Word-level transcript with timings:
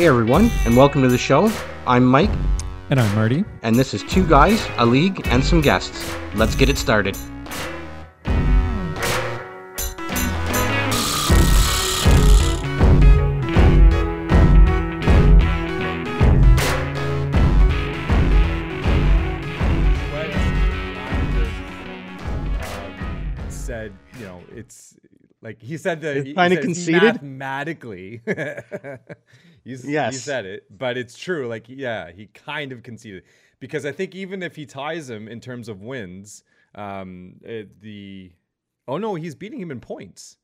Hey 0.00 0.06
everyone, 0.06 0.50
and 0.64 0.74
welcome 0.78 1.02
to 1.02 1.08
the 1.08 1.18
show. 1.18 1.52
I'm 1.86 2.06
Mike, 2.06 2.30
And 2.88 2.98
I'm 2.98 3.14
Marty. 3.14 3.44
and 3.60 3.76
this 3.76 3.92
is 3.92 4.02
Two 4.02 4.26
Guys, 4.26 4.66
a 4.78 4.86
League, 4.86 5.20
and 5.26 5.44
some 5.44 5.60
guests. 5.60 6.16
Let's 6.34 6.54
get 6.54 6.70
it 6.70 6.78
started. 6.78 7.18
Wentz 20.12 20.34
kind 20.96 21.38
of 23.46 23.52
said, 23.52 23.92
you 24.18 24.24
know, 24.24 24.42
it's 24.54 24.96
like 25.42 25.60
he 25.60 25.76
said 25.76 26.00
that 26.02 26.24
he 26.24 26.34
kinda 26.34 26.56
said 26.56 26.62
conceded? 26.62 27.02
mathematically. 27.02 28.22
He's, 29.64 29.82
he 29.84 30.12
said 30.12 30.46
it, 30.46 30.64
but 30.70 30.96
it's 30.96 31.16
true. 31.18 31.46
Like, 31.48 31.66
yeah, 31.68 32.10
he 32.12 32.26
kind 32.26 32.72
of 32.72 32.82
conceded 32.82 33.24
because 33.60 33.84
I 33.84 33.92
think 33.92 34.14
even 34.14 34.42
if 34.42 34.56
he 34.56 34.64
ties 34.66 35.08
him 35.10 35.28
in 35.28 35.40
terms 35.40 35.68
of 35.68 35.82
wins, 35.82 36.42
um, 36.74 37.34
it, 37.42 37.80
the 37.80 38.32
oh 38.88 38.96
no, 38.98 39.14
he's 39.16 39.34
beating 39.34 39.60
him 39.60 39.70
in 39.70 39.80
points. 39.80 40.38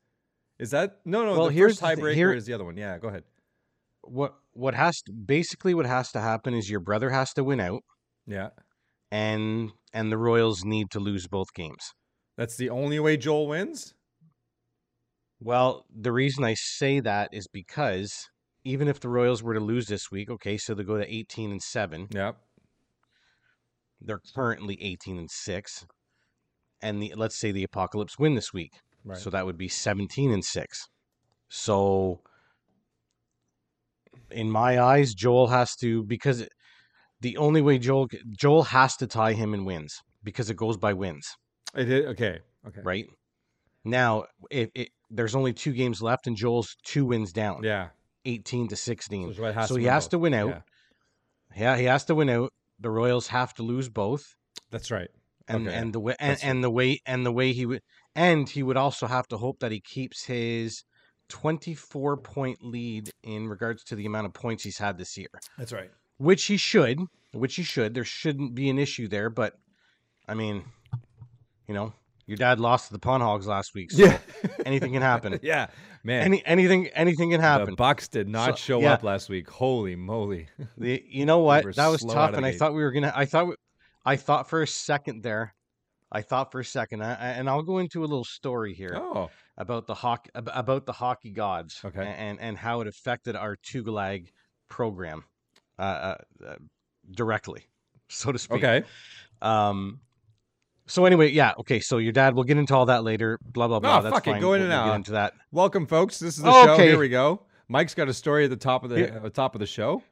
Is 0.59 0.71
that 0.71 1.01
no, 1.05 1.25
no? 1.25 1.33
Well, 1.33 1.47
the 1.47 1.53
here's 1.53 1.81
first 1.81 1.99
tiebreaker 1.99 2.15
here- 2.15 2.33
is 2.33 2.47
the 2.47 2.53
other 2.53 2.65
one. 2.65 2.77
Yeah, 2.77 2.99
go 2.99 3.09
ahead. 3.09 3.25
What 4.03 4.35
what 4.53 4.75
has 4.75 5.01
to, 5.03 5.13
basically 5.13 5.75
what 5.75 5.87
has 5.87 6.13
to 6.13 6.21
happen 6.21 6.55
is 6.55 6.71
your 6.71 6.81
brother 6.81 7.11
has 7.11 7.33
to 7.35 7.45
win 7.45 7.61
out, 7.61 7.83
Yeah, 8.27 8.51
and 9.11 9.71
and 9.93 10.13
the 10.13 10.19
Royals 10.19 10.65
need 10.65 10.91
to 10.93 11.01
lose 11.01 11.27
both 11.27 11.53
games. 11.55 11.93
that's 12.37 12.57
the 12.57 12.71
only 12.71 13.01
way 13.01 13.17
Joel 13.17 13.49
wins. 13.49 13.95
Well, 15.41 15.85
the 15.95 16.13
reason 16.13 16.45
I 16.45 16.55
say 16.55 17.01
that 17.01 17.31
is 17.33 17.47
because 17.53 18.29
even 18.67 18.89
if 18.89 18.99
the 18.99 19.09
Royals 19.09 19.43
were 19.45 19.55
to 19.55 19.61
lose 19.61 19.87
this 19.87 20.11
week, 20.11 20.29
okay, 20.29 20.57
so 20.59 20.75
they 20.75 20.83
go 20.83 20.99
to 20.99 21.15
18 21.15 21.53
and 21.53 21.63
7, 21.63 22.09
Yep. 22.11 22.37
they're 24.01 24.21
currently 24.35 24.77
18 24.83 25.19
and 25.19 25.31
6. 25.31 25.87
And 26.83 27.01
the, 27.01 27.15
let's 27.17 27.37
say 27.39 27.53
the 27.53 27.63
Apocalypse 27.63 28.19
win 28.19 28.35
this 28.35 28.53
week. 28.53 28.73
right. 29.05 29.17
So 29.19 29.31
that 29.31 29.47
would 29.47 29.57
be 29.57 29.69
17 29.69 30.33
and 30.33 30.45
6. 30.45 30.89
So 31.49 32.21
in 34.33 34.51
my 34.51 34.81
eyes, 34.81 35.15
Joel 35.15 35.47
has 35.47 35.77
to 35.77 36.03
because 36.05 36.41
it- 36.41 36.53
the 37.21 37.37
only 37.39 37.63
way 37.63 37.79
Joel 37.79 38.09
Joel 38.39 38.65
has 38.65 38.95
to 38.99 39.07
tie 39.07 39.33
him 39.33 39.55
in 39.55 39.65
wins 39.65 39.95
because 40.23 40.51
it 40.51 40.57
goes 40.57 40.77
by 40.77 40.93
wins, 40.93 41.27
it 41.75 41.89
is 41.89 42.05
okay. 42.07 42.41
Okay. 42.67 42.81
right? 42.83 43.07
Now, 43.85 44.25
if 44.51 44.69
it, 44.75 44.89
there's 45.09 45.35
only 45.35 45.53
two 45.55 45.73
games 45.73 46.03
left 46.03 46.27
and 46.27 46.37
Joel's 46.37 46.77
two 46.85 47.07
wins 47.07 47.33
down, 47.33 47.63
Yeah. 47.63 47.89
18 48.27 48.69
to 48.69 48.77
16. 48.77 49.35
So, 49.35 49.53
has 49.53 49.69
So 49.69 49.75
to 49.77 49.81
he 49.81 49.87
has 49.87 50.09
to 50.09 50.19
win 50.19 50.35
out. 50.35 50.49
Yeah, 50.49 50.61
Yeah, 51.57 51.77
he 51.77 51.85
has 51.85 52.05
to 52.07 52.15
win 52.15 52.29
out. 52.29 52.53
The 52.81 52.91
Royals 52.91 53.29
have 53.29 53.55
to 53.55 53.63
lose 53.63 53.89
both. 53.89 54.35
that's 54.71 54.91
right. 54.91 55.09
and 55.49 55.67
Okay, 55.69 55.77
and 55.77 55.93
the 55.95 56.01
way 56.01 56.17
and, 56.19 56.39
and 56.43 56.63
the 56.65 56.71
way 56.71 57.01
and 57.07 57.25
the 57.25 57.33
way 57.33 57.53
he 57.53 57.65
would 57.67 57.81
and 58.15 58.49
he 58.49 58.63
would 58.63 58.77
also 58.77 59.07
have 59.07 59.29
to 59.29 59.37
hope 59.37 59.61
that 59.61 59.71
he 59.73 59.81
keeps 59.81 60.25
his 60.25 60.83
24 61.29 62.17
point 62.19 62.59
lead 62.63 63.11
in 63.23 63.49
regards 63.49 63.85
to 63.85 63.95
the 63.97 64.07
amount 64.07 64.27
of 64.27 64.33
points 64.33 64.65
he's 64.65 64.79
had 64.79 64.99
this 64.99 65.17
year 65.17 65.29
That's 65.59 65.73
right. 65.73 65.91
which 66.19 66.45
he 66.45 66.57
should 66.57 66.99
which 67.33 67.57
he 67.57 67.63
should 67.63 67.95
there 67.95 68.05
shouldn't 68.05 68.55
be 68.55 68.69
an 68.71 68.79
issue 68.79 69.09
there 69.09 69.31
but 69.31 69.55
i 70.29 70.35
mean 70.35 70.65
you 71.69 71.75
know 71.75 71.93
your 72.27 72.37
dad 72.37 72.59
lost 72.61 72.89
to 72.89 72.93
the 72.93 72.99
Pun 72.99 73.21
hogs 73.21 73.47
last 73.47 73.75
week 73.75 73.91
so 73.93 74.13
anything 74.65 74.93
can 74.93 75.03
happen 75.03 75.39
yeah, 75.43 75.69
man. 76.05 76.23
any 76.23 76.45
anything 76.47 76.89
anything 76.89 77.31
can 77.31 77.41
happen. 77.41 77.67
the 77.71 77.77
Bucks 77.77 78.09
did 78.09 78.29
not 78.29 78.51
So- 78.59 78.65
show 78.65 78.81
yeah. 78.81 78.93
up 78.95 79.03
last 79.03 79.29
week. 79.29 79.49
Holy 79.51 79.97
moly! 79.97 80.49
The, 80.79 81.03
you 81.09 81.25
know 81.27 81.39
what? 81.39 81.65
were 81.65 81.73
That 81.73 81.89
was 81.89 82.03
tough, 82.03 82.35
and 82.35 82.45
I 82.45 82.53
thought 82.53 82.75
we 82.75 82.83
were 82.83 82.93
gonna. 82.93 83.13
I 83.15 83.25
thought. 83.27 83.47
we- 83.49 83.55
I 84.05 84.15
thought 84.17 84.49
for 84.49 84.63
a 84.63 84.67
second 84.69 85.23
there. 85.25 85.53
I 86.13 86.23
thought 86.23 86.53
for 86.53 86.61
a 86.61 86.65
second, 86.65 87.03
I, 87.03 87.15
and 87.15 87.49
I'll 87.51 87.65
go 87.65 87.79
into 87.79 88.01
a 88.05 88.07
little 88.07 88.25
story 88.25 88.73
here 88.75 88.93
Oh, 88.97 89.29
about 89.59 89.89
the 89.89 89.95
hockey 89.95 90.31
about 90.35 90.87
the 90.87 90.93
hockey 90.93 91.31
gods, 91.33 91.81
Okay. 91.85 92.05
and 92.17 92.39
and 92.41 92.57
how 92.57 92.81
it 92.83 92.87
affected 92.87 93.35
our 93.35 93.57
Tugalag 93.57 94.29
program, 94.69 95.25
uh, 95.79 95.83
uh, 95.83 96.17
uh, 96.47 96.55
directly, 97.11 97.67
so 98.09 98.31
to 98.31 98.39
speak. 98.39 98.63
okay. 98.65 98.87
Um. 99.43 99.99
So 100.87 101.05
anyway, 101.05 101.31
yeah, 101.33 101.53
okay. 101.61 101.81
So 101.81 101.99
your 101.99 102.13
dad. 102.13 102.35
We'll 102.35 102.45
get 102.45 102.59
into 102.59 102.75
all 102.75 102.87
that 102.87 103.03
later. 103.05 103.39
Blah 103.43 103.69
blah 103.69 103.81
blah. 103.81 103.99
Oh, 103.99 104.03
That's 104.03 104.15
fuck 104.15 104.27
it, 104.29 104.41
go 104.41 104.53
in 104.53 104.61
we'll, 104.61 104.63
and 104.63 104.69
we'll 104.71 104.79
out. 104.79 104.87
Get 104.87 104.95
into 104.97 105.11
that. 105.13 105.35
Welcome, 105.53 105.87
folks. 105.87 106.19
This 106.19 106.37
is 106.37 106.43
the 106.45 106.65
show. 106.65 106.77
Here 106.77 106.99
we 106.99 107.09
go. 107.09 107.43
Mike's 107.69 107.95
got 107.95 108.09
a 108.09 108.15
story 108.15 108.45
at 108.45 108.51
the 108.51 108.57
top 108.57 108.85
of 108.85 108.91
the 108.91 109.25
uh, 109.25 109.29
top 109.31 109.55
of 109.57 109.61
the 109.61 109.67
show, 109.67 110.03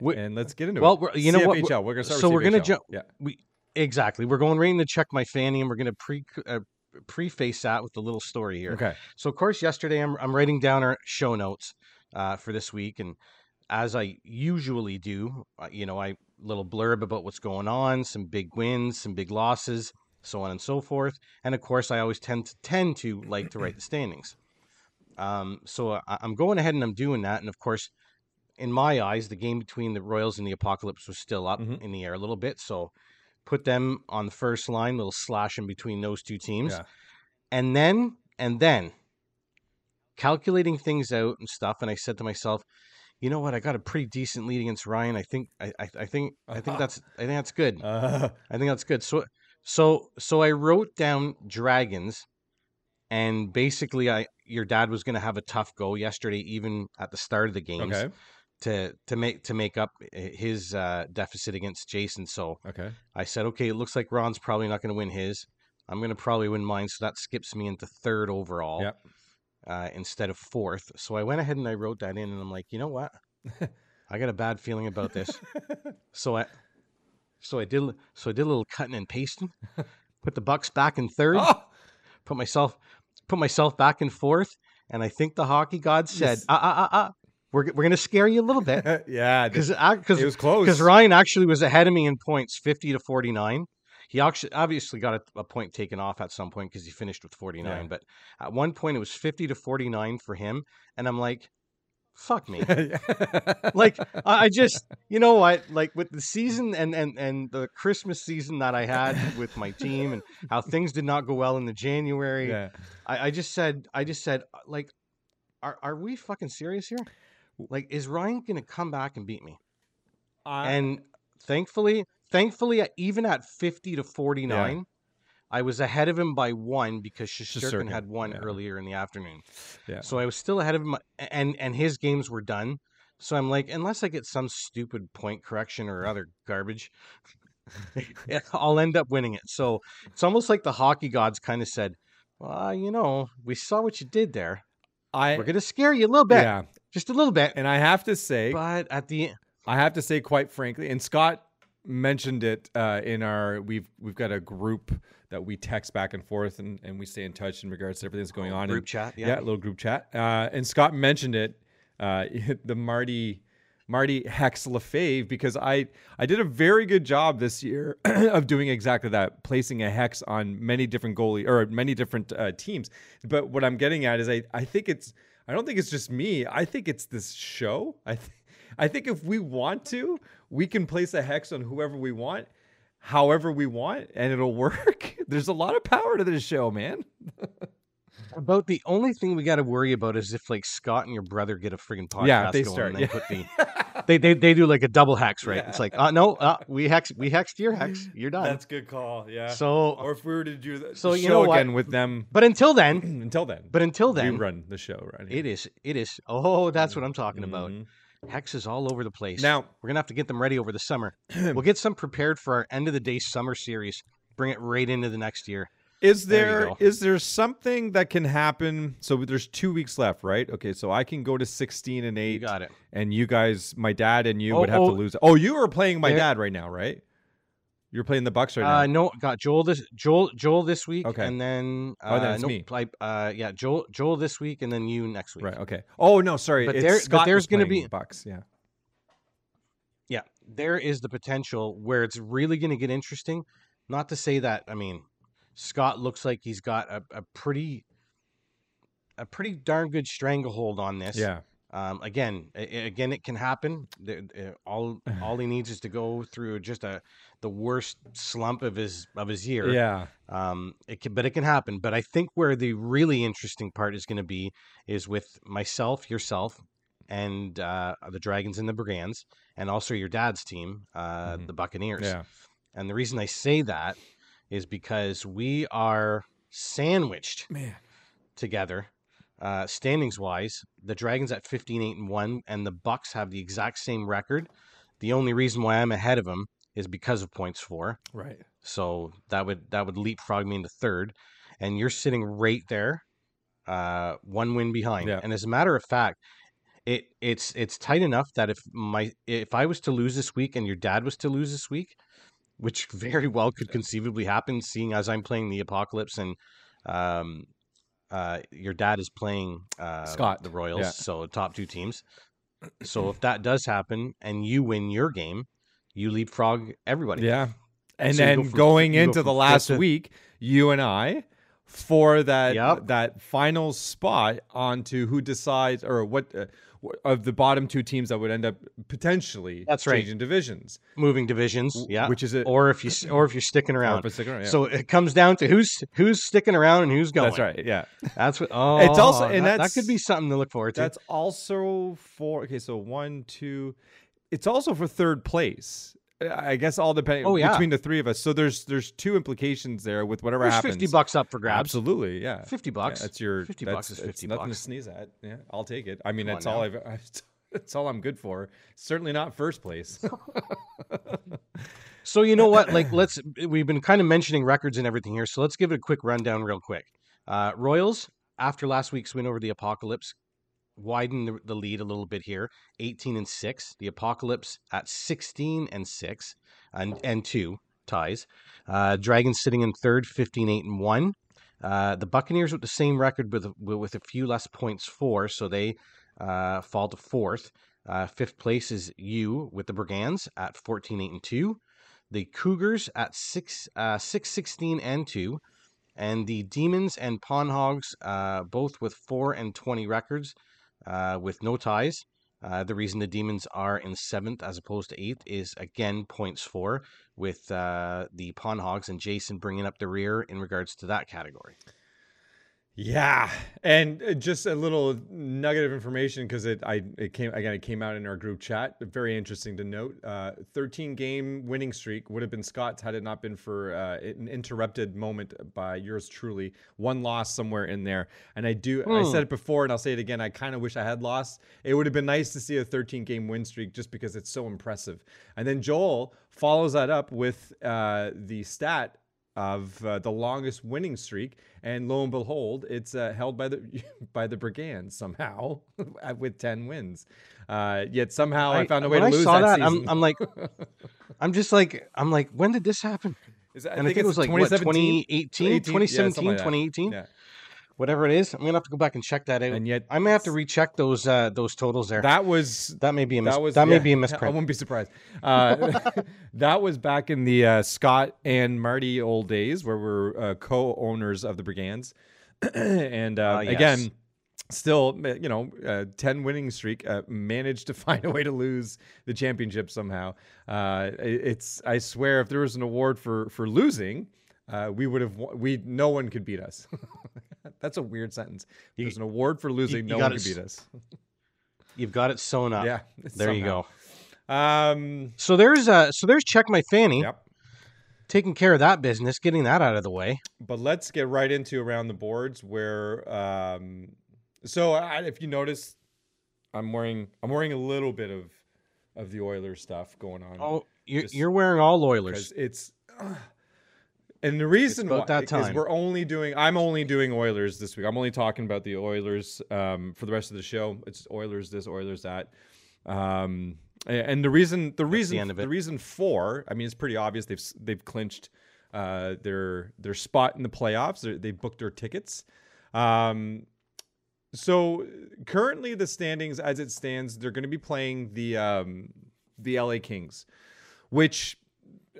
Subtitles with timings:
[0.00, 1.00] We- and let's get into well, it.
[1.00, 1.58] we're- you know what?
[1.58, 1.84] CFHL.
[1.84, 2.20] We're gonna start.
[2.20, 3.02] so with we're gonna jump- Yeah.
[3.20, 3.38] we
[3.76, 6.60] exactly we're going right into check my fanny and we're going to pre uh,
[7.08, 8.94] preface that with a little story here Okay.
[9.16, 11.74] so of course yesterday i'm, I'm writing down our show notes
[12.14, 13.16] uh, for this week and
[13.68, 18.26] as i usually do uh, you know i little blurb about what's going on some
[18.26, 19.92] big wins some big losses
[20.26, 21.14] so on and so forth
[21.44, 24.36] and of course i always tend to tend to like to write the standings
[25.18, 27.90] um, so I, i'm going ahead and i'm doing that and of course
[28.56, 31.80] in my eyes the game between the royals and the apocalypse was still up Mhm.
[31.82, 32.90] in the air a little bit so
[33.46, 36.72] put them on the first line, little slash in between those two teams.
[36.72, 36.84] Yeah.
[37.52, 38.92] And then, and then
[40.16, 41.78] calculating things out and stuff.
[41.82, 42.62] And I said to myself,
[43.20, 43.54] you know what?
[43.54, 45.16] I got a pretty decent lead against Ryan.
[45.16, 47.82] I think, I, I, I think, I think that's, I think that's good.
[47.82, 49.02] Uh, I think that's good.
[49.02, 49.24] So,
[49.64, 52.24] so, so I wrote down dragons
[53.10, 57.10] and basically I, your dad was going to have a tough go yesterday, even at
[57.10, 58.14] the start of the games okay.
[58.62, 62.26] to, to make, to make up his uh, deficit against Jason.
[62.26, 62.90] So, Okay.
[63.14, 65.46] I said, okay, it looks like Ron's probably not going to win his.
[65.88, 68.96] I'm going to probably win mine, so that skips me into third overall Yep.
[69.66, 70.90] uh, instead of fourth.
[70.96, 73.12] So I went ahead and I wrote that in, and I'm like, you know what?
[74.10, 75.30] I got a bad feeling about this.
[76.12, 76.46] so I,
[77.44, 77.82] so I did,
[78.14, 79.48] so I did a little cutting and pasting.
[80.22, 81.36] Put the Bucks back in third.
[81.38, 81.62] oh,
[82.24, 82.78] Put myself,
[83.28, 84.48] put myself back in fourth.
[84.90, 86.44] And I think the hockey god said, Yes.
[86.48, 87.10] ah, ah, ah, ah,
[87.52, 89.48] we're we're going to scare you a little bit yeah.
[89.48, 90.64] because it was close.
[90.64, 93.66] because Ryan actually was ahead of me in points, fifty to forty nine.
[94.08, 97.22] He actually obviously got a, a point taken off at some point because he finished
[97.22, 97.82] with forty nine.
[97.84, 97.88] Yeah.
[97.88, 98.02] But
[98.40, 100.62] at one point it was fifty to forty nine for him,
[100.96, 101.48] and I'm like,
[102.14, 102.62] "Fuck me!"
[103.74, 105.62] like I just, you know what?
[105.70, 109.72] Like with the season and and and the Christmas season that I had with my
[109.72, 112.48] team, and how things did not go well in the January.
[112.48, 112.68] yeah.
[113.06, 114.90] I, I just said, I just said, uh, like,
[115.62, 116.98] are are we fucking serious here?
[117.70, 119.56] Like, is Ryan gonna come back and beat me?
[120.46, 121.00] I- and
[121.46, 124.84] thankfully, thankfully, even at fifty to forty nine,
[125.54, 128.38] I was ahead of him by one because Shosturkin Shesterkin, had one yeah.
[128.38, 129.40] earlier in the afternoon.
[129.86, 130.00] yeah.
[130.00, 130.96] So I was still ahead of him,
[131.30, 132.78] and and his games were done.
[133.20, 136.90] So I'm like, unless I get some stupid point correction or other garbage,
[138.28, 139.42] eh, I'll end up winning it.
[139.46, 141.94] So it's almost like the hockey gods kind of said,
[142.40, 144.64] "Well, you know, we saw what you did there.
[145.12, 146.62] I We're gonna scare you a little bit." yeah.
[146.92, 147.52] just a little bit.
[147.54, 149.30] And I have to say, but at the
[149.68, 151.44] I have to say, quite frankly, and Scott
[151.86, 154.92] mentioned it uh, in our we've we've got a group
[155.30, 158.06] that we text back and forth and, and we stay in touch in regards to
[158.06, 158.68] everything that's going on.
[158.68, 159.28] group and, chat, yeah.
[159.28, 159.38] yeah.
[159.38, 160.08] little group chat.
[160.14, 161.58] Uh, and Scott mentioned it,
[162.00, 162.26] uh,
[162.64, 163.42] the Marty
[163.86, 165.86] Marty Hex Lefebvre, because I
[166.18, 170.22] I did a very good job this year of doing exactly that, placing a hex
[170.22, 172.88] on many different goalie or many different uh, teams.
[173.24, 175.12] But what I'm getting at is I I think it's
[175.46, 176.46] I don't think it's just me.
[176.46, 177.96] I think it's this show.
[178.06, 178.30] I th-
[178.78, 180.18] I think if we want to,
[180.54, 182.46] we can place a hex on whoever we want,
[182.98, 185.16] however we want, and it'll work.
[185.26, 187.04] There's a lot of power to this show, man.
[188.36, 191.22] about the only thing we got to worry about is if like Scott and your
[191.22, 193.06] brother get a friggin' podcast Yeah, if they going start, and they yeah.
[193.06, 195.56] put the they, they they do like a double hex, right?
[195.56, 195.68] Yeah.
[195.68, 198.08] It's like, uh no, uh, we hex we hexed your hex.
[198.14, 198.44] You're done.
[198.44, 199.28] That's a good call.
[199.28, 199.48] Yeah.
[199.48, 201.58] so or if we were to do the So the you show know what?
[201.58, 203.64] again with them but until then, until then.
[203.70, 205.38] but until we then, run the show right Here.
[205.38, 207.72] it is it is oh, that's what I'm talking about.
[208.28, 209.42] Hexes all over the place.
[209.42, 211.14] Now, we're gonna have to get them ready over the summer.
[211.36, 214.02] we'll get some prepared for our end of the day summer series.
[214.36, 215.68] Bring it right into the next year.
[216.00, 218.96] is There you there is there something that can happen?
[219.00, 220.48] So there's two weeks left, right?
[220.50, 222.72] Okay, so I can go to 16 and You 8 got it.
[222.92, 224.90] and you guys my dad and you Oh, would have oh.
[224.90, 225.16] to lose.
[225.22, 227.00] Oh, you are playing my There- dad right now, right?
[227.94, 228.92] You're playing the Bucks right Uh, now.
[229.04, 231.24] no, got Joel this Joel Joel this week, Okay.
[231.24, 232.64] and then uh, Oh, then it's nope, me.
[233.00, 235.44] I- uh, yeah, Joel Joel this week, and then you next week.
[235.44, 235.58] Right.
[235.58, 235.82] Okay.
[235.96, 236.66] Oh no, sorry.
[236.66, 238.24] But it's there- but there's gonna be- Bucks.
[238.26, 238.40] Yeah.
[240.08, 243.44] yeah, there is the potential where it's really going to get interesting.
[243.88, 245.02] Not to say that, I mean,
[245.54, 247.84] Scott looks like he's got a, a pretty,
[249.16, 251.16] a pretty darn good stranglehold on this.
[251.16, 251.40] Yeah.
[251.74, 253.88] Um, again, a- again, it can happen.
[254.64, 257.02] All all he needs is to go through just a
[257.40, 259.68] the worst slump of his of his year.
[259.70, 260.06] Yeah.
[260.28, 261.80] Um, it can, but it can happen.
[261.80, 264.52] But I think where the really interesting part is going to be
[264.86, 266.60] is with myself, yourself,
[267.08, 271.46] and uh, the Dragons and the Brigands, and also your dad's team, uh, Mhm.
[271.48, 272.02] the Buccaneers.
[272.04, 272.22] Yeah.
[272.74, 273.96] And the reason I say that
[274.48, 277.74] is because we are sandwiched Man.
[278.36, 278.86] together,
[279.40, 280.60] uh, standings wise.
[280.82, 284.48] The Dragons at 15, 8, and 1, and the Bucks have the exact same record.
[285.00, 287.98] The only reason why I'm ahead of them is because of points for.
[288.12, 288.38] Right.
[288.62, 291.12] So that would that would leapfrog me into third,
[291.60, 293.02] and you're sitting right there,
[293.66, 295.08] uh, one win behind.
[295.08, 295.20] Yeah.
[295.22, 296.16] And as a matter of fact,
[296.86, 300.56] it it's it's tight enough that if my if I was to lose this week
[300.56, 301.94] and your dad was to lose this week,
[302.56, 306.34] which very well could conceivably happen, seeing as I'm playing the Apocalypse and
[306.86, 307.44] um,
[308.14, 310.90] uh, your dad is playing uh, Scott, the Royals, yeah.
[310.90, 312.02] so top two teams.
[312.82, 315.46] So if that does happen and you win your game,
[315.94, 317.22] you leapfrog everybody.
[317.22, 317.48] Yeah.
[317.98, 320.80] And So then go from- going you go into the last to- week, you and
[320.80, 321.24] I
[321.66, 322.86] for that Yep.
[322.86, 326.46] that final spot onto who decides or what uh,
[327.04, 328.56] of the bottom two teams that would end up
[328.88, 329.96] potentially That's right.
[329.96, 330.78] changing divisions.
[330.96, 331.86] moving divisions.
[331.88, 332.46] Yeah, which is it?
[332.46, 334.08] or if you or if you're sticking around.
[334.10, 334.48] sticking around, yeah.
[334.48, 337.28] So it comes down to who's who's sticking around and who's going.
[337.30, 337.64] that's right.
[337.64, 337.84] Yeah.
[338.16, 338.50] That's what.
[338.52, 340.80] Oh, It's also- oh, and that, that could be something to look forward to.
[340.82, 342.58] That's also for okay.
[342.58, 343.74] So one, two.
[344.30, 345.96] It's also for third place.
[346.30, 347.50] I guess all depending Oh, yeah.
[347.50, 348.18] between the three of us.
[348.18, 350.74] So there's there's two implications there with whatever There's happens.
[350.74, 351.68] fifty bucks up for grabs.
[351.68, 352.44] Absolutely, yeah.
[352.44, 353.00] Fifty Yeah, bucks.
[353.00, 354.58] that's your 50 that's, bucks is it's 50 nothing bucks.
[354.58, 355.08] to sneeze at.
[355.22, 356.00] Yeah, I'll take it.
[356.04, 356.62] I mean, Come that's all.
[356.62, 356.76] I've.
[356.86, 357.02] I've
[357.52, 358.48] that's all I'm good for.
[358.74, 360.04] Certainly not first place.
[362.06, 362.70] So you know what?
[362.72, 363.18] Like, let's.
[363.48, 366.04] We've been kind of mentioning records and everything here, so let's give it a quick
[366.04, 366.84] rundown, real quick.
[367.26, 370.14] Uh, Royals after last week's win over the Apocalypse
[370.76, 372.50] widen the, the lead a little bit here,
[372.80, 373.74] eighteen and six.
[373.78, 376.34] The Apocalypse at sixteen and six,
[376.72, 378.26] and and two ties.
[378.66, 381.12] Uh, Dragons sitting in third, 15, 8, and one.
[381.62, 385.48] Uh, the Buccaneers with the same record with with a few less points for, so
[385.48, 385.74] they
[386.20, 387.50] uh, fall to fourth.
[387.86, 391.56] Uh, fifth place is you with the Brigands at 14, 8, and 2.
[392.10, 395.38] The Cougars at 6, uh, 6 16, and 2.
[395.96, 400.34] And the Demons and Pawn Hogs, uh, both with 4 and 20 records
[400.86, 402.04] uh, with no ties.
[402.42, 406.42] Uh, the reason the Demons are in seventh as opposed to eighth is again points
[406.42, 406.82] four
[407.16, 411.08] with uh, the Pawn Hogs and Jason bringing up the rear in regards to that
[411.08, 411.56] category.
[412.76, 413.30] Yeah,
[413.62, 417.62] and uh, just a little nugget of information because it I it came again it
[417.62, 418.74] came out in our group chat.
[418.80, 419.94] Very interesting to note.
[420.02, 423.98] Uh, Thirteen game winning streak would have been Scott's had it not been for uh,
[423.98, 426.52] an interrupted moment by yours truly.
[426.76, 429.04] One loss somewhere in there, and I do I Hmm.
[429.04, 430.20] said it before and I'll say it again.
[430.20, 431.42] I kind of wish I had lost.
[431.62, 434.30] It would have been nice to see a 13 game win streak just because it's
[434.30, 435.04] so impressive.
[435.36, 438.96] And then Joel follows that up with uh, the stat
[439.36, 443.82] of uh, the longest winning streak, and lo and behold, it's uh, held by the
[444.12, 445.60] by the Brigands somehow
[446.18, 447.06] with ten wins.
[447.48, 449.58] Uh, yet somehow I, I, found a way to I lose saw that.
[449.58, 450.16] that I'm, I'm, like,
[451.20, 453.16] I'm just like, I'm like, when did this happen?
[453.54, 456.92] That, I and I think, it was like 2017, 2018, 2017, yeah, like 2018.
[456.92, 457.06] Yeah.
[457.76, 459.50] Whatever it is, I'm gonna have to go back and check that out.
[459.52, 462.02] And yet, I may have to recheck those uh, those totals there.
[462.02, 463.98] That was that may be a mis- that, was, that yeah, may be a I
[463.98, 464.22] misprint.
[464.24, 464.90] I wouldn't be surprised.
[465.22, 465.80] Uh,
[466.34, 471.24] that was back in the uh, Scott and Marty old days, where we're uh, co-owners
[471.24, 471.94] of the Brigands,
[472.54, 473.52] and uh, Ah, yes.
[473.54, 473.90] again,
[474.50, 478.78] still, you know, uh, ten winning streak, uh, managed to find a way to lose
[479.06, 480.14] the championship somehow.
[480.46, 484.06] Uh, it's I swear, if there was an award for for losing.
[484.46, 485.16] Uh, we would have.
[485.16, 486.68] won- We no one could beat us.
[487.60, 488.46] That's a weird sentence.
[488.76, 489.88] You- There's an award for losing.
[489.88, 490.64] you no got one could beat us.
[491.76, 492.64] You've got it sewn up.
[492.66, 492.80] yeah.
[493.16, 493.66] There you go.
[494.28, 495.12] Um.
[495.16, 497.20] So there's uh so there's check my fanny, Yep.
[498.08, 500.20] taking care of that business, getting that out of the way.
[500.40, 503.88] But let's get right into around the boards where um
[504.44, 505.76] so I, if you notice
[506.54, 508.30] I'm wearing I'm wearing a little bit of
[508.96, 512.32] of the Oilers stuff going on Oh, you're, Just- you're wearing all Oilers.
[512.36, 513.14] it's uh,
[514.24, 515.54] and the reason why that is time.
[515.54, 517.86] we're only doing I'm only doing Oilers this week.
[517.86, 520.78] I'm only talking about the Oilers um for the rest of the show.
[520.86, 522.30] It's Oilers this, Oilers that.
[522.86, 526.96] Um and the reason the reason end of the reason for I mean it's pretty
[526.96, 528.30] obvious they've they've clinched
[528.72, 531.02] uh their their spot in the playoffs.
[531.02, 532.24] They're, they booked their tickets.
[532.72, 533.46] Um
[534.32, 534.86] so
[535.26, 538.88] currently the standings as it stands they're going to be playing the um
[539.38, 540.26] the LA Kings
[540.90, 541.36] which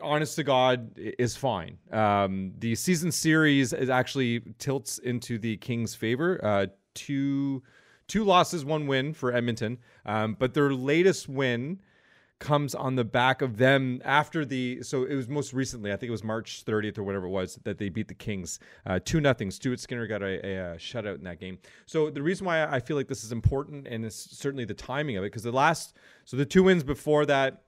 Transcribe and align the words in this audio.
honest 0.03 0.37
to 0.37 0.45
God 0.45 0.93
is 0.97 1.37
fine. 1.37 1.79
Um, 1.93 2.53
the 2.59 2.75
season 2.75 3.13
series 3.13 3.73
is 3.73 3.91
actually 3.91 4.43
tilts 4.59 4.99
into 4.99 5.39
the 5.39 5.57
Kings' 5.59 5.95
favor. 5.95 6.41
Uh, 6.43 6.67
two 6.95 7.63
two 8.07 8.25
losses, 8.25 8.65
one 8.65 8.87
win 8.87 9.15
for 9.15 9.33
Edmonton, 9.33 9.79
um, 10.05 10.37
but 10.39 10.55
their 10.55 10.73
latest 10.73 11.29
win 11.29 11.81
comes 12.41 12.75
on 12.75 12.95
the 12.95 13.05
back 13.05 13.41
of 13.43 13.57
them 13.57 14.03
after 14.05 14.45
the 14.45 14.83
so 14.83 15.05
it 15.05 15.15
was 15.15 15.29
most 15.29 15.53
recently 15.55 15.93
i 15.93 15.97
think 15.97 16.09
it 16.09 16.13
was 16.13 16.25
march 16.25 16.65
30th 16.65 16.99
or 16.99 17.05
whatever 17.05 17.27
it 17.27 17.31
was 17.31 17.59
that 17.63 17.79
they 17.79 17.89
beat 17.89 18.09
the 18.09 18.15
kings 18.15 18.59
uh, 18.87 18.99
two 19.05 19.21
nothing 19.21 19.51
stuart 19.51 19.79
skinner 19.79 20.07
got 20.07 20.21
a, 20.21 20.45
a, 20.47 20.59
uh 20.59 20.77
shutout 20.77 21.15
in 21.15 21.25
that 21.25 21.39
game 21.39 21.57
so 21.87 22.11
the 22.11 22.21
reason 22.21 22.45
why 22.45 22.67
i 22.67 22.81
feel 22.81 22.97
like 22.97 23.07
this 23.07 23.25
is 23.25 23.31
important 23.31 23.87
and 23.87 24.05
it's 24.05 24.37
certainly 24.37 24.65
the 24.65 24.75
timing 24.75 25.17
of 25.17 25.23
it 25.23 25.29
because 25.29 25.45
the 25.45 25.53
last 25.53 25.95
so 26.25 26.37
the 26.37 26.45
two 26.45 26.65
wins 26.65 26.83
before 26.83 27.25
that 27.25 27.63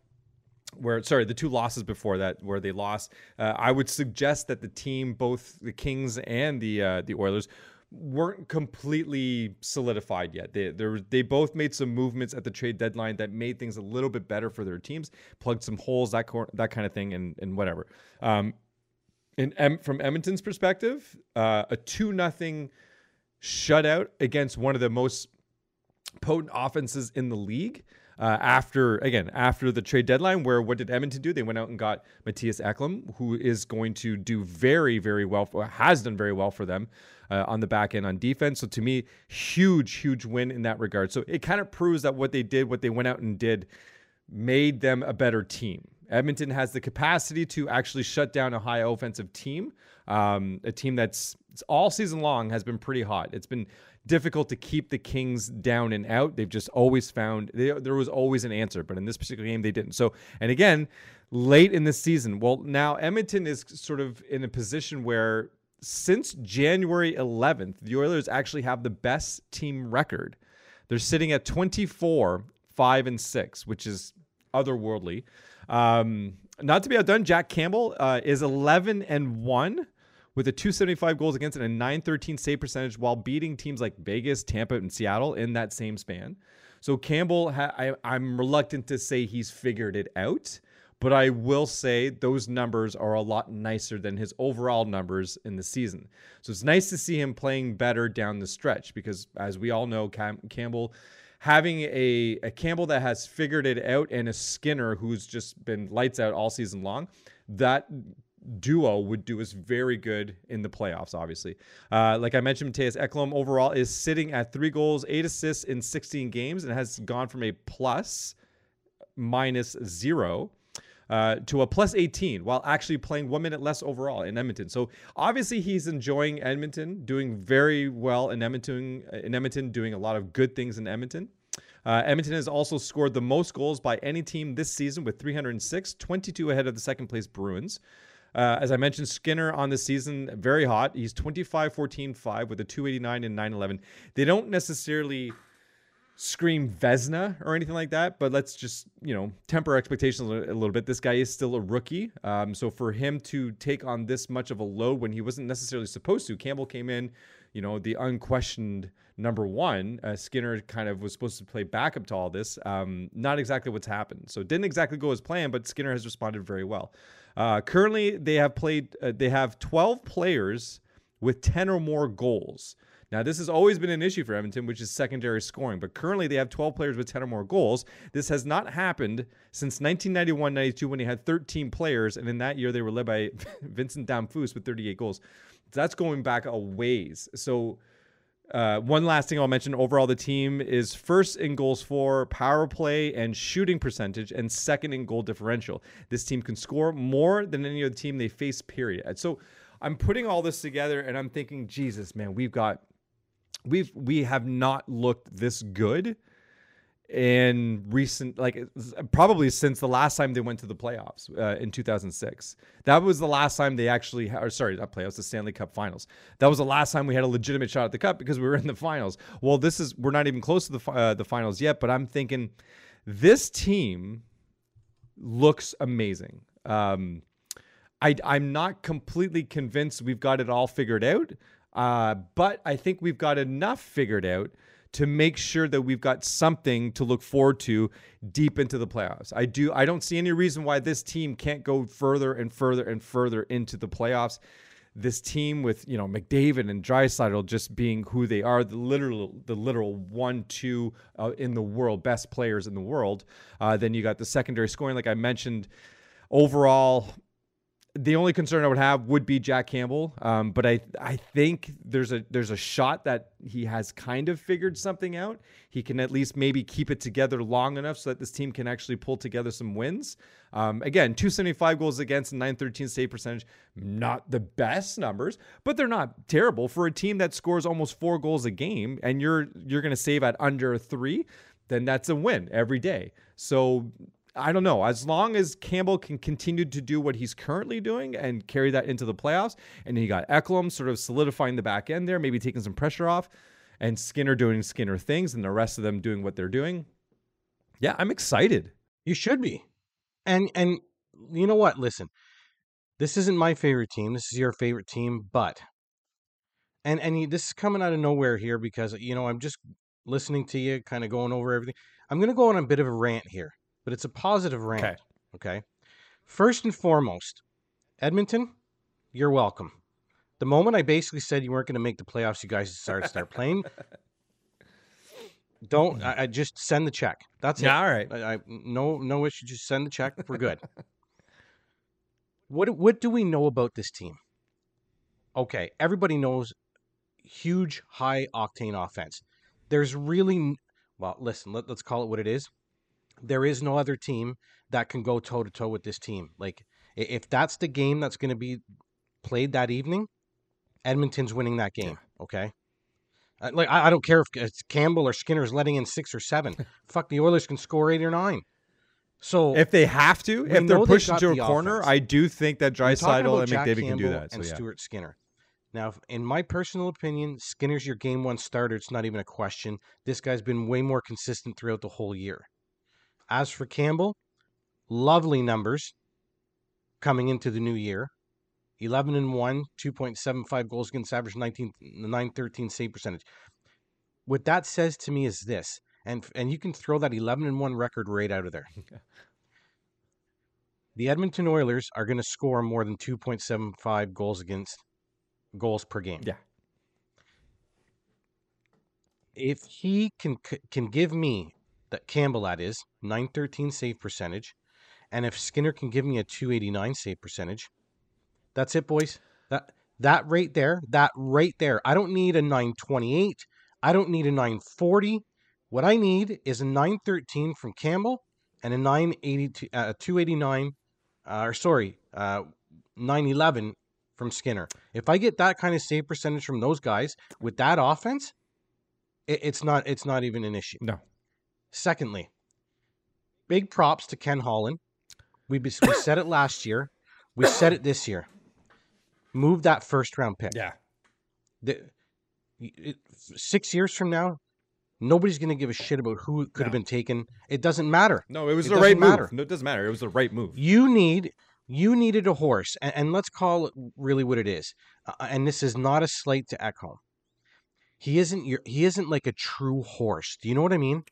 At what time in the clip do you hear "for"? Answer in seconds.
14.50-14.64, 35.44-35.66, 36.50-36.64, 152.70-152.92, 174.24-174.34, 191.82-192.26, 276.68-276.86, 373.50-373.66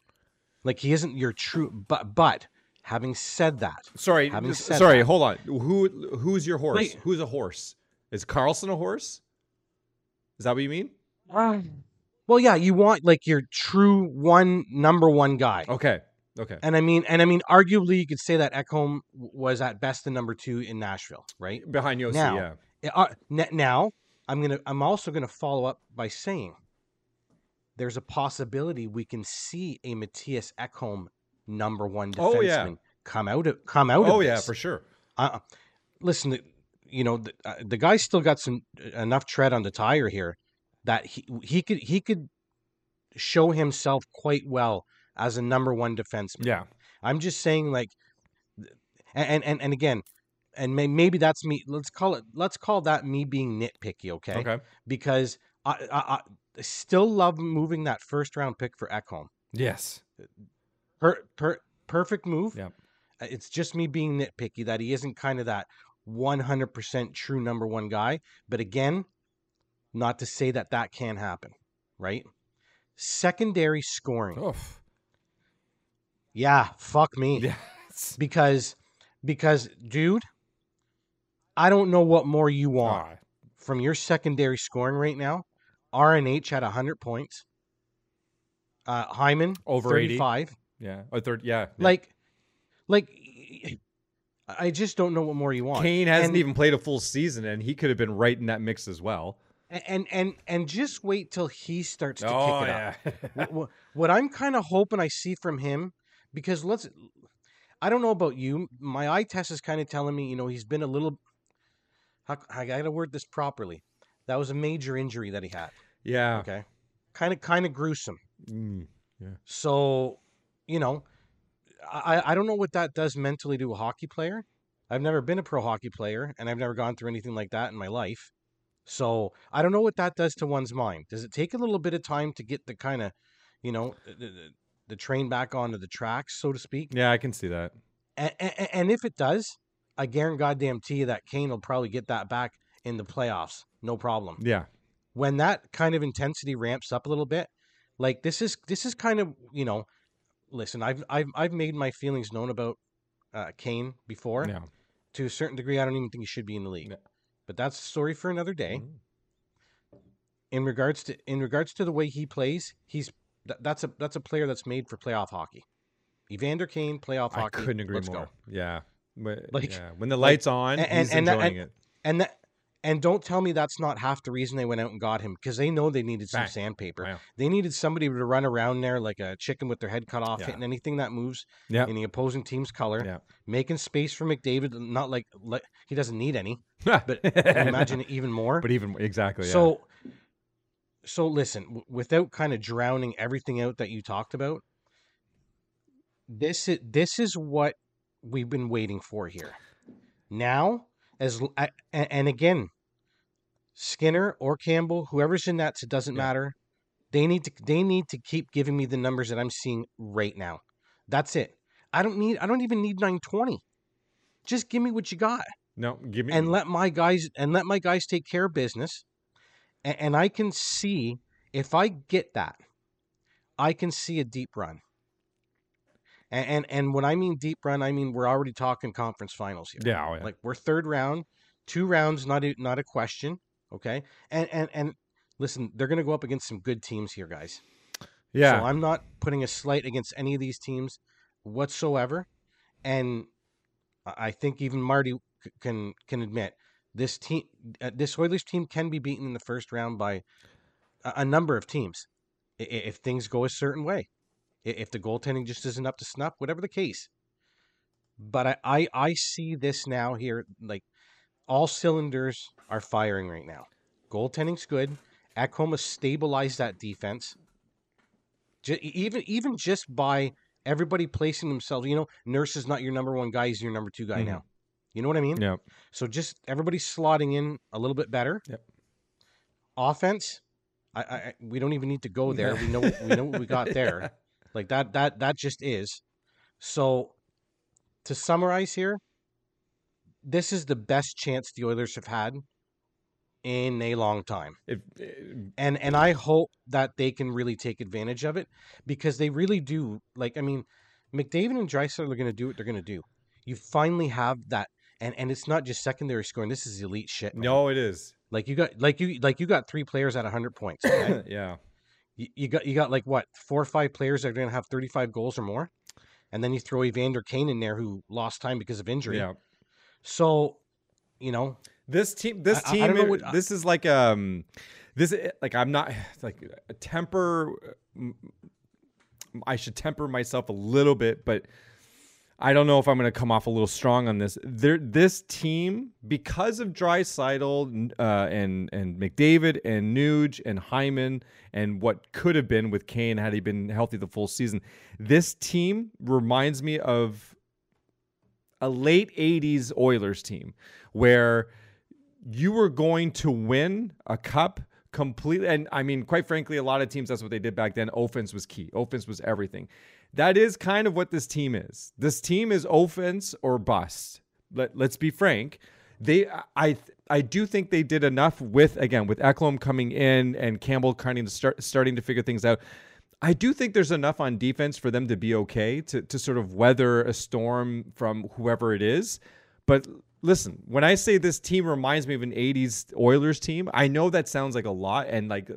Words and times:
Like 0.65 0.79
he 0.81 0.93
isn't 0.93 1.15
your 1.17 1.33
true, 1.33 1.71
but 1.89 2.15
but 2.15 2.47
Having 2.85 3.15
said 3.15 3.61
that, 3.61 3.89
Sorry, 3.97 4.29
Having 4.29 4.53
said 4.53 4.77
sorry. 4.77 4.99
that- 4.99 5.07
Hold 5.07 5.23
on. 5.23 5.37
Who 5.47 5.89
who's 6.19 6.47
your 6.47 6.59
horse? 6.59 6.77
Wait. 6.77 6.99
Who's 7.03 7.19
a 7.19 7.25
horse? 7.25 7.77
Is 8.11 8.27
Carlson 8.27 8.69
a 8.69 8.77
horse? 8.77 9.23
Is 10.39 10.45
that 10.45 10.55
what 10.55 10.63
you 10.63 10.69
mean? 10.69 10.91
well, 11.31 12.39
yeah, 12.39 12.55
you 12.57 12.75
want 12.75 13.03
like 13.03 13.27
your 13.27 13.41
true 13.51 14.05
one 14.05 14.67
number 14.71 15.09
one 15.09 15.39
guy. 15.39 15.65
Okay. 15.67 16.01
Okay. 16.39 16.59
And 16.63 16.77
I 16.77 16.83
mean, 16.83 17.05
and 17.09 17.23
I 17.23 17.25
mean, 17.25 17.41
arguably, 17.49 17.97
you 17.97 18.07
could 18.07 18.19
say 18.21 18.37
that 18.37 18.53
Ekholm 18.53 19.01
was 19.15 19.63
at 19.63 19.81
best 19.81 20.05
the 20.05 20.11
number 20.11 20.35
two 20.35 20.59
in 20.59 20.79
Nashville, 20.79 21.25
right? 21.39 21.63
Behind 21.71 22.01
Josi, 22.03 22.13
Now- 22.15 22.37
yeah. 22.37 22.53
Yeah, 22.83 22.91
uh, 22.95 23.07
now, 23.51 23.93
I'm 24.29 24.43
gonna. 24.43 24.59
I'm 24.67 24.83
also 24.83 25.11
gonna 25.11 25.27
follow 25.27 25.65
up 25.65 25.81
by 25.97 26.09
saying 26.09 26.55
there's 27.77 27.97
a 27.97 28.01
possibility 28.03 28.87
we 28.87 29.05
can 29.05 29.25
see 29.25 29.81
a 29.85 29.95
Mattias 29.95 30.53
Ekholm 30.59 31.07
number 31.47 31.87
one 31.87 32.13
defenseman 32.13 32.37
Oh, 32.37 32.41
yeah. 32.41 32.71
come 33.05 33.29
out 33.29 33.47
of 33.47 33.65
come 33.67 33.91
out. 33.91 34.07
Oh 34.07 34.21
yeah, 34.21 34.37
this. 34.37 34.47
for 34.47 34.55
sure. 34.55 34.83
uh, 35.19 35.39
listen, 36.01 36.39
you 36.87 37.05
know, 37.05 37.19
the, 37.19 37.33
uh, 37.45 37.55
the 37.65 37.77
guy's 37.77 38.03
still 38.03 38.21
got 38.21 38.39
some 38.39 38.63
enough 38.95 39.27
tread 39.27 39.53
on 39.53 39.63
the 39.63 39.71
tire 39.71 40.09
here 40.09 40.37
that 40.85 41.07
he 41.07 41.25
he 41.43 41.63
could 41.63 41.79
he 41.79 42.01
could 42.01 42.29
show 43.17 43.51
himself 43.51 44.05
quite 44.13 44.43
well 44.47 44.85
as 45.17 45.37
a 45.37 45.43
number 45.43 45.73
one 45.73 45.97
defenseman. 45.97 46.47
Yeah. 46.47 46.65
I'm 47.03 47.21
just 47.21 47.41
saying, 47.41 47.71
like, 47.71 47.91
and 49.15 49.45
and 49.45 49.61
and 49.61 49.73
again, 49.73 50.03
and 50.57 50.75
may, 50.75 50.87
maybe 50.87 51.19
that's 51.19 51.45
me. 51.45 51.63
Let's 51.67 51.91
call 51.91 52.15
it. 52.15 52.25
Let's 52.35 52.57
call 52.57 52.81
that 52.83 53.05
me 53.05 53.25
being 53.25 53.61
nitpicky, 53.61 54.11
okay? 54.13 54.37
Okay. 54.37 54.59
Because 54.87 55.39
I, 55.65 55.73
I, 55.93 55.99
I 56.15 56.21
still 56.61 57.11
love 57.11 57.39
moving 57.39 57.85
that 57.85 58.01
first 58.01 58.37
round 58.37 58.59
pick 58.59 58.77
for 58.77 58.89
Ekholm. 58.89 59.27
Yes. 59.53 60.01
Per, 61.01 61.19
per, 61.37 61.59
perfect 61.87 62.27
move. 62.27 62.55
Yep. 62.57 62.73
Uh, 63.21 63.27
It's 63.31 63.49
just 63.49 63.75
me 63.75 63.87
being 63.87 64.19
nitpicky 64.19 64.65
that 64.67 64.81
he 64.81 64.93
isn't 64.93 65.17
kind 65.17 65.41
of 65.41 65.47
that 65.47 65.67
100% 66.09 67.15
true 67.15 67.41
number 67.41 67.67
one 67.67 67.89
guy. 67.89 68.21
But 68.49 68.61
again, 68.61 69.05
not 69.93 70.19
to 70.21 70.27
say 70.27 70.51
that 70.51 70.71
that 70.71 70.93
can 70.93 71.17
happen, 71.17 71.53
right? 71.99 72.25
Secondary 72.97 73.83
scoring. 73.83 74.39
Oof. 74.43 74.81
Yeah, 76.33 76.69
fuck 76.79 77.17
me. 77.17 77.53
Yes. 77.91 78.17
Because, 78.19 78.75
because, 79.25 79.69
dude, 79.89 80.25
I 81.57 81.71
don't 81.71 81.93
know 81.93 82.01
what 82.01 82.27
more 82.27 82.51
you 82.51 82.69
want 82.69 83.07
Ah, 83.07 83.17
from 83.57 83.79
your 83.79 83.95
secondary 83.95 84.59
scoring 84.59 84.97
right 84.97 85.17
now. 85.17 85.45
RNH 85.95 86.49
had 86.49 86.63
100 86.63 87.01
points. 87.01 87.45
Uh, 88.87 89.05
Hyman, 89.05 89.55
Over 89.67 89.97
80. 89.97 90.19
yeah. 90.79 91.03
A 91.11 91.21
third. 91.21 91.43
Yeah. 91.43 91.67
yeah. 91.79 91.85
Like, 91.85 92.11
like, 92.87 93.09
I 94.47 94.71
just 94.71 94.97
don't 94.97 95.15
know 95.15 95.23
what 95.23 95.37
more 95.37 95.53
you 95.53 95.65
want. 95.65 95.83
Kane 95.83 96.07
hasn't 96.07 96.31
and, 96.31 96.37
even 96.37 96.53
played 96.55 96.75
a 96.75 96.79
full 96.79 97.01
season, 97.01 97.45
and 97.45 97.63
he 97.63 97.75
could 97.75 97.89
have 97.89 97.97
been 97.97 98.13
right 98.13 98.39
in 98.39 98.47
that 98.47 98.61
mix 98.61 98.87
as 98.89 99.01
well. 99.01 99.39
and 99.71 100.07
and 100.11 100.35
and 100.47 100.69
just 100.69 101.03
wait 101.03 101.31
till 101.31 101.47
he 101.47 101.83
starts 101.83 102.21
to 102.21 102.29
oh 102.29 102.61
kick 102.61 102.69
it 102.69 102.71
yeah. 102.71 103.43
up. 103.43 103.51
What, 103.53 103.69
what 103.95 104.11
I'm 104.11 104.29
kind 104.29 104.55
of 104.55 104.67
hoping 104.67 105.01
I 105.01 105.09
see 105.09 105.35
from 105.41 105.59
him, 105.59 105.93
because 106.35 106.65
let's, 106.65 106.89
I 107.81 107.89
don't 107.89 108.03
know 108.03 108.11
about 108.11 108.37
you, 108.37 108.69
my 108.79 109.09
eye 109.09 109.23
test 109.23 109.51
is 109.51 109.61
kind 109.61 109.81
of 109.81 109.89
telling 109.89 110.15
me, 110.15 110.29
you 110.29 110.37
know, 110.37 110.47
he's 110.47 110.65
been 110.65 110.83
a 110.83 110.87
little. 110.87 111.19
I 112.29 112.65
got 112.65 112.83
to 112.83 112.91
word 112.91 113.13
this 113.13 113.25
properly. 113.25 113.83
That 114.27 114.39
was 114.39 114.49
a 114.51 114.55
major 114.55 114.97
injury 114.97 115.31
that 115.31 115.43
he 115.43 115.51
had. 115.51 115.71
Yeah. 116.05 116.39
Okay, 116.39 116.65
kind 117.13 117.33
of 117.33 117.41
kind 117.41 117.67
of 117.67 117.73
gruesome. 117.73 118.19
Mm. 118.49 118.87
So, 119.45 120.19
you 120.67 120.79
know, 120.79 121.03
I, 121.91 122.23
I 122.25 122.35
don't 122.35 122.47
know 122.47 122.55
what 122.55 122.73
that 122.73 122.95
does 122.95 123.17
mentally 123.17 123.59
to 123.59 123.73
a 123.73 123.77
hockey 123.77 124.07
player. 124.07 124.45
I've 124.91 125.03
never 125.03 125.21
been 125.21 125.39
a 125.39 125.43
pro 125.43 125.63
hockey 125.63 125.91
player 125.91 126.35
and 126.39 126.49
I've 126.49 126.59
never 126.59 126.75
gone 126.75 126.97
through 126.97 127.11
anything 127.11 127.35
like 127.35 127.51
that 127.51 127.73
in 127.73 127.79
my 127.79 127.87
life. 127.87 128.31
So 128.85 129.33
I 129.53 129.63
don't 129.63 129.73
know 129.73 129.81
what 129.81 129.97
that 129.97 130.15
does 130.15 130.35
to 130.37 130.47
one's 130.47 130.75
mind. 130.75 131.07
Does 131.09 131.25
it 131.25 131.33
take 131.33 131.55
a 131.55 131.57
little 131.57 131.79
bit 131.79 131.95
of 131.95 132.03
time 132.03 132.33
to 132.35 132.43
get 132.43 132.67
the 132.67 132.75
kind 132.75 133.03
of, 133.03 133.13
you 133.63 133.73
know, 133.73 133.95
the, 134.07 134.27
the, 134.27 134.49
the 134.89 134.97
train 134.97 135.31
back 135.31 135.55
onto 135.55 135.79
the 135.79 135.87
tracks, 135.87 136.39
so 136.39 136.53
to 136.53 136.59
speak? 136.59 136.91
Yeah, 136.93 137.11
I 137.11 137.17
can 137.17 137.33
see 137.33 137.49
that. 137.49 137.73
And, 138.17 138.33
and, 138.39 138.69
and 138.73 138.91
if 138.91 139.05
it 139.05 139.17
does, 139.17 139.57
I 139.97 140.07
guarantee 140.07 140.39
goddamn 140.39 140.81
to 140.87 140.95
you 140.95 141.07
that 141.07 141.25
Kane 141.25 141.49
will 141.49 141.61
probably 141.61 141.89
get 141.89 142.09
that 142.09 142.29
back 142.29 142.53
in 142.85 142.99
the 142.99 143.05
playoffs. 143.05 143.63
No 143.81 143.97
problem 143.97 144.37
Yeah. 144.41 144.65
When 145.15 145.39
that 145.39 145.63
kind 145.73 145.95
of 145.95 146.03
intensity 146.03 146.55
ramps 146.55 146.93
up 146.93 147.07
a 147.07 147.09
little 147.09 147.27
bit, 147.27 147.49
like 147.99 148.23
this 148.23 148.43
is 148.43 148.57
this 148.69 148.85
is 148.87 148.95
kind 148.95 149.19
of 149.21 149.33
you 149.53 149.65
know, 149.65 149.85
listen, 150.53 150.83
I've 150.83 151.03
I've 151.09 151.29
I've 151.35 151.53
made 151.53 151.75
my 151.75 151.91
feelings 151.91 152.33
known 152.33 152.51
about 152.51 152.77
uh, 153.33 153.51
Kane 153.57 153.95
before. 154.07 154.45
Yeah. 154.49 154.61
To 155.15 155.25
a 155.27 155.31
certain 155.31 155.57
degree, 155.57 155.79
I 155.79 155.85
don't 155.85 155.97
even 155.97 156.09
think 156.11 156.23
he 156.23 156.27
should 156.27 156.45
be 156.47 156.57
in 156.57 156.65
the 156.65 156.71
league. 156.71 156.91
No. 156.91 156.97
But 157.47 157.57
that's 157.57 157.79
a 157.79 157.83
story 157.83 158.15
for 158.15 158.31
another 158.31 158.53
day. 158.55 158.81
Mhm. 158.83 158.95
In 160.51 160.65
regards 160.65 161.03
to 161.05 161.17
in 161.27 161.41
regards 161.41 161.73
to 161.75 161.85
the 161.85 161.93
way 161.93 162.07
he 162.09 162.27
plays, 162.27 162.75
he's 162.87 163.11
th- 163.49 163.59
that's 163.61 163.83
a 163.85 163.91
that's 163.99 164.15
a 164.17 164.21
player 164.21 164.47
that's 164.47 164.67
made 164.67 164.89
for 164.89 164.97
playoff 164.97 165.31
hockey. 165.31 165.65
Evander 166.31 166.67
Kane, 166.67 166.99
playoff 167.01 167.37
I 167.37 167.41
hockey. 167.43 167.59
couldn't 167.65 167.81
agree 167.81 167.97
let's 167.97 168.09
more. 168.09 168.25
Go. 168.27 168.29
Yeah. 168.49 168.81
But, 169.17 169.53
Like- 169.53 169.71
yeah. 169.73 169.91
When 169.97 170.09
the 170.09 170.17
lights 170.17 170.47
on, 170.47 170.79
and- 170.81 170.99
he's 170.99 171.13
and 171.13 171.27
that- 171.29 171.35
enjoying 171.37 171.57
it. 171.57 171.73
And 172.05 172.21
that 172.21 172.39
and 172.85 173.03
don't 173.03 173.25
tell 173.25 173.41
me 173.41 173.51
that's 173.53 173.81
not 173.81 173.99
half 173.99 174.23
the 174.23 174.31
reason 174.31 174.57
they 174.57 174.65
went 174.65 174.81
out 174.81 174.93
and 174.93 175.01
got 175.01 175.21
him 175.23 175.35
because 175.35 175.57
they 175.57 175.71
know 175.71 175.91
they 175.91 176.03
needed 176.05 176.29
some 176.29 176.43
Bang. 176.43 176.51
sandpaper. 176.51 177.03
Wow. 177.05 177.19
They 177.37 177.49
needed 177.49 177.75
somebody 177.75 178.07
to 178.09 178.13
run 178.25 178.45
around 178.45 178.83
there 178.83 179.01
like 179.01 179.19
a 179.19 179.35
chicken 179.37 179.67
with 179.69 179.81
their 179.81 179.89
head 179.89 180.07
cut 180.07 180.23
off, 180.23 180.39
Yeah. 180.41 180.47
hitting 180.47 180.63
anything 180.63 180.99
that 180.99 181.11
moves 181.11 181.45
Yeah. 181.69 181.87
in 181.87 181.97
the 181.97 182.05
opposing 182.05 182.45
team's 182.45 182.71
color, 182.71 183.03
Yeah. 183.05 183.19
making 183.47 183.79
space 183.79 184.13
for 184.13 184.25
McDavid. 184.25 184.73
Not 184.79 185.11
like, 185.11 185.27
like 185.43 185.63
he 185.89 185.95
doesn't 185.97 186.17
need 186.17 186.37
any, 186.37 186.59
but 186.85 187.07
but 187.07 187.23
can 187.23 187.57
you 187.65 187.69
imagine 187.71 188.05
even 188.09 188.31
more. 188.31 188.61
But 188.61 188.71
even 188.71 188.95
exactly. 189.01 189.47
Yeah. 189.47 189.53
So, 189.53 189.81
so 191.07 191.27
listen, 191.27 191.65
w- 191.65 191.85
without 191.89 192.31
kind 192.31 192.53
of 192.53 192.61
drowning 192.61 193.15
everything 193.19 193.61
out 193.61 193.79
that 193.79 193.91
you 193.91 194.03
talked 194.03 194.35
about, 194.35 194.61
this 196.29 196.69
is 196.69 196.79
this 196.83 197.19
is 197.19 197.37
what 197.37 197.75
we've 198.23 198.49
been 198.49 198.69
waiting 198.69 199.01
for 199.01 199.29
here. 199.29 199.53
Now, 200.31 200.87
as 201.21 201.41
l- 201.41 201.53
a- 201.57 201.69
a- 201.93 202.13
and 202.13 202.27
again, 202.29 202.69
Skinner 203.75 204.37
or 204.41 204.57
Campbell, 204.57 205.09
whoever's 205.11 205.47
in 205.47 205.57
that, 205.59 205.75
it 205.83 205.89
doesn't 205.89 206.15
Yeah. 206.15 206.23
matter. 206.23 206.55
They 207.11 207.27
need 207.27 207.45
to 207.45 207.53
they 207.65 207.83
need 207.83 208.09
to 208.09 208.19
keep 208.19 208.51
giving 208.53 208.77
me 208.77 208.87
the 208.87 208.97
numbers 208.97 209.29
that 209.29 209.39
I'm 209.39 209.51
seeing 209.51 209.85
right 209.99 210.37
now. 210.37 210.59
That's 211.07 211.37
it. 211.37 211.53
I 211.93 212.03
don't 212.03 212.19
need 212.19 212.39
I 212.39 212.47
don't 212.47 212.61
even 212.63 212.83
need 212.83 212.99
920. 213.01 213.59
Just 214.45 214.69
give 214.69 214.83
me 214.83 214.91
what 214.91 215.13
you 215.13 215.19
got 215.19 215.45
no, 215.77 215.99
give 216.11 216.27
me 216.27 216.33
and 216.33 216.49
let 216.49 216.67
my 216.67 216.89
guys 216.89 217.29
and 217.37 217.53
let 217.53 217.67
my 217.67 217.79
guys 217.79 218.07
take 218.07 218.25
care 218.27 218.45
of 218.45 218.55
business 218.55 219.05
and, 219.83 219.97
and 219.99 220.17
i 220.17 220.29
can 220.29 220.53
see 220.53 221.17
if 221.53 221.75
i 221.75 221.89
get 221.89 222.33
that 222.35 222.55
i 223.59 223.73
can 223.73 223.91
see 223.91 224.21
a 224.21 224.25
deep 224.25 224.51
run 224.55 224.79
and, 226.31 226.47
and 226.47 226.67
and 226.71 226.95
when 226.95 227.05
i 227.05 227.15
mean 227.15 227.37
deep 227.41 227.59
run 227.65 227.83
i 227.83 227.91
mean 227.91 228.13
we're 228.13 228.29
already 228.29 228.53
talking 228.53 228.93
conference 228.93 229.33
finals 229.33 229.71
here 229.71 229.81
Yeah. 229.85 230.07
oh, 230.09 230.15
yeah. 230.15 230.25
like 230.25 230.37
we're 230.43 230.55
third 230.55 230.87
round 230.87 231.25
two 231.67 231.87
rounds 231.87 232.27
not 232.27 232.45
a, 232.45 232.55
not 232.59 232.79
a 232.79 232.85
question 232.85 233.39
okay 233.75 234.03
and 234.31 234.49
and 234.53 234.69
and 234.73 234.95
listen 235.39 235.71
they're 235.75 235.89
going 235.89 235.99
to 235.99 236.05
go 236.05 236.13
up 236.13 236.25
against 236.25 236.47
some 236.49 236.61
good 236.61 236.83
teams 236.83 237.13
here 237.13 237.27
guys 237.27 237.61
yeah. 238.35 238.59
so 238.59 238.67
I'm 238.67 238.81
not 238.81 239.05
putting 239.21 239.45
a 239.45 239.47
slight 239.47 239.87
against 239.87 240.13
any 240.17 240.35
of 240.35 240.41
these 240.41 240.59
teams 240.59 240.99
whatsoever. 241.45 242.27
And 242.85 243.25
I 244.05 244.33
think 244.33 244.61
even 244.61 244.83
Marty 244.83 245.15
c- 245.43 245.51
can 245.61 245.95
can 246.09 246.21
admit 246.21 246.55
this 246.95 247.17
team, 247.17 247.43
uh, 247.81 247.93
this 247.95 248.19
Oilers 248.19 248.45
team 248.45 248.67
can 248.67 248.91
be 248.91 248.99
beaten 248.99 249.27
in 249.27 249.33
the 249.33 249.39
first 249.39 249.73
round 249.73 249.99
by 249.99 250.23
a, 251.05 251.13
a 251.19 251.25
number 251.25 251.57
of 251.57 251.67
teams 251.67 252.07
if 252.59 252.97
things 252.97 253.29
go 253.29 253.45
a 253.45 253.49
certain 253.49 253.85
way. 253.85 254.09
If 254.65 254.91
the 254.91 254.99
goaltending 254.99 255.47
just 255.47 255.65
isn't 255.67 255.87
up 255.87 255.99
to 255.99 256.05
snuff, 256.05 256.35
whatever 256.39 256.61
the 256.61 256.69
case. 256.69 257.09
But 258.19 258.47
I, 258.47 258.57
I, 258.65 258.89
I 258.95 259.15
see 259.15 259.55
this 259.55 259.87
now 259.87 260.15
here, 260.15 260.47
like 260.61 260.83
all 261.47 261.67
cylinders 261.67 262.51
are 262.69 262.81
firing 262.81 263.29
right 263.29 263.47
now. 263.47 263.67
Goaltending's 264.11 264.67
good. 264.67 264.97
Has 265.37 265.81
stabilized 265.81 266.59
that 266.59 266.79
defense. 266.79 267.37
Ju- 268.63 268.79
e, 268.81 268.93
even 268.95 269.23
even 269.27 269.57
just 269.57 269.95
by 269.95 270.33
everybody 270.65 271.07
placing 271.07 271.49
themselves, 271.49 271.87
you 271.87 271.97
know, 271.97 272.07
Nurse 272.25 272.57
is 272.57 272.67
not 272.67 272.83
your 272.83 272.93
number 272.93 273.13
one 273.13 273.31
guy; 273.31 273.49
he's 273.49 273.61
your 273.61 273.73
number 273.73 273.91
two 273.91 274.07
guy 274.07 274.23
Mhm. 274.23 274.27
now. 274.27 274.45
You 274.95 275.03
know 275.03 275.09
what 275.09 275.17
I 275.17 275.21
mean? 275.23 275.41
yeah. 275.41 275.57
So 275.91 276.07
just 276.07 276.39
everybody 276.47 276.79
slotting 276.79 277.35
in 277.35 277.59
a 277.73 277.79
little 277.79 277.97
bit 277.97 278.11
better. 278.11 278.41
Yep. 278.49 278.65
Offense, 279.77 280.41
I, 280.95 281.01
I 281.03 281.35
we 281.43 281.59
don't 281.59 281.73
even 281.73 281.89
need 281.89 282.03
to 282.03 282.09
go 282.09 282.33
there. 282.33 282.55
we 282.55 282.69
know 282.69 282.81
we 282.81 283.17
know 283.17 283.25
what 283.25 283.41
we 283.41 283.47
got 283.47 283.69
there. 283.75 284.13
Like 284.55 284.69
that 284.69 284.93
that 284.93 285.19
that 285.19 285.37
just 285.37 285.63
is. 285.63 286.01
So 286.61 287.15
to 288.05 288.15
summarize 288.15 288.73
here, 288.75 288.99
this 290.25 290.53
is 290.53 290.67
the 290.67 290.77
best 290.77 291.17
chance 291.17 291.53
the 291.53 291.65
Oilers 291.65 291.95
have 291.97 292.07
had 292.07 292.35
in 293.43 293.81
a 293.83 293.95
long 293.95 294.25
time. 294.25 294.57
If, 294.67 294.81
eh, 295.01 295.05
And 295.59 295.79
and 295.79 295.97
I 295.97 296.13
hope 296.13 296.51
that 296.69 296.93
they 296.97 297.13
can 297.13 297.31
really 297.31 297.57
take 297.57 297.81
advantage 297.81 298.25
of 298.25 298.37
it 298.37 298.49
because 298.87 299.19
they 299.19 299.31
really 299.31 299.61
do 299.61 300.01
like 300.17 300.37
I 300.37 300.41
mean 300.41 300.65
McDavid 301.15 301.59
and 301.59 301.69
Draisaitl 301.69 302.11
are 302.11 302.17
going 302.17 302.27
to 302.27 302.33
do 302.33 302.47
what 302.49 302.57
they're 302.57 302.65
going 302.65 302.77
to 302.77 302.83
do. 302.83 303.03
You 303.45 303.57
finally 303.57 304.09
have 304.09 304.39
that, 304.49 304.69
and 305.01 305.15
and 305.19 305.31
it's 305.31 305.47
not 305.47 305.65
just 305.65 305.83
secondary 305.83 306.25
scoring. 306.25 306.49
This 306.51 306.67
is 306.67 306.81
elite 306.81 307.11
shit. 307.11 307.35
man. 307.35 307.45
No, 307.45 307.69
it 307.69 307.77
is. 307.77 308.15
like 308.31 308.49
you 308.49 308.55
got 308.57 308.71
like 308.81 308.99
you 309.01 309.19
like 309.21 309.39
you 309.39 309.47
got 309.47 309.69
three 309.69 309.85
players 309.85 310.17
at 310.17 310.25
hundred 310.25 310.55
points. 310.57 310.85
okay? 310.87 311.23
yeah. 311.27 311.57
you, 312.17 312.29
you 312.35 312.49
got 312.49 312.67
you 312.67 312.75
got 312.75 312.91
like 312.91 313.05
what 313.07 313.27
four 313.47 313.61
or 313.61 313.67
five 313.67 313.93
players 313.93 314.23
that 314.23 314.29
are 314.29 314.33
going 314.33 314.49
to 314.49 314.55
have 314.55 314.67
thirty 314.67 314.89
five 314.89 315.13
goals 315.13 315.39
or 315.39 315.43
more, 315.43 315.71
and 316.33 316.43
then 316.43 316.55
you 316.55 316.61
throw 316.61 316.83
Evander 316.83 317.21
Kane 317.23 317.51
in 317.51 317.61
there 317.61 317.77
who 317.77 318.03
lost 318.09 318.41
time 318.41 318.59
because 318.59 318.81
of 318.81 318.89
injury. 318.89 319.19
Yeah. 319.19 319.35
So, 320.05 320.59
you 321.19 321.33
know, 321.33 321.57
This 321.89 322.15
team, 322.15 322.43
this 322.43 322.63
I- 322.65 322.69
I- 322.69 322.85
I 322.85 322.93
team, 322.93 323.09
what- 323.09 323.33
this 323.33 323.51
is 323.51 323.65
like 323.65 323.85
um, 323.85 324.45
this 324.95 325.13
like 325.43 325.55
I'm 325.55 325.71
not 325.73 325.93
like 326.23 326.39
a 326.69 326.75
temper. 326.75 327.53
I 329.47 329.57
should 329.57 329.75
temper 329.75 330.07
myself 330.07 330.49
a 330.49 330.53
little 330.53 330.95
bit, 330.95 331.25
but 331.25 331.47
I 332.39 332.53
don't 332.53 332.67
know 332.67 332.79
if 332.79 332.87
I'm 332.89 332.97
going 332.99 333.11
to 333.11 333.19
come 333.19 333.31
off 333.33 333.47
a 333.47 333.51
little 333.51 333.67
strong 333.67 334.07
on 334.09 334.19
this. 334.19 334.37
There, 334.43 334.79
this 334.79 335.23
team, 335.23 335.91
because 336.07 336.59
of 336.61 336.69
Draisaitl 336.69 337.93
uh, 337.99 338.03
and 338.31 338.69
and 338.73 339.01
McDavid 339.01 339.59
and 339.65 339.97
Nuge 339.97 340.41
and 340.47 340.59
Hyman 340.59 341.23
and 341.53 341.81
what 341.83 342.13
could 342.13 342.35
have 342.37 342.49
been 342.49 342.71
with 342.71 342.87
Kane 342.87 343.17
had 343.19 343.33
he 343.33 343.41
been 343.41 343.69
healthy 343.69 343.97
the 343.97 344.07
full 344.09 344.27
season, 344.29 344.61
this 344.99 345.35
team 345.35 345.91
reminds 346.01 346.63
me 346.63 346.79
of 346.79 347.35
a 348.61 348.69
late 348.69 349.15
80s 349.17 349.73
Oilers 349.77 350.23
team 350.23 350.55
where 350.93 351.49
you 352.31 352.53
were 352.53 352.69
going 352.69 353.11
to 353.13 353.31
win 353.31 353.93
a 354.07 354.17
cup 354.17 354.61
completely. 354.93 355.49
And 355.49 355.69
I 355.73 355.83
mean, 355.83 356.05
quite 356.05 356.27
frankly, 356.27 356.57
a 356.57 356.63
lot 356.63 356.81
of 356.81 356.89
teams, 356.89 357.09
that's 357.09 357.23
what 357.23 357.31
they 357.31 357.39
did 357.39 357.55
back 357.55 357.75
then. 357.75 357.91
Offense 357.95 358.33
was 358.33 358.47
key, 358.47 358.71
offense 358.73 359.07
was 359.07 359.21
everything. 359.21 359.69
That 360.15 360.37
is 360.37 360.57
kind 360.57 360.87
of 360.87 360.95
what 360.95 361.11
this 361.11 361.27
team 361.27 361.55
is. 361.55 361.93
This 361.99 362.21
team 362.21 362.53
is 362.53 362.67
offense 362.71 363.35
or 363.43 363.59
bust. 363.59 364.21
Let, 364.55 364.77
let's 364.77 364.97
be 364.97 365.11
frank. 365.11 365.59
They, 366.01 366.27
I, 366.57 366.77
I 367.11 367.21
do 367.21 367.47
think 367.47 367.71
they 367.71 367.83
did 367.83 368.05
enough 368.05 368.41
with 368.41 368.77
again 368.77 369.07
with 369.07 369.19
Ekholm 369.19 369.61
coming 369.61 369.93
in 369.93 370.37
and 370.37 370.61
Campbell 370.61 370.95
kind 370.95 371.19
of 371.19 371.31
start 371.31 371.63
starting 371.63 371.97
to 371.97 372.03
figure 372.03 372.23
things 372.23 372.45
out. 372.45 372.61
I 373.25 373.33
do 373.33 373.55
think 373.55 373.73
there's 373.73 373.91
enough 373.91 374.21
on 374.21 374.37
defense 374.37 374.77
for 374.77 374.91
them 374.91 375.09
to 375.09 375.17
be 375.17 375.35
okay 375.35 375.81
to 375.81 376.03
to 376.03 376.19
sort 376.19 376.37
of 376.37 376.53
weather 376.53 377.03
a 377.05 377.15
storm 377.15 377.91
from 377.95 378.29
whoever 378.35 378.75
it 378.75 378.83
is. 378.83 379.19
But 379.65 379.87
listen, 380.21 380.63
when 380.67 380.85
I 380.85 380.95
say 380.95 381.17
this 381.17 381.41
team 381.41 381.67
reminds 381.67 382.07
me 382.07 382.15
of 382.15 382.23
an 382.23 382.33
80s 382.33 382.93
Oilers 382.95 383.41
team, 383.41 383.71
I 383.73 383.89
know 383.89 384.11
that 384.11 384.29
sounds 384.29 384.55
like 384.55 384.67
a 384.67 384.71
lot 384.71 385.07
and 385.09 385.31
like 385.31 385.49
uh, 385.49 385.55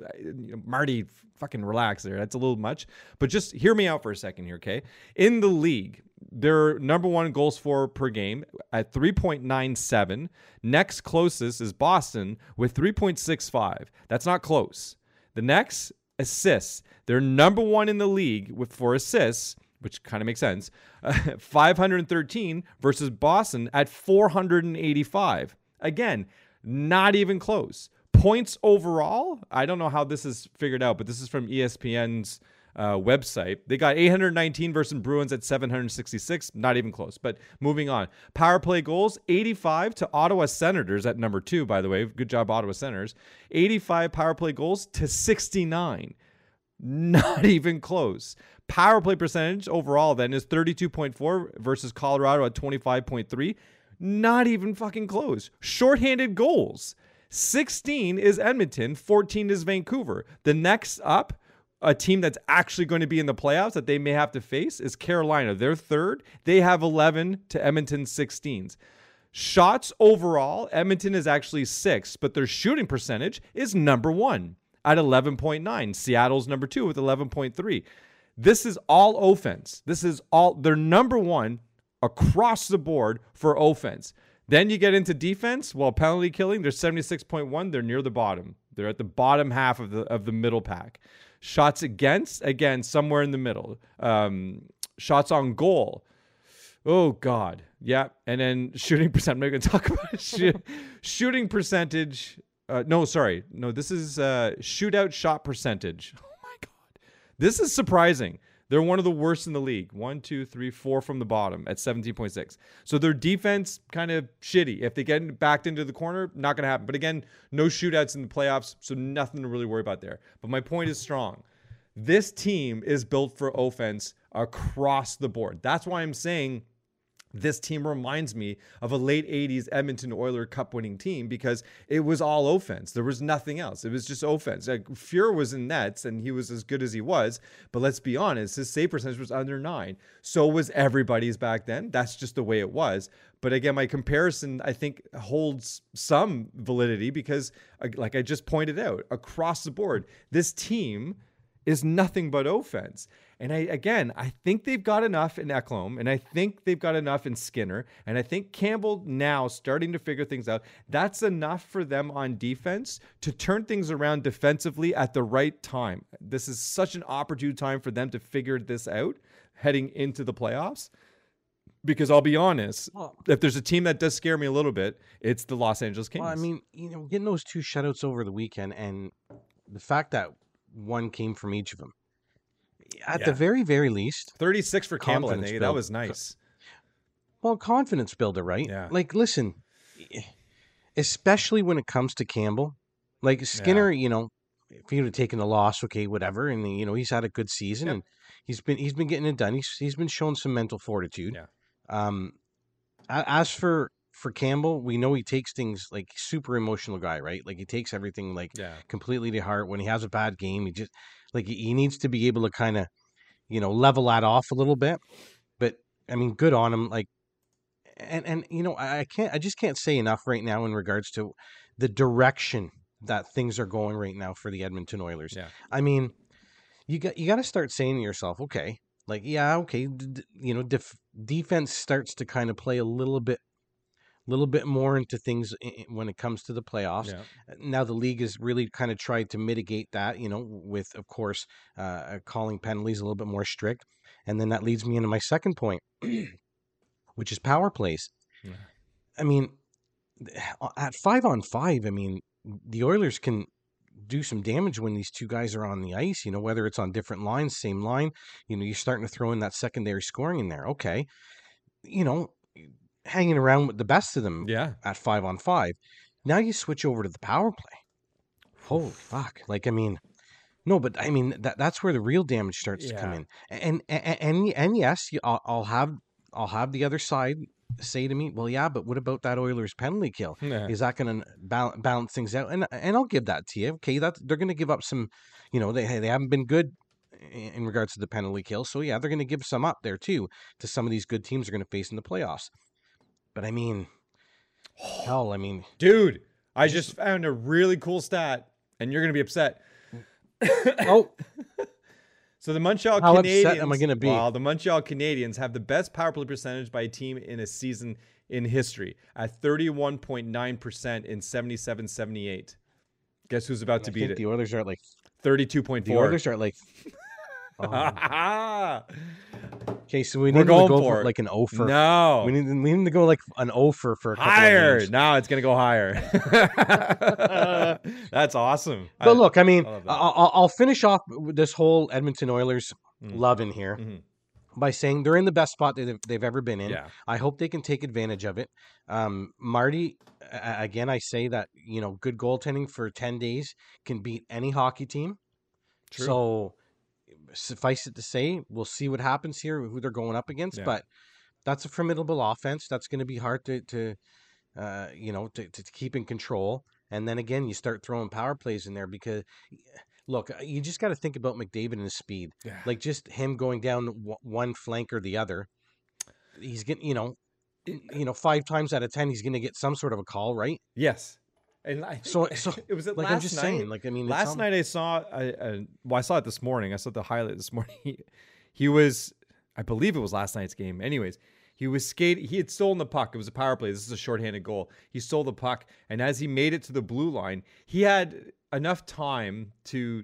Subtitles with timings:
[0.66, 2.18] Marty fucking relax there.
[2.18, 2.88] That's a little much.
[3.20, 4.82] But just hear me out for a second here, okay?
[5.18, 10.30] In the league, they're number 1 goals for per game at 3.97.
[10.64, 13.88] Next closest is Boston with 3.65.
[14.08, 14.96] That's not close.
[15.36, 16.84] The next assists.
[17.06, 20.72] They're number one in the league with four assists, which kind of makes sense.
[21.04, 25.56] Uh, 513 versus Boston at 485.
[25.80, 26.26] Again,
[26.64, 27.90] not even close.
[28.12, 29.40] Points overall.
[29.52, 32.40] I don't know how this is figured out, but this is from ESPN's
[32.78, 33.60] uh, website.
[33.68, 36.52] They got 819 versus Bruins at 766.
[36.54, 37.18] Not even close.
[37.18, 38.08] But moving on.
[38.34, 42.06] Power play goals 85 to Ottawa Senators at number two, by the way.
[42.06, 43.16] Good job, Ottawa Senators.
[43.52, 46.14] 85 power play goals to 69.
[46.80, 48.36] Not even close.
[48.68, 53.56] Power play percentage overall then is 32.4 versus Colorado at 25.3.
[54.00, 55.50] Not even fucking close.
[55.60, 56.96] Shorthanded goals.
[57.30, 60.26] 16 is Edmonton, 14 is Vancouver.
[60.44, 61.34] The next up,
[61.82, 64.42] a team that's actually going to be in the playoffs that they may have to
[64.42, 65.54] face is Carolina.
[65.54, 66.24] They're third.
[66.44, 68.78] They have 11 to Edmonton's 16s.
[69.32, 75.96] Shots overall, Edmonton is actually sixth, but their shooting percentage is number one at 11.9.
[75.96, 77.84] Seattle's number two with 11.3.
[78.36, 79.84] This is all offense.
[79.86, 81.60] This is all, they're number one
[82.02, 84.14] across the board for offense.
[84.48, 85.76] Then you get into defense.
[85.76, 87.72] Well, penalty killing, they're 76.1.
[87.72, 88.56] They're near the bottom.
[88.76, 91.00] They're at the bottom half of the of the middle pack.
[91.40, 93.78] Shots against, again, somewhere in the middle.
[94.00, 94.64] Um,
[94.98, 96.04] shots on goal.
[96.86, 98.08] Oh God, yeah.
[98.26, 99.36] And then shooting percent.
[99.36, 100.20] I'm not going to talk about.
[100.20, 100.66] Shoot-
[101.02, 102.40] shooting percentage.
[102.70, 103.72] Uh, no, sorry, no.
[103.72, 106.14] This is uh, shootout shot percentage.
[106.24, 107.02] Oh my God,
[107.38, 108.40] this is surprising.
[108.70, 109.94] They're one of the worst in the league.
[109.94, 112.58] One, two, three, four from the bottom at 17.6.
[112.84, 114.82] So their defense kind of shitty.
[114.82, 116.86] If they get backed into the corner, not going to happen.
[116.86, 120.20] But again, no shootouts in the playoffs, so nothing to really worry about there.
[120.42, 121.44] But my point is strong.
[121.96, 125.60] This team is built for offense across the board.
[125.62, 126.64] That's why I'm saying
[127.34, 132.00] this team reminds me of a late 80s Edmonton Oiler Cup winning team because it
[132.02, 132.92] was all offense.
[132.92, 133.86] There was nothing else.
[133.86, 134.68] It was just offense.
[134.68, 137.40] Like Fuhr was in nets and he was as good as he was,
[137.72, 139.98] but let's be honest, his save percentage was under nine.
[140.22, 141.92] So was everybody's back then.
[141.92, 143.10] That's just the way it was.
[143.42, 148.80] But again, my comparison I think holds some validity because, uh, like I just pointed
[148.80, 151.16] out, across the board, this team
[151.66, 153.08] is nothing but offense.
[153.40, 156.96] And I again, I think they've got enough in Ekholm, and I think they've got
[156.96, 160.64] enough in Skinner, and I think Campbell now starting to figure things out.
[160.90, 166.04] That's enough for them on defense to turn things around defensively at the right time.
[166.20, 169.18] This is such an opportune time for them to figure this out
[169.54, 170.90] heading into the playoffs.
[171.86, 174.72] Because I'll be honest, Well- if there's a team that does scare me a little
[174.72, 176.22] bit, it's the Los Angeles Kings.
[176.24, 179.12] Well, I mean, you know, getting those two shutouts over the weekend, and
[179.68, 180.32] the fact that
[180.74, 181.94] one came from each of them,
[183.06, 185.30] at the very, very least, 36 for Campbell.
[185.30, 186.36] That was nice.
[187.42, 188.68] well, confidence builder, right?
[188.68, 188.88] Yeah.
[188.92, 189.56] Like, listen,
[190.96, 192.76] especially when it comes to Campbell,
[193.22, 194.30] like Skinner, you know,
[194.70, 197.30] if he would have taken the loss, okay, whatever, and you know he's had a
[197.30, 197.94] good season Yeah.
[197.96, 198.04] and
[198.46, 199.54] he's been he's been getting it done.
[199.54, 201.36] He's he's been showing some mental fortitude.
[201.36, 201.46] Yeah.
[201.90, 202.34] Um,
[203.10, 207.46] as for for Campbell, we know he takes things like super emotional guy, right?
[207.46, 208.76] Like he takes everything like Yeah.
[208.88, 209.68] completely to heart.
[209.68, 210.92] When he has a bad game, he just
[211.34, 212.88] like he- needs to be able to kind of,
[213.50, 215.00] you know, level that off a little bit.
[215.60, 215.76] But
[216.10, 216.90] I mean, good on him.
[216.90, 217.08] Like,
[217.98, 220.74] and and you know, I, I can't, I just can't say enough right now in
[220.74, 221.34] regards to
[221.78, 225.34] the direction that things are going right now for the Edmonton Oilers.
[225.36, 225.50] Yeah.
[225.72, 226.12] I mean,
[226.88, 228.78] you got you got to start saying to yourself, okay,
[229.08, 233.20] like yeah, okay, d- you know, def- defense starts to kind of play a little
[233.20, 233.40] bit,
[234.30, 235.54] little bit more into things
[235.90, 237.08] when it comes to the playoffs.
[237.08, 237.56] Yeah.
[237.60, 241.08] Now the league has really kind of tried to mitigate that, you know, with of
[241.08, 241.46] course
[241.78, 243.86] uh, calling penalties a little bit more strict,
[244.26, 245.82] and then that leads me into my second point,
[247.16, 248.10] which is power plays.
[248.44, 248.52] Yeah.
[249.18, 249.50] I mean,
[250.78, 253.46] at five on five, I mean, the Oilers can
[254.06, 256.80] do some damage when these two guys are on the ice, you know, whether it's
[256.80, 258.12] on different lines, same line,
[258.48, 260.68] you know, you're starting to throw in that secondary scoring in there.
[260.68, 261.08] Okay.
[261.84, 262.30] You know,
[263.08, 264.74] hanging around with the best of them Yeah.
[264.84, 265.74] at five on five.
[266.26, 267.80] Now you switch over to the power play.
[268.66, 269.42] Holy fuck.
[269.48, 270.00] Like, I mean,
[270.66, 273.26] no, but I mean, that, that's where the real damage starts to come in.
[273.50, 275.94] And, and, and, and yes, you- I'll, I'll have,
[276.34, 277.38] I'll have the other side
[277.80, 280.38] say to me, well, yeah, but what about that Oilers penalty kill?
[280.42, 280.68] Yeah.
[280.68, 282.52] Is that going to bal- balance things out?
[282.52, 283.70] And and I'll give that to you.
[283.76, 285.10] Okay, that they're going to give up some.
[285.52, 286.72] You know, they they haven't been good
[287.32, 288.66] in, in regards to the penalty kill.
[288.66, 290.28] So yeah, they're going to give some up there too
[290.60, 292.50] to some of these good teams are going to face in the playoffs.
[293.38, 293.86] But I mean,
[295.06, 296.22] hell, I mean, Dude,
[296.56, 298.48] I just found a really cool stat,
[298.80, 299.62] and you're gonna be upset.
[300.88, 301.12] oh,
[302.40, 303.46] So the Montreal How Canadiens.
[303.46, 304.08] upset am I gonna be?
[304.08, 307.46] Well, the Montreal Canadiens have the best power play percentage by a team in a
[307.46, 307.98] season
[308.28, 312.56] in history at 31.9% in 77-78.
[313.30, 314.18] Guess who's about to I beat think it?
[314.18, 314.82] the Oilers are at like
[315.24, 315.86] 32.4.
[315.86, 316.56] the Oilers are at like.
[317.60, 318.82] Oh.
[319.88, 321.06] Okay, so we We're need to going go for it.
[321.06, 321.66] like an offer.
[321.66, 322.24] no.
[322.26, 324.78] We need we need to go like an offer for a couple higher.
[324.78, 324.84] Of
[325.18, 325.94] it's gonna go higher.
[328.12, 328.90] That's awesome.
[329.00, 331.02] But I- look, I mean, I I'll, I'll- finish off
[331.34, 333.16] this whole Edmonton Oilers Mm.
[333.16, 334.02] love in here Mhm.
[334.58, 336.72] by saying they're in the best spot they've, they've ever been in.
[336.72, 338.50] yeah, I hope they can take advantage of it.
[338.90, 339.98] Um, Marty,
[340.32, 343.54] again, I say that you know, good goaltending for ten days
[343.86, 345.16] can beat any hockey team.
[345.92, 346.06] true.
[346.08, 346.54] So
[347.34, 350.58] suffice it to say, we'll see what happens here, who they're going up against.
[350.60, 350.66] Yeah.
[350.66, 350.84] But
[351.46, 352.68] that's a formidable offense.
[352.68, 353.96] That's going to be hard to, to
[354.58, 356.64] uh, you know, to, to keep in control.
[356.90, 359.24] And then again, you start throwing power plays in there because,
[360.08, 362.32] look, uh, you just got to think about McDavid and his speed.
[362.46, 362.60] Yeah.
[362.66, 365.48] Like just him going down w- one flank or the other.
[366.40, 367.16] He's getting, you know,
[367.66, 370.04] you know, five times out of ten, he's going to get some sort of a
[370.04, 370.62] call, right?
[370.76, 371.18] yes.
[371.68, 373.42] And I So- so, it was Like last I'm just night.
[373.42, 376.74] saying, like I mean, last night I saw a well I saw it this morning.
[376.74, 377.76] I saw the highlight this morning.
[377.84, 378.00] He,
[378.54, 379.14] he was
[379.56, 380.82] I believe it was last night's game.
[380.82, 381.18] Anyways,
[381.56, 383.14] he was skating he had stolen the puck.
[383.14, 383.72] It was a power play.
[383.72, 384.72] This is a shorthanded goal.
[384.90, 388.32] He stole the puck and as he made it to the blue line, he had
[388.54, 390.04] enough time to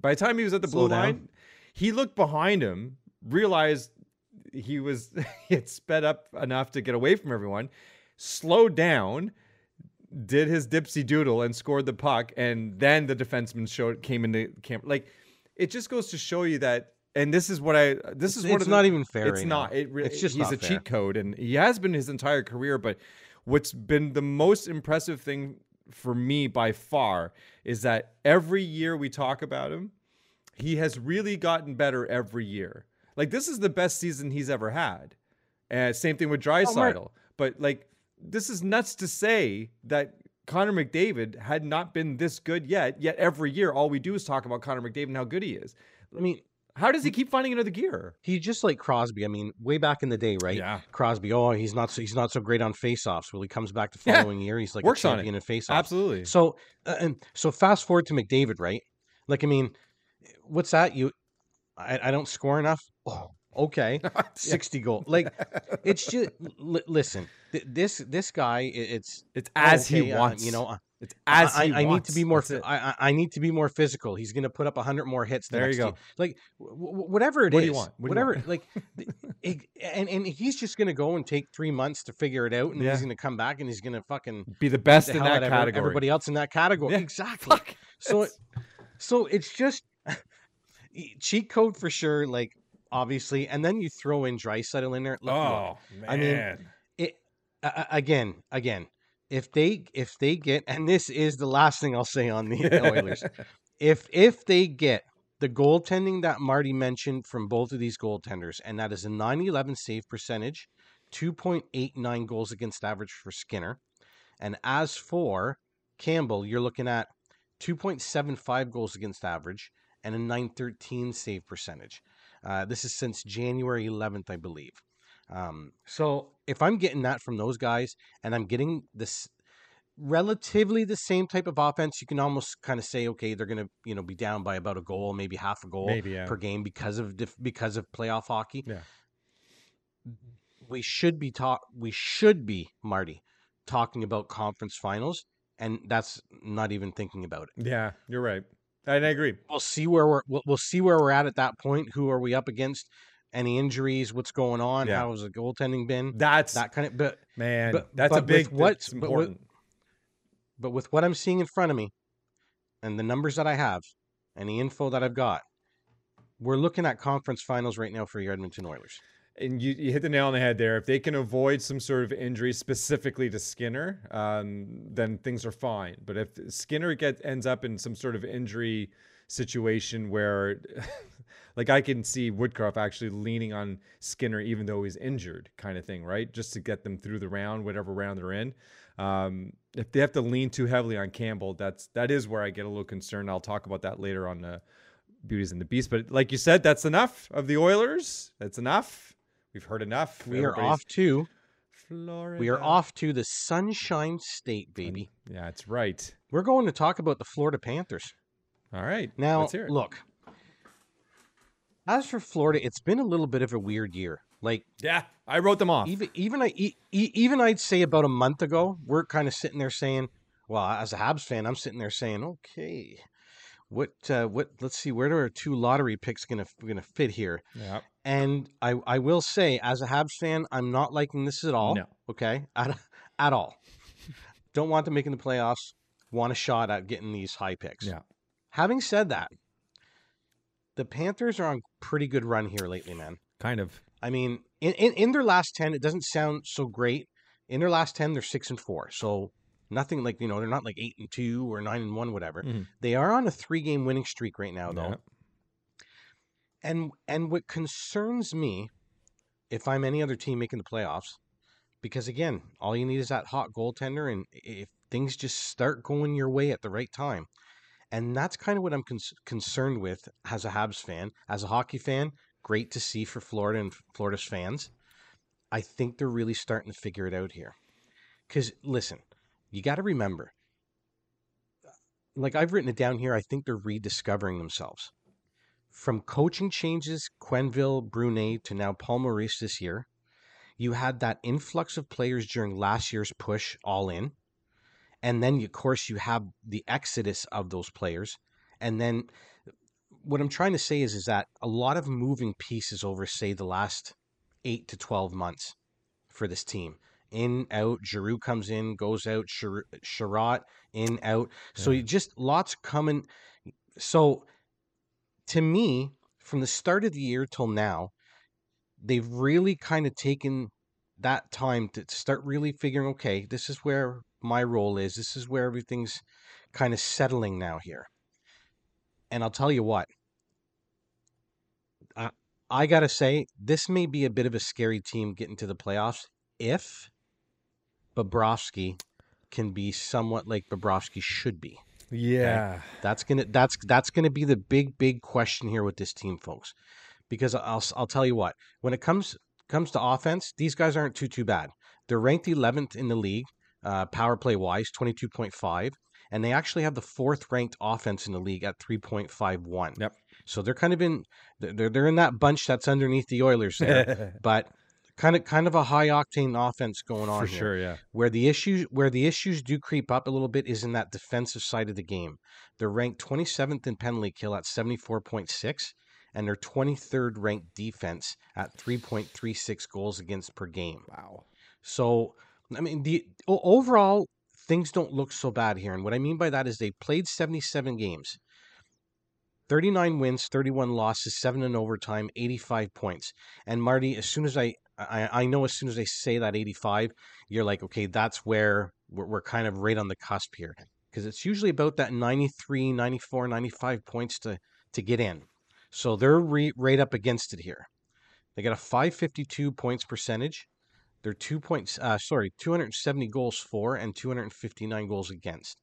[0.00, 1.02] by the time he was at the Slow blue down.
[1.04, 1.28] line,
[1.72, 2.96] he looked behind him,
[3.26, 3.90] realized
[4.52, 5.10] he was
[5.48, 7.68] he had sped up enough to get away from everyone,
[8.16, 9.32] slowed down,
[10.26, 14.48] did his dipsy doodle and scored the puck, and then the defenseman showed came into
[14.62, 14.84] camp.
[14.86, 15.06] Like
[15.56, 16.92] it just goes to show you that.
[17.16, 17.94] And this is what I.
[17.94, 19.28] This it's, is what it's of the, not even fair.
[19.28, 19.72] It's right not.
[19.72, 19.78] now.
[19.78, 20.08] It really.
[20.08, 20.70] It's just he's not a fair.
[20.70, 22.76] cheat code, and he has been his entire career.
[22.76, 22.98] But
[23.44, 25.56] what's been the most impressive thing
[25.90, 27.32] for me by far
[27.64, 29.92] is that every year we talk about him,
[30.56, 32.84] he has really gotten better every year.
[33.16, 35.14] Like this is the best season he's ever had.
[35.70, 37.10] And same thing with oh, Draisaitl.
[37.36, 37.86] but like
[38.20, 40.14] this is nuts to say that
[40.46, 43.00] Connor McDavid had not been this good yet.
[43.00, 45.52] Yet every year, all we do is talk about Connor McDavid and how good he
[45.54, 45.74] is.
[46.16, 46.38] I mean,
[46.76, 48.14] How does he keep finding another gear?
[48.20, 49.24] He's just like Crosby.
[49.24, 50.56] I mean, way back in the day, right?
[50.56, 50.80] Yeah.
[50.92, 51.32] Crosby.
[51.32, 53.32] Oh, he's not so he's not so great on faceoffs.
[53.32, 54.22] Well, he comes back the Yeah.
[54.22, 54.58] following year.
[54.58, 55.16] He's like Works a on it.
[55.18, 55.70] champion in faceoffs.
[55.74, 56.24] Absolutely.
[56.24, 58.82] So, uh, and so fast forward to McDavid, right?
[59.28, 59.70] Like, I mean,
[60.42, 60.94] what's that?
[60.96, 61.12] You,
[61.78, 62.82] I, I don't score enough.
[63.06, 64.00] Oh, okay,
[64.34, 65.04] sixty goal.
[65.06, 65.32] Like,
[65.84, 67.28] it's just li- listen.
[67.52, 70.44] Th- this this guy, it's It's as okay, he uh, wants.
[70.44, 70.66] you know.
[70.66, 72.42] uh, it's as I, he I, need to be more.
[72.64, 74.14] I, I I need to be more physical.
[74.14, 75.48] He's going to put up hundred more hits.
[75.48, 75.92] The There next you year.
[75.92, 75.98] go.
[76.16, 77.54] Like w- w- whatever it is.
[77.54, 77.92] What do you want?
[77.98, 78.42] What whatever.
[78.46, 78.62] like,
[79.42, 82.54] it- and and he's just going to go and take three months to figure it
[82.54, 82.92] out, and Yeah.
[82.92, 85.24] he's going to come back and he's going to fucking Be the best the in
[85.24, 85.76] that category.
[85.78, 86.92] everybody else in that category.
[86.94, 87.00] Yeah.
[87.00, 87.50] Exactly.
[87.56, 87.76] Fuck.
[87.98, 88.38] So It's-
[88.98, 89.82] so it's just
[91.20, 92.26] cheat code for sure.
[92.26, 92.52] Like
[92.94, 95.18] obviously, and then you throw in Draisaitl in there.
[95.20, 96.10] Look, look, oh man.
[96.10, 97.14] I mean, it
[97.62, 98.86] a- again, again.
[99.30, 102.80] If they if they get, and this is the last thing I'll say on the
[102.92, 103.24] Oilers.
[103.80, 105.02] if if they get
[105.40, 109.76] the goaltending that Marty mentioned from both of these goaltenders, and that is a 9-11
[109.76, 110.68] save percentage,
[111.12, 113.78] 2.89 goals against average for Skinner.
[114.40, 115.56] And as for
[115.98, 117.08] Campbell, you're looking at
[117.60, 119.70] 2.75 goals against average
[120.02, 122.00] and a 913 save percentage.
[122.44, 124.72] Uh, this is since January 11th, I believe.
[125.30, 129.28] Um, so if I'm getting that from those guys, and I'm getting this
[129.96, 133.64] relatively the same type of offense, you can almost kind of say, okay, they're going
[133.64, 136.26] to you know be down by about a goal, maybe half a goal Maybe, yeah.
[136.26, 138.64] per game because of dif- because of playoff hockey.
[138.66, 138.80] Yeah.
[140.68, 141.60] We should be talk.
[141.76, 143.22] We should be Marty
[143.66, 145.24] talking about conference finals,
[145.58, 147.66] and that's not even thinking about it.
[147.66, 148.42] Yeah, you're right.
[148.86, 149.34] And I agree.
[149.48, 151.90] We'll see where we're we'll, we'll see where we're at at that point.
[151.94, 152.88] Who are we up against?
[153.32, 154.12] Any injuries?
[154.14, 154.86] What's going on?
[154.86, 154.98] Yeah.
[154.98, 156.12] How has the goaltending been?
[156.16, 156.96] That's That kind of.
[156.96, 157.72] But man.
[157.72, 158.46] but- that's but a big.
[158.48, 159.40] what's- That's but with- important.
[160.60, 161.90] but with what I'm seeing in front of me,
[162.82, 163.82] and the numbers that I have,
[164.36, 165.42] and the info that I've got,
[166.38, 169.00] we're looking at conference finals right now for your Edmonton Oilers.
[169.36, 170.76] And you, you hit the nail on the head there.
[170.76, 175.52] If they can avoid some sort of injury specifically to Skinner, um, then things are
[175.52, 175.96] fine.
[176.04, 178.90] But if Skinner get ends up in some sort of injury
[179.26, 180.60] situation where,
[181.56, 185.84] like I can see Woodcroft actually leaning on Skinner even though he's injured, kind of
[185.84, 186.32] thing, right?
[186.32, 188.54] Just to get them through the round, whatever round they're in.
[188.98, 192.50] Um, if they have to lean too heavily on Campbell, that's that is where I
[192.50, 193.28] get a little concerned.
[193.28, 194.62] I'll talk about that later on the
[195.26, 195.90] Beauties and the Beast.
[195.90, 198.30] But like you said, that's enough of the Oilers.
[198.38, 199.13] That's enough.
[199.54, 200.26] We've heard enough.
[200.26, 201.28] We are off to
[201.88, 202.40] Florida.
[202.40, 205.10] we are off to the Sunshine State, baby.
[205.30, 206.12] Yeah, that's right.
[206.32, 208.02] We're going to talk about the Florida Panthers.
[208.72, 209.12] All right.
[209.16, 209.70] Now, let's hear it.
[209.70, 210.00] look.
[211.86, 214.22] As for Florida, it's been a little bit of a weird year.
[214.42, 215.86] Like Yeah, I wrote them off.
[215.86, 216.52] even even I
[216.90, 220.08] even I'd say about a month ago, we're kind of sitting there saying,
[220.48, 222.96] well, as a Habs fan, I'm sitting there saying, okay,
[223.68, 224.50] what uh, what?
[224.60, 227.42] Let's see, where are our two lottery picks gonna gonna fit here?
[227.54, 227.80] yeah.
[228.04, 231.74] And I I will say, as a Habs fan, I'm not liking this at all.
[231.74, 231.86] No.
[232.10, 232.76] Okay, at
[233.18, 233.56] at all.
[234.52, 235.72] Don't want them making the playoffs.
[236.12, 237.86] Want a shot at getting these high picks.
[237.86, 238.00] Yeah.
[238.50, 239.32] Having said that,
[240.76, 243.16] the Panthers are on pretty good run here lately, man.
[243.40, 243.80] Kind of.
[244.02, 247.08] I mean, in, in, in their last 10, it doesn't sound so great.
[247.48, 248.90] In their last 10, they're 6 and 4.
[248.92, 249.32] So
[249.70, 252.42] nothing like, you know, they're not like 8 and 2 or 9 and 1, whatever.
[252.42, 252.66] Mhm.
[252.80, 254.90] They are on a three game winning streak right now, though.
[254.90, 254.94] Yeah.
[256.64, 258.70] And and what concerns me,
[259.50, 261.12] if I'm any other team making the playoffs,
[261.82, 266.14] because again, all you need is that hot goaltender, and if things just start going
[266.14, 267.26] your way at the right time,
[267.92, 271.48] and that's kind of what I'm cons- concerned with as a Habs fan, as a
[271.48, 272.12] hockey fan.
[272.42, 274.70] Great to see for Florida and Florida's fans.
[275.52, 277.56] I think they're really starting to figure it out here.
[278.26, 279.00] Because listen,
[279.50, 280.32] you got to remember,
[282.16, 284.90] like I've written it down here, I think they're rediscovering themselves
[285.74, 289.86] from coaching changes, Quenneville, Brunette, to now Paul Maurice this year,
[290.56, 294.12] you had that influx of players during last year's push all in.
[295.02, 298.16] And then, of course, you have the exodus of those players.
[298.60, 299.08] And then
[300.04, 303.32] what I'm trying to say is, is that a lot of moving pieces over, say,
[303.32, 303.94] the last
[304.44, 305.56] eight to 12 months
[306.08, 306.76] for this team.
[307.10, 310.40] In, out, Giroux comes in, goes out, Chir- Chiarot,
[310.72, 311.30] in, out.
[311.54, 311.78] So Yeah.
[311.78, 313.06] you just lots coming.
[313.76, 314.24] So
[315.28, 317.90] to me, from the start of the year till now,
[318.82, 320.48] they've really kind of taken
[320.98, 324.94] that time to, start really figuring, okay, this is where my role is.
[324.94, 326.00] This is where everything's
[326.52, 327.86] kind of settling now here.
[329.10, 329.86] And I'll tell you what,
[331.96, 332.10] I,
[332.50, 335.46] I got to say, this may be a bit of a scary team getting to
[335.46, 336.06] the playoffs
[336.38, 336.88] if
[337.96, 338.80] Bobrovsky
[339.30, 341.58] can be somewhat like Bobrovsky should be.
[341.94, 342.60] Yeah.
[342.82, 346.52] That's gonna that's that's gonna be the big big question here with this team, folks.
[347.08, 349.16] Because I'll I'll tell you what, when it comes
[349.48, 351.50] comes to offense, these guys aren't too too bad.
[351.88, 353.26] They're ranked 11th in the league,
[353.64, 355.70] uh, power play wise, 22.5,
[356.10, 359.74] and they actually have the fourth ranked offense in the league at 3.51.
[359.78, 359.92] Yep.
[360.24, 361.04] So they're kind of in
[361.40, 364.48] they're they're in that bunch that's underneath the Oilers there, but
[364.96, 367.76] kind of kind of a high octane offense going on For here sure, yeah.
[367.92, 370.92] where the issues where the issues do creep up a little bit is in that
[370.92, 372.16] defensive side of the game.
[372.58, 375.72] They're ranked 27th in penalty kill at 74.6
[376.14, 380.82] and they're 23rd ranked defense at 3.36 goals against per game.
[380.88, 381.24] Wow.
[381.62, 382.14] So,
[382.56, 384.06] I mean, the overall
[384.46, 385.74] things don't look so bad here.
[385.74, 388.16] And what I mean by that is they played 77 games.
[389.48, 393.12] 39 wins, 31 losses, 7 in overtime, 85 points.
[393.46, 396.36] And Marty, as soon as I I, I know as soon as they say that
[396.36, 396.92] 85,
[397.28, 400.54] you're like, okay, that's where we're, we're kind of right on the cusp here.
[400.90, 404.38] Because it's usually about that 93, 94, 95 points to,
[404.72, 405.22] to get in.
[405.70, 407.66] So they're re, right up against it here.
[408.36, 410.46] They got a 552 points percentage.
[411.02, 415.58] They're two points, uh, sorry, 270 goals for and 259 goals against.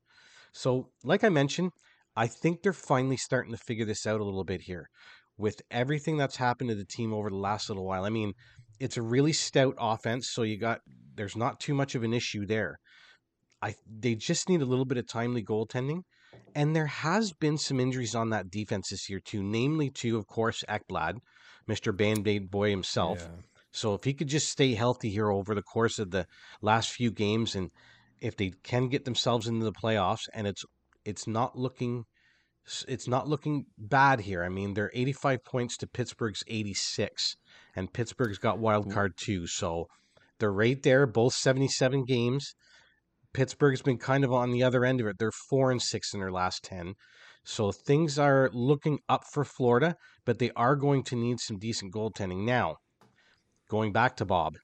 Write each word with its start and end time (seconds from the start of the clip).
So, 0.53 0.89
like 1.03 1.23
I 1.23 1.29
mentioned, 1.29 1.71
I 2.15 2.27
think 2.27 2.61
they're 2.61 2.73
finally 2.73 3.17
starting 3.17 3.51
to 3.51 3.57
figure 3.57 3.85
this 3.85 4.05
out 4.05 4.19
a 4.19 4.23
little 4.23 4.43
bit 4.43 4.61
here 4.61 4.89
with 5.37 5.61
everything 5.71 6.17
that's 6.17 6.35
happened 6.35 6.69
to 6.69 6.75
the 6.75 6.85
team 6.85 7.13
over 7.13 7.29
the 7.29 7.37
last 7.37 7.69
little 7.69 7.85
while. 7.85 8.05
I 8.05 8.09
mean, 8.09 8.33
it's 8.81 8.97
a 8.97 9.01
really 9.01 9.31
stout 9.31 9.75
offense, 9.77 10.29
so 10.29 10.41
you 10.41 10.57
got 10.57 10.79
there's 11.15 11.35
not 11.35 11.59
too 11.59 11.73
much 11.73 11.93
of 11.93 12.03
an 12.03 12.13
issue 12.13 12.45
there. 12.45 12.79
I 13.61 13.75
they 13.87 14.15
just 14.15 14.49
need 14.49 14.61
a 14.61 14.65
little 14.65 14.85
bit 14.85 14.97
of 14.97 15.07
timely 15.07 15.43
goaltending, 15.43 16.01
and 16.55 16.75
there 16.75 16.87
has 16.87 17.31
been 17.31 17.57
some 17.57 17.79
injuries 17.79 18.15
on 18.15 18.31
that 18.31 18.49
defense 18.49 18.89
this 18.89 19.07
year 19.09 19.19
too, 19.19 19.43
namely 19.43 19.91
to 19.91 20.17
of 20.17 20.25
course 20.25 20.63
Ekblad, 20.67 21.19
Mister 21.67 21.91
Band 21.91 22.27
Aid 22.27 22.49
Boy 22.49 22.71
himself. 22.71 23.19
Yeah. 23.21 23.43
So 23.71 23.93
if 23.93 24.03
he 24.03 24.13
could 24.13 24.27
just 24.27 24.49
stay 24.49 24.73
healthy 24.73 25.11
here 25.11 25.29
over 25.29 25.53
the 25.53 25.61
course 25.61 25.99
of 25.99 26.11
the 26.11 26.25
last 26.61 26.89
few 26.89 27.11
games, 27.11 27.55
and 27.55 27.69
if 28.19 28.35
they 28.35 28.51
can 28.63 28.89
get 28.89 29.05
themselves 29.05 29.47
into 29.47 29.63
the 29.63 29.71
playoffs, 29.71 30.27
and 30.33 30.47
it's 30.47 30.65
it's 31.05 31.27
not 31.27 31.55
looking 31.55 32.05
it's 32.87 33.07
not 33.07 33.27
looking 33.27 33.65
bad 33.77 34.21
here. 34.21 34.43
I 34.43 34.49
mean, 34.49 34.73
they're 34.73 34.91
85 34.93 35.43
points 35.43 35.77
to 35.77 35.87
Pittsburgh's 35.87 36.43
86, 36.47 37.35
and 37.75 37.93
Pittsburgh's 37.93 38.37
got 38.37 38.59
wild 38.59 38.87
mm. 38.87 38.93
card 38.93 39.13
too. 39.17 39.47
So 39.47 39.87
they're 40.39 40.51
right 40.51 40.81
there, 40.81 41.05
both 41.05 41.33
77 41.33 42.05
games. 42.05 42.53
Pittsburgh's 43.33 43.81
been 43.81 43.97
kind 43.97 44.23
of 44.23 44.33
on 44.33 44.51
the 44.51 44.63
other 44.63 44.83
end 44.83 44.99
of 44.99 45.07
it. 45.07 45.17
They're 45.17 45.31
four 45.49 45.71
and 45.71 45.81
six 45.81 46.13
in 46.13 46.19
their 46.19 46.31
last 46.31 46.63
10. 46.63 46.93
So 47.43 47.71
things 47.71 48.19
are 48.19 48.49
looking 48.53 48.99
up 49.09 49.23
for 49.31 49.43
Florida, 49.43 49.95
but 50.25 50.39
they 50.39 50.51
are 50.55 50.75
going 50.75 51.03
to 51.05 51.15
need 51.15 51.39
some 51.39 51.57
decent 51.57 51.93
goaltending. 51.93 52.43
Now, 52.45 52.75
going 53.69 53.91
back 53.93 54.17
to 54.17 54.25
Bob, 54.25 54.55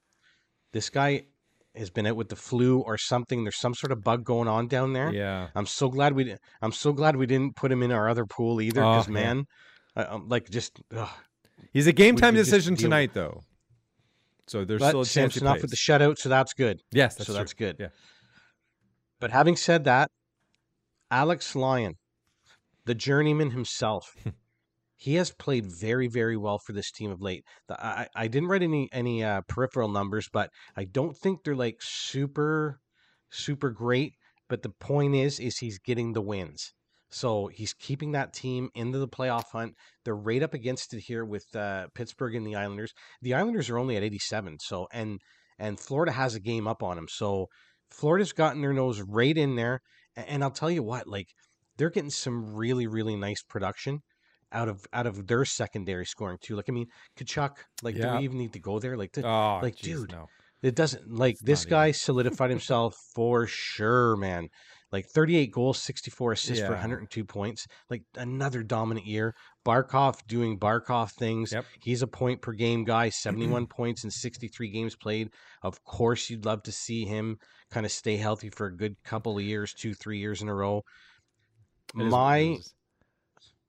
this 0.74 0.90
guy 0.90 1.24
has 1.76 1.90
been 1.90 2.06
out 2.06 2.16
with 2.16 2.30
the 2.30 2.36
flu 2.36 2.80
or 2.80 2.98
something. 2.98 3.44
There's 3.44 3.60
some 3.60 3.74
sort 3.74 3.92
of 3.92 4.04
bug 4.04 4.24
going 4.24 4.48
on 4.48 4.68
down 4.68 4.94
there. 4.94 5.12
Yeah. 5.14 5.48
I'm 5.56 5.66
so 5.66 5.90
glad 5.90 6.14
we. 6.14 6.36
I'm 6.62 6.72
so 6.72 6.92
glad 6.92 7.16
we 7.16 7.26
didn't 7.26 7.56
put 7.56 7.72
him 7.72 7.84
in 7.84 7.92
our 7.92 8.10
other 8.10 8.26
pool 8.26 8.62
either. 8.62 8.84
Oh, 8.84 8.94
Because 8.94 9.08
yeah. 9.08 9.14
man, 9.14 9.46
I, 9.96 10.06
I'm 10.06 10.28
like 10.28 10.50
just. 10.50 10.80
Ugh. 10.96 11.10
He's 11.74 11.88
a 11.88 11.94
game 11.94 12.16
time 12.16 12.36
decision 12.36 12.76
deal- 12.76 12.84
tonight, 12.86 13.12
though. 13.14 13.42
So 14.48 14.64
there's 14.64 14.80
But 14.80 14.90
still 14.90 15.02
a 15.02 15.06
chance 15.06 15.34
he 15.34 15.40
Samsonov 15.40 15.54
plays. 15.56 15.62
with 15.64 15.72
the 15.72 15.78
shutout, 15.78 16.18
so 16.20 16.30
that's 16.30 16.54
good. 16.54 16.82
yes, 16.92 17.16
that's 17.16 17.28
so 17.28 17.34
true. 17.34 17.38
that's 17.40 17.54
good. 17.54 17.76
Yeah. 17.80 17.88
But 19.20 19.32
having 19.32 19.56
said 19.58 19.84
that, 19.84 20.10
Alex 21.12 21.56
Lyon, 21.56 21.96
the 22.86 22.96
journeyman 22.96 23.52
himself, 23.52 24.16
he 24.96 25.16
has 25.16 25.32
played 25.32 25.66
very, 25.66 26.08
very 26.08 26.38
well 26.38 26.60
for 26.60 26.72
this 26.72 26.92
team 26.92 27.12
of 27.12 27.22
late. 27.22 27.44
The, 27.68 27.84
I, 27.84 28.08
I 28.16 28.28
didn't 28.28 28.48
write 28.48 28.64
any 28.64 28.88
any 28.94 29.24
uh, 29.24 29.42
peripheral 29.50 29.90
numbers, 29.90 30.30
but 30.32 30.50
I 30.78 30.86
don't 30.86 31.18
think 31.18 31.44
they're 31.44 31.56
like 31.56 31.78
super, 31.82 32.80
super 33.30 33.70
great. 33.70 34.14
But 34.50 34.62
the 34.62 34.70
point 34.70 35.14
is, 35.16 35.42
is 35.42 35.58
he's 35.58 35.78
getting 35.78 36.14
the 36.14 36.22
wins. 36.22 36.74
So 37.10 37.48
he's 37.48 37.74
keeping 37.74 38.12
that 38.12 38.34
team 38.34 38.70
into 38.76 39.00
the 39.00 39.08
playoff 39.08 39.46
hunt. 39.54 39.74
They're 40.04 40.16
right 40.16 40.44
up 40.44 40.54
against 40.54 40.94
it 40.94 41.00
here 41.02 41.24
with 41.24 41.46
uh, 41.56 41.88
Pittsburgh 41.96 42.36
and 42.36 42.46
the 42.46 42.56
Islanders. 42.56 42.92
The 43.22 43.34
Islanders 43.34 43.70
are 43.70 43.78
only 43.78 43.96
at 43.98 44.04
87. 44.04 44.58
So 44.62 44.88
and 44.92 45.20
and 45.60 45.80
Florida 45.80 46.12
has 46.12 46.36
a 46.36 46.40
game 46.40 46.68
up 46.68 46.84
on 46.84 46.98
them. 46.98 47.08
So 47.10 47.48
Florida's 47.92 48.34
gotten 48.34 48.62
their 48.62 48.74
nose 48.74 49.02
right 49.02 49.36
in 49.36 49.56
there. 49.56 49.80
A- 50.18 50.30
And 50.30 50.44
I'll 50.44 50.52
tell 50.52 50.70
you 50.72 50.84
what, 50.84 51.08
like 51.08 51.28
they're 51.78 51.90
getting 51.90 52.10
some 52.10 52.56
really, 52.56 52.88
really 52.88 53.16
nice 53.16 53.42
production 53.42 54.00
out 54.52 54.68
of 54.70 54.86
out 54.94 55.08
of 55.08 55.28
their 55.28 55.46
secondary 55.46 56.06
scoring 56.06 56.38
too. 56.42 56.56
Like 56.56 56.66
I 56.70 56.72
mean, 56.74 56.88
Tkachuk, 57.18 57.52
like 57.84 57.96
do 57.96 58.02
we 58.18 58.24
even 58.26 58.38
need 58.38 58.54
to 58.54 58.60
go 58.60 58.80
there? 58.80 58.98
Like 58.98 59.14
th- 59.14 59.26
Oh, 59.26 59.60
like, 59.62 59.76
geez, 59.78 60.00
dude, 60.02 60.12
no. 60.12 60.28
it 60.62 60.76
doesn't 60.76 61.10
like 61.10 61.34
It's 61.34 61.42
this 61.44 61.66
guy 61.66 61.88
even- 61.90 61.94
solidified 62.00 62.50
himself 62.50 62.96
for 63.16 63.46
sure, 63.48 64.16
man. 64.18 64.50
Like 64.92 65.06
38 65.08 65.52
goals, 65.52 65.80
64 65.82 66.32
assists 66.32 66.66
for 66.66 66.72
102 66.72 67.26
points. 67.26 67.68
Like 67.90 68.04
another 68.16 68.64
dominant 68.64 69.06
year. 69.06 69.36
Barkov 69.66 70.26
doing 70.28 70.58
Barkov 70.58 71.12
things. 71.12 71.52
Yep. 71.52 71.66
He's 71.82 72.02
a 72.02 72.08
point 72.08 72.42
per 72.42 72.54
game 72.54 72.86
guy, 72.86 73.10
71 73.10 73.68
points 73.70 74.06
in 74.06 74.12
63 74.12 74.70
games 74.70 74.96
played. 74.96 75.30
Of 75.62 75.84
course, 75.84 76.30
you'd 76.30 76.46
love 76.46 76.64
to 76.64 76.72
see 76.72 77.04
him 77.04 77.38
kind 77.70 77.86
of 77.86 77.92
stay 77.92 78.16
healthy 78.16 78.50
for 78.50 78.68
a 78.68 78.76
good 78.76 78.96
couple 79.04 79.38
of 79.38 79.44
years, 79.44 79.74
two, 79.74 79.94
three 79.94 80.20
years 80.20 80.42
in 80.42 80.48
a 80.48 80.54
row. 80.56 80.84
It 81.98 82.04
is 82.04 82.04
what 82.04 82.06
it 82.08 82.10
My 82.12 82.58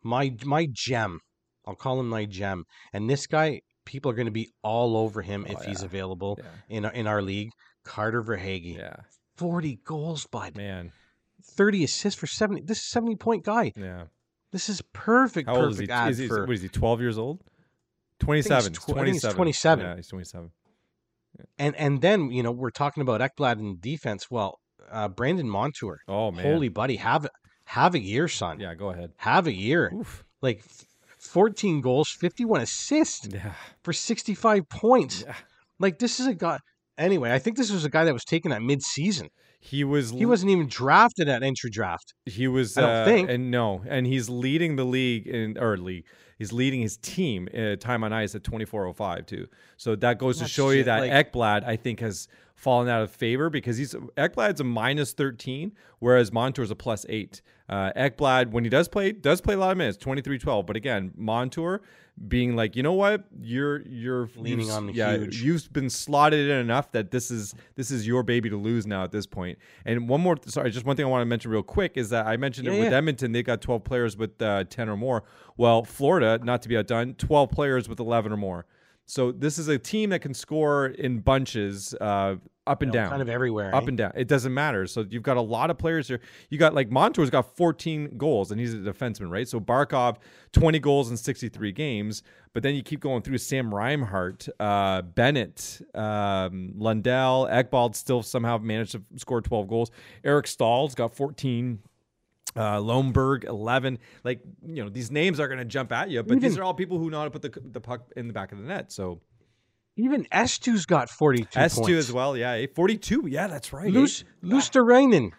my 0.03 0.35
my 0.45 0.69
gem. 0.71 1.21
I'll 1.67 1.75
call 1.75 1.99
him 1.99 2.09
my 2.09 2.25
gem. 2.27 2.65
And 2.93 3.11
this 3.11 3.27
guy, 3.27 3.61
people 3.85 4.11
are 4.11 4.15
going 4.15 4.27
to 4.27 4.33
be 4.33 4.51
all 4.63 4.97
over 4.97 5.21
him 5.23 5.45
Oh, 5.49 5.53
if 5.53 5.65
he's 5.65 5.83
available 5.83 6.39
Yeah. 6.39 6.45
in 6.77 6.85
our- 6.85 6.93
in 6.93 7.07
our 7.09 7.23
league. 7.23 7.51
Carter 7.85 8.23
Verhaeghe, 8.23 8.77
Yeah, 8.77 8.97
40 9.37 9.81
goals, 9.85 10.27
bud. 10.27 10.57
man. 10.57 10.93
30 11.59 11.85
assists 11.85 12.19
for 12.19 12.27
70. 12.27 12.63
This 12.63 12.79
is 12.79 12.85
a 12.85 12.89
70 12.89 13.17
point 13.17 13.45
guy. 13.45 13.73
Yeah. 13.77 14.05
This 14.53 14.71
is 14.71 14.81
perfect. 14.95 15.47
How 15.49 15.57
old 15.57 15.73
is 15.73 15.79
he? 15.79 15.91
ad 15.91 16.13
Is 16.13 16.17
he 16.19 16.27
for 16.29 16.47
what 16.47 16.55
is 16.55 16.63
he? 16.63 16.69
Twelve 16.69 17.03
years 17.03 17.19
old? 17.19 17.43
Twenty-seven. 18.19 18.73
tw- 18.73 18.77
he's 18.87 18.95
27. 18.95 19.37
27. 19.37 19.85
Yeah, 19.85 19.97
he's 19.97 20.09
twenty-seven. 20.09 20.51
and 21.59 21.77
and 21.77 22.01
then 22.01 22.31
you 22.31 22.43
know 22.43 22.51
we're 22.51 22.71
talking 22.71 23.03
about 23.03 23.21
Ekblad 23.21 23.59
in 23.59 23.77
defense. 23.79 24.31
Well, 24.31 24.59
uh, 24.91 25.09
Brandon 25.09 25.51
Montour, 25.51 25.99
Oh 26.09 26.31
man. 26.31 26.43
holy 26.45 26.69
buddy, 26.71 26.97
have 26.97 27.29
have 27.67 27.95
a 27.95 28.01
year, 28.01 28.27
son. 28.29 28.59
Yeah, 28.59 28.75
go 28.75 28.89
ahead. 28.89 29.13
Have 29.19 29.47
a 29.47 29.53
year. 29.53 29.93
Oof. 29.95 30.25
Like 30.41 30.65
14 31.19 31.81
goals, 31.83 32.09
51 32.11 32.63
assists 32.63 33.29
Yeah. 33.31 33.53
for 33.83 33.93
65 33.93 34.67
points. 34.71 35.25
Yeah. 35.27 35.35
Like 35.79 35.99
this 35.99 36.21
is 36.21 36.27
a 36.27 36.35
guy. 36.35 36.59
Anyway, 36.97 37.31
I 37.33 37.39
think 37.39 37.57
this 37.59 37.71
was 37.71 37.85
a 37.85 37.91
guy 37.91 38.05
that 38.05 38.13
was 38.15 38.25
taken 38.25 38.51
at 38.51 38.63
mid-season. 38.63 39.29
He 39.61 39.85
was. 39.85 40.11
He 40.11 40.25
wasn't 40.25 40.51
even 40.51 40.69
drafted 40.69 41.29
at 41.29 41.43
entry 41.43 41.71
draft. 41.71 42.15
He 42.27 42.47
was. 42.49 42.77
I 42.77 42.81
don't 42.81 42.91
uh, 42.91 43.05
think. 43.05 43.31
And 43.31 43.51
no, 43.51 43.83
and 43.89 44.07
he's 44.07 44.29
leading 44.29 44.77
the 44.77 44.85
league 44.85 45.27
in 45.27 45.59
or 45.59 45.77
league. 45.77 46.05
He's 46.39 46.53
leading 46.53 46.81
his 46.81 46.97
team 46.97 47.49
uh, 47.57 47.75
time 47.77 48.05
on 48.05 48.13
ice 48.13 48.35
at 48.37 48.45
twenty 48.45 48.65
four 48.65 48.87
oh 48.87 48.93
five 48.93 49.27
too. 49.27 49.49
So 49.77 49.97
that 49.97 50.19
goes 50.19 50.37
to 50.37 50.45
That's 50.45 50.53
show 50.53 50.71
you 50.71 50.85
that 50.85 51.01
like- 51.01 51.33
Ekblad 51.33 51.65
I 51.65 51.77
think 51.77 52.01
has 52.01 52.29
fallen 52.59 52.89
out 52.89 53.03
of 53.03 53.11
favor 53.13 53.49
because 53.49 53.77
he's 53.79 53.95
Ekblad's 54.17 54.61
a 54.61 54.65
minus 54.65 55.13
thirteen, 55.13 55.73
whereas 56.01 56.33
Montour's 56.33 56.71
a 56.71 56.75
plus 56.77 57.07
eight. 57.09 57.41
Uh, 57.69 57.93
Ekblad 57.97 58.51
when 58.51 58.65
he 58.65 58.71
does 58.71 58.89
play 58.89 59.13
does 59.13 59.41
play 59.41 59.55
a 59.55 59.59
lot 59.59 59.71
of 59.71 59.77
minutes 59.77 59.99
23-12, 59.99 60.65
but 60.67 60.75
again 60.75 61.13
Montour 61.17 61.83
being 62.27 62.57
like 62.57 62.75
you 62.75 62.83
know 62.83 62.95
what 62.95 63.25
you're 63.41 63.87
you're 63.87 64.29
Leaning 64.37 64.71
on 64.71 64.87
the 64.87 64.93
yeah 64.95 65.17
huge. 65.17 65.43
you've 65.43 65.73
been 65.73 65.91
slotted 65.91 66.49
in 66.51 66.57
enough 66.57 66.91
that 66.93 67.11
this 67.11 67.31
is 67.31 67.55
this 67.77 67.91
is 67.91 68.07
your 68.07 68.23
baby 68.23 68.49
to 68.51 68.57
lose 68.57 68.87
now 68.87 69.05
at 69.05 69.13
this 69.13 69.27
point. 69.27 69.59
And 69.85 70.09
one 70.09 70.21
more, 70.23 70.37
sorry, 70.47 70.71
just 70.71 70.87
one 70.87 70.97
thing 70.97 71.05
I 71.05 71.09
want 71.09 71.21
to 71.21 71.27
mention 71.27 71.51
real 71.51 71.63
quick 71.63 71.93
is 71.97 72.09
that 72.11 72.27
I 72.27 72.37
mentioned 72.39 72.67
Yeah, 72.67 72.73
it 72.73 72.79
with 72.81 72.91
yeah. 72.91 72.97
Edmonton. 72.99 73.33
They 73.33 73.43
got 73.43 73.61
12 73.61 73.85
players 73.85 74.17
with 74.17 74.41
uh, 74.43 74.65
10 74.65 74.89
or 74.89 74.97
more. 74.97 75.23
Well, 75.57 75.85
Florida, 75.85 76.41
not 76.43 76.63
to 76.63 76.69
be 76.69 76.77
outdone, 76.77 77.15
12 77.15 77.51
players 77.51 77.89
with 77.89 78.01
11 78.01 78.33
or 78.33 78.37
more. 78.37 78.67
So 79.09 79.33
this 79.33 79.59
is 79.59 79.69
a 79.69 79.79
team 79.79 80.11
that 80.11 80.21
can 80.21 80.35
score 80.35 80.87
in 80.87 81.21
bunches, 81.21 81.95
uh, 81.95 82.37
up 82.67 82.83
and 82.83 82.93
You 82.93 83.01
know, 83.01 83.05
down 83.05 83.11
kind 83.11 83.23
of 83.23 83.31
everywhere. 83.31 83.75
up 83.75 83.85
eh? 83.85 83.89
and 83.89 83.97
down. 83.97 84.13
It 84.15 84.29
doesn't 84.29 84.53
matter. 84.53 84.87
So 84.87 85.07
you've 85.09 85.23
got 85.23 85.39
a 85.39 85.41
lot 85.41 85.71
of 85.71 85.79
players 85.79 86.07
here. 86.09 86.21
You 86.51 86.59
got 86.59 86.75
like 86.75 86.91
Montour's 86.91 87.31
got 87.31 87.57
14 87.57 88.19
goals 88.19 88.51
and 88.51 88.61
he's 88.61 88.75
a 88.75 88.77
defenseman, 88.77 89.31
right? 89.31 89.49
So 89.49 89.59
Barkov 89.59 90.19
20 90.53 90.79
goals 90.79 91.11
in 91.11 91.17
63 91.17 91.73
games. 91.73 92.23
But 92.53 92.63
then 92.63 92.75
you 92.75 92.83
keep 92.83 93.01
going 93.01 93.23
through 93.23 93.39
Sam 93.39 93.75
Reinhart, 93.75 94.47
uh, 94.61 95.01
Bennett, 95.01 95.81
um, 95.95 96.73
Lundell, 96.77 97.47
Ekblad 97.51 97.95
still 97.95 98.23
somehow 98.23 98.59
managed 98.59 98.93
to 98.93 99.03
score 99.17 99.41
12 99.41 99.69
goals. 99.69 99.91
Eric 100.23 100.47
Staal's 100.47 100.95
got 100.95 101.15
14. 101.15 101.79
Uh, 102.57 102.79
Lomberg, 102.81 103.45
11. 103.45 103.99
Like, 104.25 104.41
you 104.67 104.83
know, 104.83 104.89
these 104.89 105.11
names 105.11 105.39
are 105.39 105.47
going 105.49 105.59
to 105.59 105.65
jump 105.65 105.93
at 105.93 106.11
you, 106.11 106.23
but 106.23 106.41
these 106.41 106.57
are 106.59 106.63
all 106.65 106.75
people 106.75 106.99
who 106.99 107.11
know 107.11 107.19
how 107.19 107.25
to 107.25 107.31
put 107.31 107.43
the, 107.43 107.61
the 107.73 107.81
puck 107.81 108.11
in 108.17 108.27
the 108.27 108.33
back 108.33 108.53
of 108.53 108.59
the 108.59 108.65
net. 108.65 108.91
So 108.91 109.21
Even 109.97 110.25
S2's 110.33 110.87
got 110.87 111.11
42 111.11 111.47
S2 111.59 111.75
points. 111.77 111.91
as 111.91 112.13
well. 112.13 112.37
Yeah. 112.37 112.53
eh? 112.53 112.67
42. 112.75 113.27
Yeah, 113.29 113.47
that's 113.49 113.73
right. 113.73 113.89
eh? 113.95 113.99
Lus- 113.99 114.25
Lusterainen. 114.43 115.33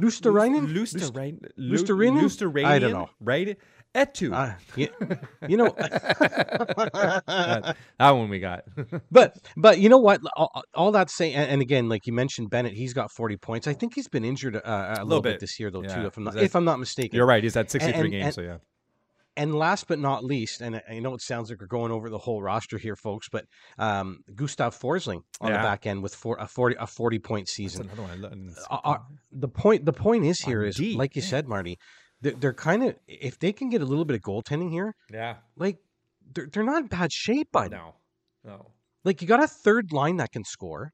Lusterainen? 0.00 0.66
Lusterainen. 0.72 1.40
Lusterainen? 1.58 2.20
Lusterainen. 2.22 2.64
I 2.66 2.78
don't 2.78 2.92
know. 2.92 3.10
Right? 3.20 3.58
Eetu. 3.94 4.32
Uh, 4.32 4.54
you, 4.76 4.88
you 5.48 5.56
know, 5.56 5.74
that, 5.76 7.76
that 7.98 8.10
one 8.10 8.28
we 8.28 8.38
got. 8.38 8.64
but 9.10 9.36
but 9.56 9.78
you 9.78 9.88
know 9.88 9.98
what? 9.98 10.20
All, 10.36 10.62
all 10.74 10.92
that 10.92 11.10
saying, 11.10 11.34
and, 11.34 11.50
and 11.50 11.62
again, 11.62 11.88
like 11.88 12.06
you 12.06 12.12
mentioned, 12.12 12.50
Bennett, 12.50 12.74
he's 12.74 12.92
got 12.92 13.10
forty 13.10 13.36
points. 13.36 13.66
I 13.66 13.72
think 13.72 13.94
he's 13.94 14.08
been 14.08 14.24
injured 14.24 14.56
uh, 14.56 14.96
a 14.98 15.04
little, 15.04 15.22
bit. 15.22 15.34
bit. 15.34 15.40
this 15.40 15.58
year, 15.58 15.70
though, 15.70 15.82
Yeah. 15.82 15.94
too. 16.02 16.06
If 16.06 16.16
I'm 16.16 16.24
not, 16.24 16.34
that- 16.34 16.42
if 16.44 16.54
I'm 16.54 16.64
not 16.64 16.78
mistaken. 16.78 17.16
You're 17.16 17.26
right. 17.26 17.42
He's 17.42 17.56
at 17.56 17.70
63 17.70 18.10
games. 18.10 18.24
and- 18.24 18.34
so 18.34 18.40
yeah. 18.42 18.56
And 19.36 19.54
last 19.54 19.86
but 19.86 20.00
not 20.00 20.24
least, 20.24 20.60
and 20.62 20.74
I 20.76 20.82
I 20.90 20.98
know 20.98 21.14
it 21.14 21.22
sounds 21.22 21.48
like 21.48 21.60
we're 21.60 21.68
going 21.68 21.92
over 21.92 22.10
the 22.10 22.18
whole 22.18 22.42
roster 22.42 22.76
here, 22.76 22.96
folks, 22.96 23.28
but 23.30 23.44
um, 23.78 24.18
Gustav 24.34 24.76
Forsling 24.76 25.20
on 25.40 25.50
Yeah. 25.52 25.58
the 25.58 25.62
back 25.62 25.86
end 25.86 26.02
with 26.02 26.12
four, 26.12 26.36
a 26.40 26.48
forty 26.48 26.74
a 26.78 26.88
forty 26.88 27.20
point 27.20 27.46
That's 27.46 27.54
season. 27.54 27.82
another 27.86 28.02
one. 28.02 28.10
I 28.10 28.14
didn't- 28.30 28.54
Uh, 28.68 28.78
uh, 28.84 28.98
the 29.30 29.46
point 29.48 29.84
the 29.84 29.92
point 29.92 30.24
is 30.24 30.40
here 30.40 30.62
On 30.62 30.68
is 30.68 30.74
D, 30.76 30.96
like 30.96 31.14
you 31.14 31.22
yeah. 31.22 31.28
said, 31.28 31.46
Marty. 31.46 31.78
They're, 32.20 32.32
they're 32.32 32.54
kind 32.54 32.82
of 32.82 32.96
if 33.06 33.38
they 33.38 33.52
can 33.52 33.70
get 33.70 33.82
a 33.82 33.84
little 33.84 34.04
bit 34.04 34.16
of 34.16 34.22
goaltending 34.22 34.70
here, 34.70 34.94
yeah. 35.12 35.36
like 35.56 35.78
they're 36.34 36.48
they're 36.52 36.64
not 36.64 36.82
in 36.82 36.86
bad 36.88 37.12
shape, 37.12 37.48
by 37.52 37.68
now. 37.68 37.94
No. 38.44 38.72
Like 39.04 39.22
you 39.22 39.28
got 39.28 39.42
a 39.42 39.46
third 39.46 39.92
line 39.92 40.16
that 40.16 40.32
can 40.32 40.44
score, 40.44 40.92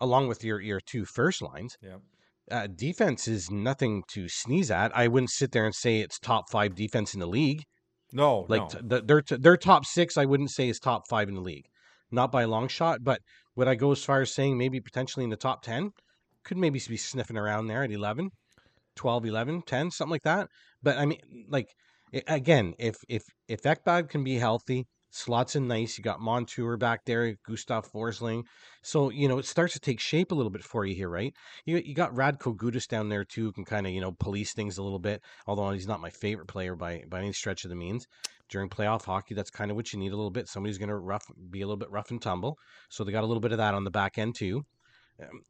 along 0.00 0.28
with 0.28 0.44
your 0.44 0.60
your 0.60 0.80
two 0.80 1.04
first 1.04 1.42
lines. 1.42 1.76
Yeah. 1.82 1.96
Uh, 2.50 2.66
defense 2.66 3.28
is 3.28 3.50
nothing 3.50 4.02
to 4.08 4.28
sneeze 4.28 4.70
at. 4.70 4.96
I 4.96 5.08
wouldn't 5.08 5.30
sit 5.30 5.52
there 5.52 5.66
and 5.66 5.74
say 5.74 6.00
it's 6.00 6.18
top 6.18 6.48
five 6.50 6.74
defense 6.74 7.12
in 7.12 7.20
the 7.20 7.26
league. 7.26 7.62
No. 8.12 8.46
Like 8.48 8.62
no. 8.62 8.68
t- 8.68 8.78
the, 8.82 9.02
their 9.02 9.20
t- 9.22 9.36
their 9.36 9.56
top 9.56 9.84
six, 9.84 10.16
I 10.16 10.24
wouldn't 10.24 10.50
say 10.50 10.68
is 10.68 10.78
top 10.78 11.08
five 11.08 11.28
in 11.28 11.34
the 11.34 11.42
league. 11.42 11.66
not 12.10 12.32
by 12.32 12.42
a 12.42 12.48
long 12.48 12.68
shot. 12.68 13.04
But 13.04 13.20
would 13.56 13.68
I 13.68 13.74
go 13.74 13.92
as 13.92 14.04
far 14.04 14.22
as 14.22 14.32
saying 14.32 14.56
maybe 14.56 14.80
potentially 14.80 15.24
in 15.24 15.30
the 15.30 15.36
top 15.36 15.62
10? 15.62 15.90
Could 16.44 16.56
maybe 16.56 16.80
be 16.88 16.96
sniffing 16.96 17.36
around 17.36 17.66
there 17.66 17.82
at 17.82 17.90
11, 17.90 18.30
12, 18.98 19.26
11, 19.26 19.62
10, 19.62 19.90
something 19.90 20.10
like 20.10 20.22
that. 20.22 20.48
But 20.82 20.98
I 20.98 21.06
mean, 21.06 21.20
like, 21.48 21.68
again, 22.26 22.74
if 22.78 22.96
if 23.08 23.22
if 23.48 23.62
Ekblad 23.62 24.08
can 24.10 24.24
be 24.24 24.36
healthy, 24.36 24.86
slots 25.10 25.56
in 25.56 25.66
nice. 25.66 25.96
You 25.96 26.04
got 26.04 26.20
Montour 26.20 26.76
back 26.76 27.04
there, 27.04 27.36
Gustav 27.46 27.90
Forsling. 27.90 28.44
So, 28.82 29.10
you 29.10 29.28
know, 29.28 29.38
it 29.38 29.46
starts 29.46 29.72
to 29.74 29.80
take 29.80 30.00
shape 30.00 30.32
a 30.32 30.34
little 30.34 30.50
bit 30.50 30.62
for 30.62 30.84
you 30.84 30.94
here, 30.94 31.08
right? 31.08 31.34
You, 31.64 31.78
you 31.84 31.94
got 31.94 32.14
Radko 32.14 32.56
Gudas 32.56 32.86
down 32.86 33.08
there 33.08 33.24
too, 33.24 33.44
who 33.44 33.52
can 33.52 33.64
kind 33.64 33.86
of, 33.86 33.92
you 33.92 34.00
know, 34.00 34.12
police 34.12 34.52
things 34.52 34.78
a 34.78 34.82
little 34.82 34.98
bit, 34.98 35.22
although 35.46 35.70
he's 35.70 35.88
not 35.88 36.00
my 36.00 36.10
favorite 36.10 36.48
player 36.48 36.76
by, 36.76 37.02
by 37.08 37.20
any 37.20 37.32
stretch 37.32 37.64
of 37.64 37.70
the 37.70 37.76
means. 37.76 38.06
During 38.48 38.70
playoff 38.70 39.04
hockey, 39.04 39.34
that's 39.34 39.50
kind 39.50 39.70
of 39.70 39.76
what 39.76 39.92
you 39.92 39.98
need 39.98 40.12
a 40.12 40.16
little 40.16 40.30
bit. 40.30 40.48
Somebody's 40.48 40.78
going 40.78 40.88
to 40.88 40.96
rough 40.96 41.24
be 41.50 41.60
a 41.60 41.66
little 41.66 41.76
bit 41.76 41.90
rough 41.90 42.10
and 42.10 42.20
tumble. 42.20 42.56
So 42.88 43.04
they 43.04 43.12
got 43.12 43.24
a 43.24 43.26
little 43.26 43.42
bit 43.42 43.52
of 43.52 43.58
that 43.58 43.74
on 43.74 43.84
the 43.84 43.90
back 43.90 44.16
end 44.16 44.36
too. 44.36 44.64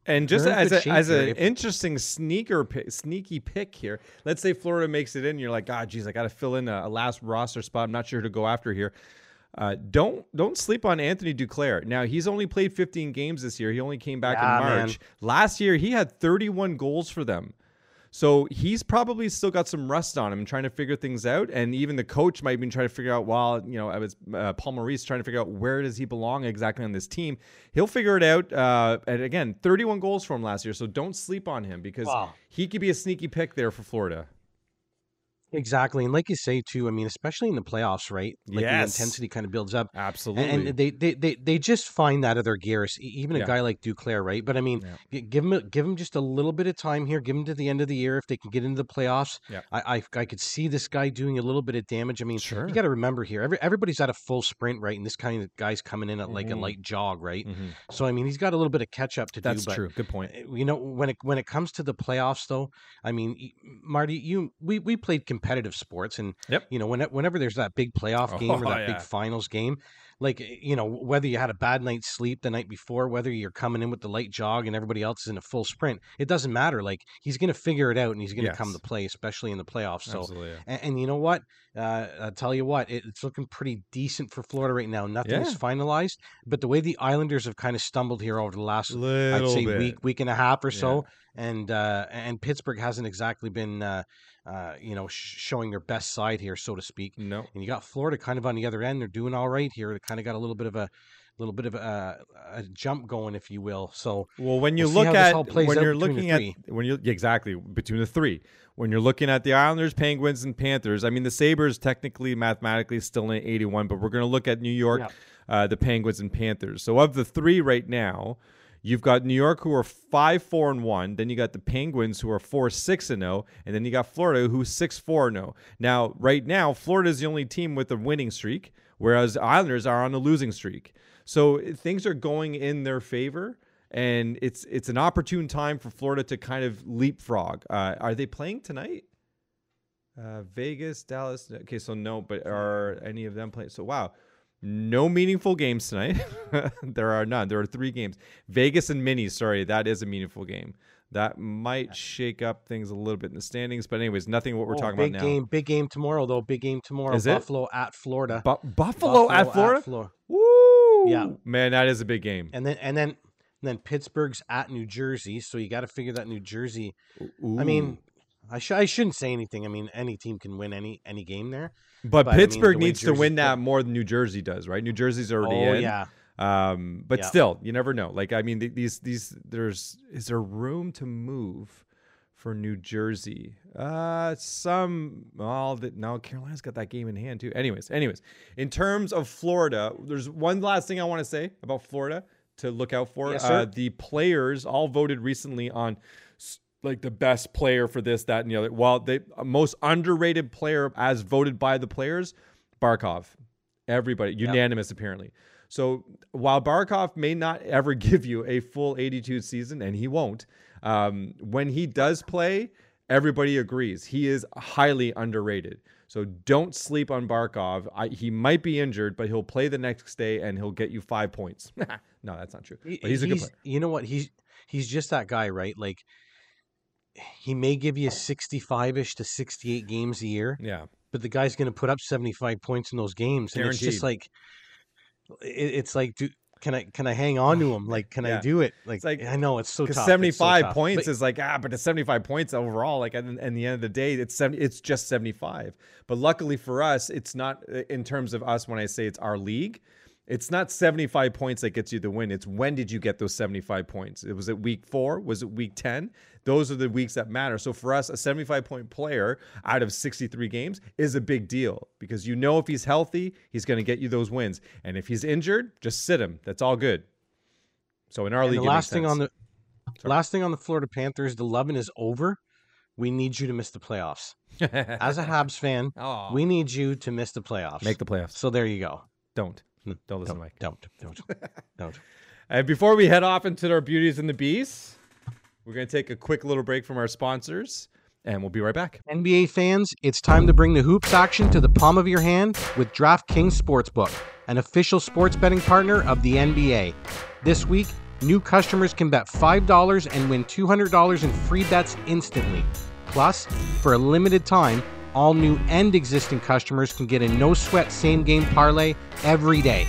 And 0.06 0.28
just 0.28 0.46
as 0.46 0.72
a, 0.72 0.88
as 0.88 1.10
an 1.10 1.28
interesting 1.36 1.98
sneaker 1.98 2.64
pick, 2.64 2.90
sneaky 2.90 3.38
pick 3.38 3.74
here, 3.74 4.00
let's 4.24 4.40
say 4.40 4.54
Florida 4.54 4.88
makes 4.88 5.14
it 5.14 5.26
in, 5.26 5.38
you're 5.38 5.50
like, 5.50 5.68
ah, 5.70 5.80
oh, 5.82 5.84
geez, 5.84 6.06
I 6.06 6.12
got 6.12 6.22
to 6.22 6.30
fill 6.30 6.54
in 6.54 6.68
a, 6.68 6.86
a, 6.86 6.88
last 6.88 7.22
roster 7.22 7.60
spot. 7.60 7.84
I'm 7.84 7.92
not 7.92 8.06
sure 8.06 8.20
who 8.20 8.24
to 8.24 8.30
go 8.30 8.46
after 8.46 8.72
here. 8.72 8.92
Uh, 9.56 9.76
don't 9.90 10.24
don't 10.36 10.56
sleep 10.56 10.84
on 10.84 11.00
Anthony 11.00 11.34
Duclair. 11.34 11.84
Now 11.84 12.04
he's 12.04 12.28
only 12.28 12.46
played 12.46 12.72
15 12.72 13.12
games 13.12 13.42
this 13.42 13.58
year. 13.58 13.72
He 13.72 13.80
only 13.80 13.98
came 13.98 14.20
back 14.20 14.38
yeah, 14.38 14.58
in 14.58 14.64
March. 14.64 15.00
Man. 15.00 15.08
Last 15.20 15.60
year 15.60 15.76
he 15.76 15.90
had 15.90 16.12
31 16.20 16.76
goals 16.76 17.10
for 17.10 17.24
them. 17.24 17.54
So 18.10 18.48
he's 18.50 18.82
probably 18.82 19.28
still 19.28 19.50
got 19.50 19.68
some 19.68 19.90
rust 19.90 20.16
on 20.16 20.32
him, 20.32 20.44
trying 20.44 20.62
to 20.62 20.70
figure 20.70 20.96
things 20.96 21.26
out. 21.26 21.50
And 21.52 21.74
even 21.74 21.96
the 21.96 22.04
coach 22.04 22.42
might 22.42 22.58
be 22.60 22.68
trying 22.68 22.88
to 22.88 22.94
figure 22.94 23.12
out. 23.12 23.26
While 23.26 23.62
you 23.66 23.78
know, 23.78 23.90
I 23.90 23.98
was 23.98 24.16
uh, 24.32 24.54
Paul 24.54 24.72
Maurice 24.72 25.04
trying 25.04 25.20
to 25.20 25.24
figure 25.24 25.40
out 25.40 25.48
where 25.48 25.82
does 25.82 25.96
he 25.96 26.04
belong 26.04 26.44
exactly 26.44 26.84
on 26.84 26.92
this 26.92 27.06
team. 27.06 27.38
He'll 27.72 27.86
figure 27.86 28.16
it 28.16 28.22
out. 28.22 28.52
Uh, 28.52 28.98
and 29.06 29.22
again, 29.22 29.54
31 29.62 30.00
goals 30.00 30.24
for 30.24 30.34
him 30.34 30.42
last 30.42 30.64
year. 30.64 30.74
So 30.74 30.86
don't 30.86 31.14
sleep 31.14 31.48
on 31.48 31.64
him 31.64 31.82
because 31.82 32.06
wow. 32.06 32.32
he 32.48 32.66
could 32.66 32.80
be 32.80 32.90
a 32.90 32.94
sneaky 32.94 33.28
pick 33.28 33.54
there 33.54 33.70
for 33.70 33.82
Florida. 33.82 34.26
Exactly, 35.52 36.04
and 36.04 36.12
like 36.12 36.28
you 36.28 36.36
say 36.36 36.62
too, 36.66 36.88
I 36.88 36.90
mean, 36.90 37.06
especially 37.06 37.48
in 37.48 37.54
the 37.54 37.62
playoffs, 37.62 38.10
right? 38.10 38.38
Like 38.46 38.62
yes. 38.62 38.96
the 38.96 39.02
intensity 39.02 39.28
kind 39.28 39.46
of 39.46 39.52
builds 39.52 39.74
up. 39.74 39.88
Absolutely, 39.94 40.44
and, 40.44 40.68
and 40.68 40.76
they, 40.76 40.90
they 40.90 41.14
they 41.14 41.36
they 41.36 41.58
just 41.58 41.88
find 41.88 42.22
that 42.24 42.36
other 42.36 42.56
gears. 42.56 42.98
Even 43.00 43.36
a 43.36 43.40
yeah. 43.40 43.46
guy 43.46 43.60
like 43.60 43.80
Duclair, 43.80 44.22
right? 44.22 44.44
But 44.44 44.56
I 44.56 44.60
mean, 44.60 44.82
yeah. 45.10 45.20
give 45.20 45.44
him 45.44 45.68
give 45.70 45.86
him 45.86 45.96
just 45.96 46.16
a 46.16 46.20
little 46.20 46.52
bit 46.52 46.66
of 46.66 46.76
time 46.76 47.06
here. 47.06 47.20
Give 47.20 47.34
him 47.34 47.44
to 47.46 47.54
the 47.54 47.68
end 47.68 47.80
of 47.80 47.88
the 47.88 47.96
year 47.96 48.18
if 48.18 48.26
they 48.26 48.36
can 48.36 48.50
get 48.50 48.62
into 48.62 48.82
the 48.82 48.84
playoffs. 48.84 49.38
Yeah. 49.48 49.62
I 49.72 49.96
I, 49.96 50.02
I 50.20 50.24
could 50.26 50.40
see 50.40 50.68
this 50.68 50.86
guy 50.86 51.08
doing 51.08 51.38
a 51.38 51.42
little 51.42 51.62
bit 51.62 51.76
of 51.76 51.86
damage. 51.86 52.20
I 52.20 52.26
mean, 52.26 52.38
sure. 52.38 52.68
you 52.68 52.74
got 52.74 52.82
to 52.82 52.90
remember 52.90 53.24
here, 53.24 53.42
every, 53.42 53.58
everybody's 53.62 54.00
at 54.00 54.10
a 54.10 54.14
full 54.14 54.42
sprint, 54.42 54.82
right? 54.82 54.96
And 54.96 55.06
this 55.06 55.16
kind 55.16 55.42
of 55.42 55.48
guy's 55.56 55.80
coming 55.80 56.10
in 56.10 56.20
at 56.20 56.30
like 56.30 56.48
mm-hmm. 56.48 56.58
a 56.58 56.60
light 56.60 56.82
jog, 56.82 57.22
right? 57.22 57.46
Mm-hmm. 57.46 57.68
So 57.90 58.04
I 58.04 58.12
mean, 58.12 58.26
he's 58.26 58.36
got 58.36 58.52
a 58.52 58.56
little 58.56 58.70
bit 58.70 58.82
of 58.82 58.90
catch 58.90 59.16
up 59.16 59.30
to 59.32 59.40
That's 59.40 59.64
do. 59.64 59.70
That's 59.70 59.76
true. 59.76 59.88
Good 59.88 60.08
point. 60.08 60.32
Eh, 60.34 60.44
you 60.52 60.64
know, 60.64 60.76
when 60.76 61.08
it 61.08 61.16
when 61.22 61.38
it 61.38 61.46
comes 61.46 61.72
to 61.72 61.82
the 61.82 61.94
playoffs, 61.94 62.46
though, 62.46 62.70
I 63.02 63.12
mean, 63.12 63.52
Marty, 63.82 64.14
you 64.14 64.52
we 64.60 64.78
we 64.78 64.96
played 64.96 65.26
competitive 65.40 65.74
sports 65.74 66.18
and 66.18 66.34
yep. 66.48 66.64
you 66.70 66.78
know, 66.78 66.86
when, 66.86 67.00
whenever 67.02 67.38
there's 67.38 67.54
that 67.54 67.74
big 67.74 67.92
playoff 67.92 68.38
game 68.38 68.50
oh, 68.50 68.56
or 68.56 68.64
that 68.68 68.80
yeah. 68.80 68.94
big 68.94 69.00
finals 69.00 69.48
game, 69.48 69.76
like 70.20 70.40
you 70.40 70.74
know, 70.74 70.84
whether 70.84 71.28
you 71.28 71.38
had 71.38 71.50
a 71.50 71.54
bad 71.54 71.82
night's 71.82 72.08
sleep 72.08 72.42
the 72.42 72.50
night 72.50 72.68
before, 72.68 73.08
whether 73.08 73.30
you're 73.30 73.50
coming 73.50 73.82
in 73.82 73.90
with 73.90 74.00
the 74.00 74.08
light 74.08 74.30
jog 74.30 74.66
and 74.66 74.74
everybody 74.74 75.02
else 75.02 75.22
is 75.22 75.28
in 75.28 75.38
a 75.38 75.40
full 75.40 75.64
sprint, 75.64 76.00
it 76.18 76.26
doesn't 76.26 76.52
matter. 76.52 76.82
Like 76.82 77.02
he's 77.22 77.38
going 77.38 77.48
to 77.48 77.54
figure 77.54 77.90
it 77.90 77.98
out 77.98 78.12
and 78.12 78.20
he's 78.20 78.32
going 78.32 78.44
to 78.44 78.50
yes. 78.50 78.58
come 78.58 78.72
to 78.72 78.80
play, 78.80 79.04
especially 79.04 79.52
in 79.52 79.58
the 79.58 79.64
playoffs. 79.64 80.02
So, 80.02 80.26
yeah. 80.34 80.56
and, 80.66 80.82
and, 80.82 81.00
you 81.00 81.06
know 81.06 81.16
what? 81.16 81.42
Uh, 81.76 82.06
I'll 82.20 82.32
tell 82.32 82.54
you 82.54 82.64
what, 82.64 82.90
it, 82.90 83.04
it's 83.06 83.22
looking 83.22 83.46
pretty 83.46 83.82
decent 83.92 84.32
for 84.32 84.42
Florida 84.42 84.74
right 84.74 84.88
now. 84.88 85.06
Nothing 85.06 85.40
yeah. 85.40 85.46
is 85.46 85.54
finalized, 85.54 86.16
but 86.44 86.60
the 86.60 86.68
way 86.68 86.80
the 86.80 86.98
Islanders 86.98 87.44
have 87.44 87.54
kind 87.54 87.76
of 87.76 87.82
stumbled 87.82 88.20
here 88.20 88.40
over 88.40 88.50
the 88.50 88.62
last, 88.62 88.90
Little 88.90 89.48
I'd 89.48 89.54
say, 89.54 89.64
bit. 89.64 89.78
week, 89.78 89.94
week 90.02 90.20
and 90.20 90.30
a 90.30 90.34
half 90.34 90.64
or 90.64 90.72
so, 90.72 91.04
and 91.38 91.70
uh, 91.70 92.06
and 92.10 92.40
Pittsburgh 92.40 92.78
hasn't 92.78 93.06
exactly 93.06 93.48
been. 93.50 93.82
Uh, 93.82 94.02
uh, 94.46 94.72
you 94.80 94.94
know, 94.94 95.06
sh- 95.06 95.36
showing 95.36 95.68
their 95.68 95.80
best 95.80 96.14
side 96.14 96.40
here, 96.40 96.56
so 96.56 96.74
to 96.74 96.80
speak. 96.80 97.18
No. 97.18 97.44
And 97.52 97.62
you 97.62 97.66
got 97.66 97.84
Florida 97.84 98.16
kind 98.16 98.38
of 98.38 98.46
on 98.46 98.54
the 98.54 98.64
other 98.64 98.82
end. 98.82 98.98
They're 98.98 99.06
doing 99.06 99.34
all 99.34 99.46
right 99.46 99.70
here. 99.74 99.92
They 99.92 99.98
kind 99.98 100.18
of 100.18 100.24
got 100.24 100.36
a 100.36 100.38
little 100.38 100.54
bit 100.54 100.66
of 100.66 100.74
a 100.74 100.88
little 101.38 101.52
bit 101.52 101.66
of 101.66 101.74
a, 101.74 102.20
a 102.52 102.62
jump 102.64 103.06
going, 103.06 103.34
if 103.34 103.50
you 103.50 103.60
will. 103.60 103.90
So, 103.94 104.28
well, 104.38 104.58
when 104.58 104.76
you 104.76 104.86
we'll 104.86 105.04
look 105.04 105.14
at 105.14 105.34
when 105.54 105.80
you're 105.80 105.94
looking 105.94 106.30
at 106.30 106.42
when 106.66 106.86
you 106.86 106.98
exactly 107.04 107.54
between 107.54 108.00
the 108.00 108.06
three, 108.06 108.40
when 108.74 108.90
you're 108.90 109.00
looking 109.00 109.30
at 109.30 109.44
the 109.44 109.52
Islanders, 109.52 109.94
Penguins, 109.94 110.44
and 110.44 110.56
Panthers, 110.56 111.04
I 111.04 111.10
mean 111.10 111.22
the 111.22 111.30
Sabres 111.30 111.78
technically, 111.78 112.34
mathematically, 112.34 113.00
still 113.00 113.30
in 113.30 113.42
81, 113.42 113.86
but 113.86 114.00
we're 114.00 114.08
going 114.08 114.22
to 114.22 114.26
look 114.26 114.48
at 114.48 114.60
New 114.60 114.72
York, 114.72 115.00
yeah. 115.00 115.08
uh, 115.48 115.66
the 115.66 115.76
Penguins, 115.76 116.20
and 116.20 116.32
Panthers. 116.32 116.82
So, 116.82 116.98
of 116.98 117.14
the 117.14 117.24
three 117.24 117.60
right 117.60 117.88
now. 117.88 118.38
You've 118.82 119.00
got 119.00 119.24
New 119.24 119.34
York 119.34 119.60
who 119.60 119.72
are 119.72 119.82
five 119.82 120.42
four 120.42 120.70
and 120.70 120.82
one. 120.82 121.16
Then 121.16 121.28
you 121.28 121.36
got 121.36 121.52
the 121.52 121.58
Penguins 121.58 122.20
who 122.20 122.30
are 122.30 122.38
four 122.38 122.70
six 122.70 123.10
and 123.10 123.22
zero, 123.22 123.46
oh, 123.46 123.52
and 123.66 123.74
then 123.74 123.84
you 123.84 123.90
got 123.90 124.06
Florida 124.06 124.48
who's 124.48 124.68
six 124.68 124.98
four 124.98 125.28
and 125.28 125.36
zero. 125.36 125.54
Oh. 125.56 125.60
Now, 125.78 126.14
right 126.18 126.46
now, 126.46 126.72
Florida 126.72 127.10
is 127.10 127.20
the 127.20 127.26
only 127.26 127.44
team 127.44 127.74
with 127.74 127.90
a 127.90 127.96
winning 127.96 128.30
streak, 128.30 128.72
whereas 128.98 129.36
Islanders 129.36 129.86
are 129.86 130.04
on 130.04 130.14
a 130.14 130.18
losing 130.18 130.52
streak. 130.52 130.94
So 131.24 131.58
things 131.58 132.06
are 132.06 132.14
going 132.14 132.54
in 132.54 132.84
their 132.84 133.00
favor, 133.00 133.58
and 133.90 134.38
it's 134.40 134.64
it's 134.70 134.88
an 134.88 134.96
opportune 134.96 135.48
time 135.48 135.78
for 135.78 135.90
Florida 135.90 136.22
to 136.24 136.36
kind 136.36 136.64
of 136.64 136.86
leapfrog. 136.86 137.64
Uh, 137.68 137.96
are 138.00 138.14
they 138.14 138.26
playing 138.26 138.62
tonight? 138.62 139.04
Uh, 140.18 140.42
Vegas, 140.54 141.02
Dallas. 141.04 141.50
Okay, 141.52 141.78
so 141.78 141.94
no, 141.94 142.22
but 142.22 142.46
are 142.46 142.98
any 143.04 143.24
of 143.26 143.34
them 143.34 143.50
playing? 143.50 143.70
So 143.70 143.84
wow, 143.84 144.12
no 144.62 145.08
meaningful 145.08 145.54
games 145.54 145.88
tonight. 145.88 146.20
there 146.82 147.10
are 147.10 147.24
none. 147.24 147.48
There 147.48 147.60
are 147.60 147.66
three 147.66 147.90
games. 147.90 148.16
Vegas 148.48 148.90
and 148.90 149.04
Mini. 149.04 149.28
Sorry, 149.28 149.64
that 149.64 149.86
is 149.86 150.02
a 150.02 150.06
meaningful 150.06 150.44
game. 150.44 150.74
That 151.12 151.38
might 151.38 151.96
shake 151.96 152.42
up 152.42 152.66
things 152.66 152.90
a 152.90 152.94
little 152.94 153.16
bit 153.16 153.30
in 153.30 153.34
the 153.34 153.40
standings, 153.40 153.86
but 153.86 153.96
anyways, 153.96 154.28
nothing 154.28 154.58
what 154.58 154.66
we're 154.66 154.74
oh, 154.74 154.78
talking 154.78 154.98
about 154.98 155.12
now. 155.12 155.20
Big 155.20 155.28
game, 155.28 155.44
big 155.44 155.64
game 155.64 155.88
tomorrow 155.88 156.26
though. 156.26 156.42
Big 156.42 156.60
game 156.60 156.82
tomorrow. 156.82 157.14
Is 157.14 157.24
Buffalo 157.24 157.64
it? 157.64 157.70
at 157.72 157.94
Florida. 157.94 158.42
Bu- 158.44 158.56
Buffalo, 158.62 159.28
Buffalo, 159.28 159.30
at 159.30 159.52
Florida. 159.52 159.78
At 159.78 159.84
Florida. 159.84 160.10
Woo! 160.28 161.10
Yeah, 161.10 161.30
man, 161.46 161.72
that 161.72 161.88
is 161.88 162.02
a 162.02 162.04
big 162.04 162.20
game. 162.20 162.50
And 162.52 162.66
then 162.66 162.76
and 162.82 162.94
then 162.94 163.08
and 163.08 163.16
then 163.62 163.78
Pittsburgh's 163.78 164.42
at 164.50 164.70
New 164.70 164.84
Jersey, 164.84 165.40
so 165.40 165.56
you 165.56 165.70
got 165.70 165.80
to 165.80 165.86
figure 165.86 166.12
that 166.12 166.28
New 166.28 166.40
Jersey. 166.40 166.94
Ooh. 167.42 167.58
I 167.58 167.64
mean, 167.64 167.98
I, 168.50 168.58
sh- 168.58 168.70
I 168.72 168.84
shouldn't 168.84 169.16
say 169.16 169.32
anything. 169.32 169.64
I 169.64 169.68
mean, 169.68 169.90
any 169.92 170.16
team 170.16 170.38
can 170.38 170.58
win 170.58 170.72
any 170.72 171.00
any 171.04 171.24
game 171.24 171.50
there. 171.50 171.72
But, 172.04 172.26
but 172.26 172.34
Pittsburgh 172.34 172.76
I 172.76 172.78
mean, 172.78 172.88
needs 172.88 173.00
to 173.00 173.12
win 173.12 173.36
that 173.36 173.58
more 173.58 173.82
than 173.82 173.92
New 173.92 174.04
Jersey 174.04 174.42
does, 174.42 174.68
right? 174.68 174.82
New 174.82 174.92
Jersey's 174.92 175.32
already 175.32 175.56
oh, 175.56 175.74
in. 175.74 175.82
yeah. 175.82 176.06
Um, 176.38 177.04
but 177.06 177.18
yeah. 177.20 177.24
still, 177.26 177.58
you 177.62 177.72
never 177.72 177.92
know. 177.92 178.10
Like, 178.10 178.32
I 178.32 178.42
mean, 178.42 178.58
these 178.58 179.00
these 179.00 179.36
there's 179.44 179.96
is 180.12 180.26
there 180.26 180.40
room 180.40 180.92
to 180.92 181.06
move 181.06 181.84
for 182.36 182.54
New 182.54 182.76
Jersey? 182.76 183.56
Uh, 183.74 184.36
some 184.36 185.24
well, 185.34 185.74
that 185.76 185.96
no, 185.96 186.18
Carolina's 186.20 186.60
got 186.60 186.74
that 186.74 186.90
game 186.90 187.08
in 187.08 187.16
hand 187.16 187.40
too. 187.40 187.50
Anyways, 187.54 187.90
anyways, 187.90 188.22
in 188.56 188.70
terms 188.70 189.12
of 189.12 189.26
Florida, 189.26 189.92
there's 190.04 190.30
one 190.30 190.60
last 190.60 190.86
thing 190.86 191.00
I 191.00 191.04
want 191.04 191.18
to 191.18 191.24
say 191.24 191.50
about 191.64 191.82
Florida 191.82 192.22
to 192.58 192.70
look 192.70 192.92
out 192.92 193.08
for. 193.08 193.32
Yes, 193.32 193.44
uh, 193.44 193.66
the 193.74 193.90
players 193.90 194.64
all 194.64 194.86
voted 194.86 195.20
recently 195.20 195.70
on 195.70 195.96
like 196.82 197.02
the 197.02 197.10
best 197.10 197.52
player 197.52 197.88
for 197.88 198.00
this, 198.00 198.24
that, 198.24 198.42
and 198.42 198.50
the 198.50 198.56
other. 198.56 198.72
Well, 198.72 199.00
the 199.00 199.22
most 199.44 199.74
underrated 199.82 200.52
player 200.52 200.92
as 200.96 201.22
voted 201.22 201.58
by 201.58 201.78
the 201.78 201.86
players, 201.86 202.34
Barkov. 202.80 203.26
Everybody, 203.88 204.34
unanimous 204.34 204.90
yep. 204.90 204.98
apparently. 204.98 205.32
So 205.68 206.04
while 206.32 206.60
Barkov 206.60 207.16
may 207.16 207.34
not 207.34 207.62
ever 207.62 207.94
give 207.94 208.24
you 208.24 208.44
a 208.46 208.60
full 208.60 208.96
82 208.98 209.40
season, 209.40 209.82
and 209.82 209.96
he 209.96 210.08
won't, 210.08 210.46
um, 210.82 211.34
when 211.40 211.68
he 211.68 211.86
does 211.86 212.22
play, 212.22 212.70
everybody 213.08 213.58
agrees 213.58 214.04
he 214.04 214.28
is 214.28 214.46
highly 214.56 215.12
underrated. 215.16 215.80
So 216.08 216.24
don't 216.24 216.74
sleep 216.74 217.10
on 217.10 217.28
Barkov. 217.28 217.86
I, 217.94 218.08
he 218.08 218.30
might 218.30 218.62
be 218.62 218.80
injured, 218.80 219.14
but 219.14 219.28
he'll 219.28 219.42
play 219.42 219.68
the 219.68 219.76
next 219.76 220.16
day 220.16 220.40
and 220.40 220.56
he'll 220.56 220.70
get 220.70 220.90
you 220.90 221.02
five 221.02 221.32
points. 221.32 221.70
no, 221.76 222.36
that's 222.36 222.54
not 222.54 222.64
true. 222.64 222.78
But 222.82 223.10
he's 223.10 223.22
a 223.22 223.26
good 223.26 223.38
player. 223.38 223.50
You 223.62 223.80
know 223.80 223.90
what? 223.90 224.04
He's 224.04 224.30
he's 224.66 224.88
just 224.88 225.10
that 225.10 225.26
guy, 225.26 225.50
right? 225.50 225.76
Like 225.76 226.06
he 227.40 227.54
may 227.54 227.76
give 227.76 227.98
you 227.98 228.10
65ish 228.10 229.14
to 229.16 229.24
68 229.24 229.86
games 229.86 230.22
a 230.22 230.26
year. 230.26 230.58
Yeah. 230.60 230.86
But 231.12 231.22
the 231.22 231.28
guy's 231.28 231.56
going 231.56 231.66
to 231.66 231.72
put 231.72 231.90
up 231.90 232.00
75 232.00 232.60
points 232.60 232.92
in 232.92 232.98
those 232.98 233.14
games 233.14 233.54
and 233.54 233.62
Guaranteed. 233.62 233.88
it's 233.88 233.94
just 233.94 234.02
like 234.02 234.28
it's 235.42 235.94
like 235.94 236.14
do 236.14 236.28
can 236.60 236.74
I 236.74 236.84
can 236.92 237.06
I 237.06 237.12
hang 237.12 237.38
on 237.38 237.58
to 237.60 237.72
him? 237.72 237.86
Like, 237.86 238.10
can 238.10 238.24
yeah. 238.24 238.38
I 238.38 238.40
do 238.40 238.60
it? 238.60 238.74
Like, 238.84 239.04
like, 239.04 239.22
I 239.22 239.36
know 239.36 239.58
it's 239.58 239.72
so 239.72 239.86
tough. 239.86 240.04
Seventy 240.04 240.30
five 240.30 240.66
so 240.66 240.72
points 240.72 241.04
but, 241.04 241.10
is 241.10 241.22
like 241.22 241.38
ah, 241.40 241.58
but 241.60 241.72
it's 241.72 241.82
seventy 241.82 242.02
five 242.02 242.24
points 242.24 242.54
overall. 242.54 242.98
Like, 242.98 243.14
at, 243.14 243.24
at 243.24 243.54
the 243.54 243.66
end 243.66 243.74
of 243.74 243.80
the 243.80 243.88
day, 243.88 244.14
it's 244.14 244.36
70, 244.36 244.62
it's 244.62 244.80
just 244.80 245.08
seventy 245.08 245.32
five. 245.32 245.74
But 246.06 246.18
luckily 246.18 246.56
for 246.56 246.82
us, 246.82 247.10
it's 247.10 247.34
not 247.34 247.62
in 247.68 248.04
terms 248.04 248.34
of 248.34 248.42
us. 248.42 248.66
When 248.66 248.78
I 248.78 248.86
say 248.86 249.06
it's 249.06 249.18
our 249.18 249.38
league, 249.38 249.80
It's 250.28 250.50
not 250.50 250.70
75 250.70 251.32
points 251.32 251.62
that 251.62 251.70
gets 251.70 251.90
you 251.92 251.98
the 252.00 252.10
win. 252.10 252.30
It's 252.30 252.46
when 252.46 252.74
did 252.74 252.90
you 252.90 252.98
get 253.00 253.18
those 253.18 253.34
75 253.34 253.88
points? 253.88 254.24
It 254.24 254.34
was 254.34 254.48
it 254.50 254.58
week 254.60 254.86
4? 254.86 255.20
Was 255.20 255.42
it 255.42 255.50
week 255.50 255.72
10? 255.74 256.10
Those 256.44 256.70
are 256.70 256.74
the 256.76 256.88
weeks 256.88 257.14
that 257.14 257.30
matter. 257.30 257.56
So 257.56 257.72
for 257.72 257.94
us, 257.94 258.10
a 258.10 258.16
75 258.16 258.64
point 258.64 258.90
player 258.90 259.38
out 259.64 259.82
of 259.82 259.92
63 259.92 260.46
games 260.48 260.80
is 260.98 261.14
a 261.14 261.20
big 261.20 261.48
deal 261.48 261.88
because 261.98 262.26
you 262.26 262.36
know 262.36 262.58
if 262.58 262.66
he's 262.66 262.84
healthy, 262.84 263.34
he's 263.50 263.64
going 263.64 263.78
to 263.78 263.82
get 263.82 263.98
you 264.00 264.08
those 264.10 264.30
wins. 264.30 264.60
And 264.84 264.96
if 264.98 265.08
he's 265.08 265.24
injured, 265.24 265.72
just 265.80 266.04
sit 266.04 266.20
him. 266.20 266.40
That's 266.44 266.60
all 266.62 266.76
good. 266.76 267.04
So 268.10 268.26
in 268.26 268.32
our 268.34 268.42
And 268.42 268.50
league, 268.52 268.60
the 268.60 268.66
last 268.66 268.90
thing 268.90 269.06
on 269.06 269.18
sense. 269.18 269.30
the 270.02 270.08
last 270.08 270.30
thing 270.30 270.42
on 270.42 270.50
the 270.50 270.56
Florida 270.58 270.86
Panthers, 270.86 271.36
the 271.36 271.44
loving 271.44 271.76
is 271.76 271.90
over. 271.96 272.38
We 272.96 273.10
need 273.10 273.38
you 273.38 273.46
to 273.46 273.52
miss 273.52 273.70
the 273.70 273.78
playoffs. 273.78 274.34
As 274.60 275.18
a 275.18 275.24
Habs 275.24 275.58
fan, 275.58 275.92
we 276.32 276.44
need 276.44 276.70
you 276.70 276.96
to 276.96 277.10
miss 277.12 277.32
the 277.32 277.42
playoffs. 277.42 277.82
make 277.84 277.98
the 277.98 278.04
playoffs. 278.04 278.32
so 278.32 278.50
there 278.50 278.66
you 278.66 278.80
go. 278.80 279.02
Don't. 279.36 279.62
Don't 280.06 280.20
listen, 280.20 280.36
don't, 280.36 280.42
Mike. 280.42 280.54
Don't, 280.58 280.86
don't, 281.00 281.20
don't. 281.78 281.98
And 282.50 282.66
before 282.66 282.96
we 282.96 283.06
head 283.06 283.22
off 283.22 283.44
into 283.44 283.70
our 283.70 283.80
beauties 283.80 284.18
and 284.18 284.28
the 284.28 284.34
beasts, 284.34 284.96
we're 285.64 285.74
going 285.74 285.86
to 285.86 285.92
take 285.92 286.08
a 286.08 286.16
quick 286.16 286.44
little 286.44 286.62
break 286.62 286.84
from 286.86 286.96
our 286.96 287.06
sponsors, 287.06 287.88
and 288.24 288.40
we'll 288.42 288.50
be 288.50 288.60
right 288.60 288.74
back. 288.74 289.00
NBA 289.10 289.50
fans, 289.50 289.92
it's 290.02 290.20
time 290.20 290.46
to 290.46 290.54
bring 290.54 290.72
the 290.72 290.82
hoops 290.82 291.12
action 291.12 291.50
to 291.50 291.60
the 291.60 291.68
palm 291.68 291.98
of 291.98 292.08
your 292.08 292.20
hand 292.20 292.58
with 292.76 292.90
DraftKings 292.92 293.60
Sportsbook, 293.60 294.10
an 294.46 294.56
official 294.56 294.98
sports 294.98 295.36
betting 295.36 295.60
partner 295.60 296.02
of 296.04 296.22
the 296.22 296.36
NBA. 296.36 296.94
This 297.42 297.66
week, 297.66 297.86
new 298.22 298.40
customers 298.40 298.94
can 298.94 299.10
bet 299.10 299.26
$5 299.26 300.08
and 300.10 300.30
win 300.30 300.44
$200 300.44 301.22
in 301.24 301.32
free 301.32 301.64
bets 301.64 301.96
instantly. 302.06 302.64
Plus, 303.08 303.46
for 303.82 303.92
a 303.92 303.98
limited 303.98 304.46
time, 304.46 304.82
all 305.18 305.34
new 305.34 305.56
and 305.66 305.96
existing 305.96 306.38
customers 306.38 306.92
can 306.92 307.04
get 307.04 307.22
a 307.22 307.28
no 307.28 307.52
sweat 307.52 307.90
same 307.90 308.22
game 308.22 308.46
parlay 308.46 308.94
every 309.24 309.60
day. 309.60 309.84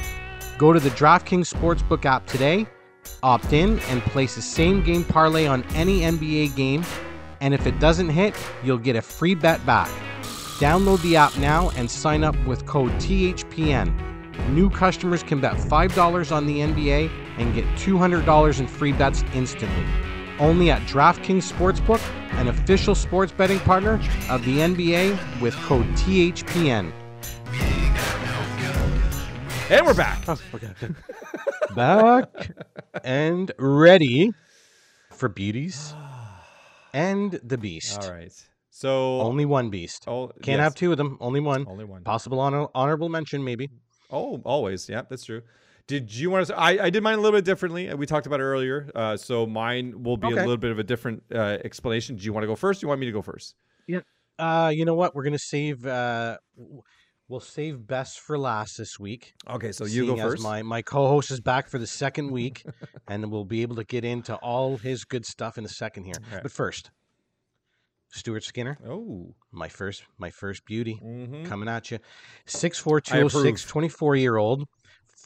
Go 0.57 0.73
to 0.73 0.79
the 0.79 0.89
DraftKings 0.89 1.53
Sportsbook 1.53 2.03
app 2.03 2.25
today, 2.25 2.65
opt 3.21 3.53
in, 3.53 3.77
and 3.91 4.01
place 4.01 4.37
a 4.37 4.41
same 4.41 4.83
game 4.83 5.03
parlay 5.03 5.45
on 5.45 5.63
any 5.75 5.99
NBA 5.99 6.55
game 6.55 6.83
and 7.41 7.53
if 7.53 7.67
it 7.67 7.79
doesn't 7.79 8.09
hit, 8.09 8.35
you'll 8.63 8.79
get 8.79 8.95
a 8.95 9.01
free 9.03 9.35
bet 9.35 9.63
back. 9.67 9.89
Download 10.59 10.99
the 11.03 11.15
app 11.15 11.37
now 11.37 11.69
and 11.75 11.89
sign 11.89 12.23
up 12.23 12.35
with 12.47 12.65
code 12.65 12.91
THPN. 12.93 13.93
New 14.49 14.69
customers 14.69 15.21
can 15.21 15.39
bet 15.39 15.53
$5 15.53 16.35
on 16.35 16.47
the 16.47 16.59
NBA 16.59 17.11
and 17.37 17.53
get 17.53 17.65
$200 17.77 18.59
in 18.59 18.67
free 18.67 18.93
bets 18.93 19.23
instantly. 19.35 19.85
Only 20.39 20.71
at 20.71 20.81
DraftKings 20.83 21.51
Sportsbook, 21.51 21.99
an 22.39 22.47
official 22.47 22.95
sports 22.95 23.31
betting 23.31 23.59
partner 23.59 23.95
of 24.29 24.43
the 24.45 24.57
NBA 24.59 25.41
with 25.41 25.53
code 25.57 25.85
THPN. 25.89 26.91
And 29.69 29.85
we're 29.85 29.93
back. 29.93 30.23
Oh, 30.27 30.39
back 31.75 32.51
and 33.03 33.51
ready 33.59 34.31
for 35.11 35.29
beauties 35.29 35.93
and 36.93 37.33
the 37.43 37.57
beast. 37.57 38.01
All 38.03 38.11
right. 38.11 38.33
So 38.71 39.19
Only 39.21 39.45
one 39.45 39.69
beast. 39.69 40.05
oh, 40.07 40.27
Can't 40.41 40.57
yes, 40.57 40.59
have 40.59 40.75
two 40.75 40.91
of 40.91 40.97
them. 40.97 41.17
Only 41.19 41.41
one. 41.41 41.67
only 41.67 41.83
one. 41.83 42.03
Possible 42.03 42.39
honor- 42.39 42.67
honorable 42.73 43.09
mention, 43.09 43.43
maybe. 43.43 43.69
Oh, 44.09 44.41
always. 44.45 44.87
Yeah, 44.87 45.01
that's 45.09 45.25
true. 45.25 45.41
Did 45.89 46.13
you 46.13 46.29
want 46.29 46.45
to? 46.45 46.55
I, 46.55 46.85
I 46.85 46.89
did 46.91 47.01
mine 47.01 47.17
a 47.17 47.21
little 47.21 47.35
bit 47.35 47.45
differently. 47.45 47.91
We 47.95 48.05
talked 48.05 48.27
about 48.27 48.39
it 48.39 48.43
earlier. 48.43 48.91
Uh, 48.93 49.17
so 49.17 49.47
mine 49.47 50.03
will 50.03 50.17
be 50.17 50.27
a 50.27 50.35
little 50.35 50.55
bit 50.57 50.69
of 50.69 50.77
a 50.77 50.83
different 50.83 51.23
uh, 51.33 51.57
explanation. 51.65 52.15
Do 52.15 52.23
you 52.25 52.31
want 52.31 52.43
to 52.43 52.47
go 52.47 52.55
first? 52.55 52.79
Do 52.79 52.85
you 52.85 52.89
want 52.89 52.99
me 53.01 53.07
to 53.07 53.11
go 53.11 53.23
first? 53.23 53.55
Yeah. 53.87 54.01
Uh, 54.37 54.71
you 54.73 54.85
know 54.85 54.93
what? 54.93 55.15
We're 55.15 55.23
gonna 55.23 55.39
save. 55.39 55.87
Uh, 55.87 56.37
we'll 57.27 57.39
save 57.39 57.87
best 57.87 58.19
for 58.19 58.37
last 58.37 58.77
this 58.77 58.99
week. 58.99 59.33
Okay, 59.49 59.71
so 59.71 59.85
you 59.85 60.05
go 60.05 60.15
first. 60.15 60.43
My 60.43 60.61
my 60.61 60.83
co-host 60.83 61.31
is 61.31 61.39
back 61.41 61.67
for 61.67 61.79
the 61.79 61.87
second 61.87 62.29
week, 62.29 62.63
and 63.07 63.31
we'll 63.31 63.43
be 63.43 63.63
able 63.63 63.75
to 63.77 63.83
get 63.83 64.05
into 64.05 64.35
all 64.35 64.77
his 64.77 65.05
good 65.05 65.25
stuff 65.25 65.57
in 65.57 65.65
a 65.65 65.69
second 65.69 66.03
here. 66.03 66.13
Right. 66.31 66.43
But 66.43 66.51
first, 66.51 66.91
Stuart 68.11 68.43
Skinner, 68.43 68.77
Oh. 68.87 69.33
my 69.51 69.69
first 69.69 70.03
my 70.19 70.29
first 70.29 70.65
beauty, 70.65 70.99
Mm-hmm. 71.03 71.45
coming 71.45 71.67
at 71.67 71.89
you. 71.91 71.97
6'4", 72.47 73.01
206, 73.03 73.65
24 73.65 74.15
year 74.17 74.37
old. 74.37 74.67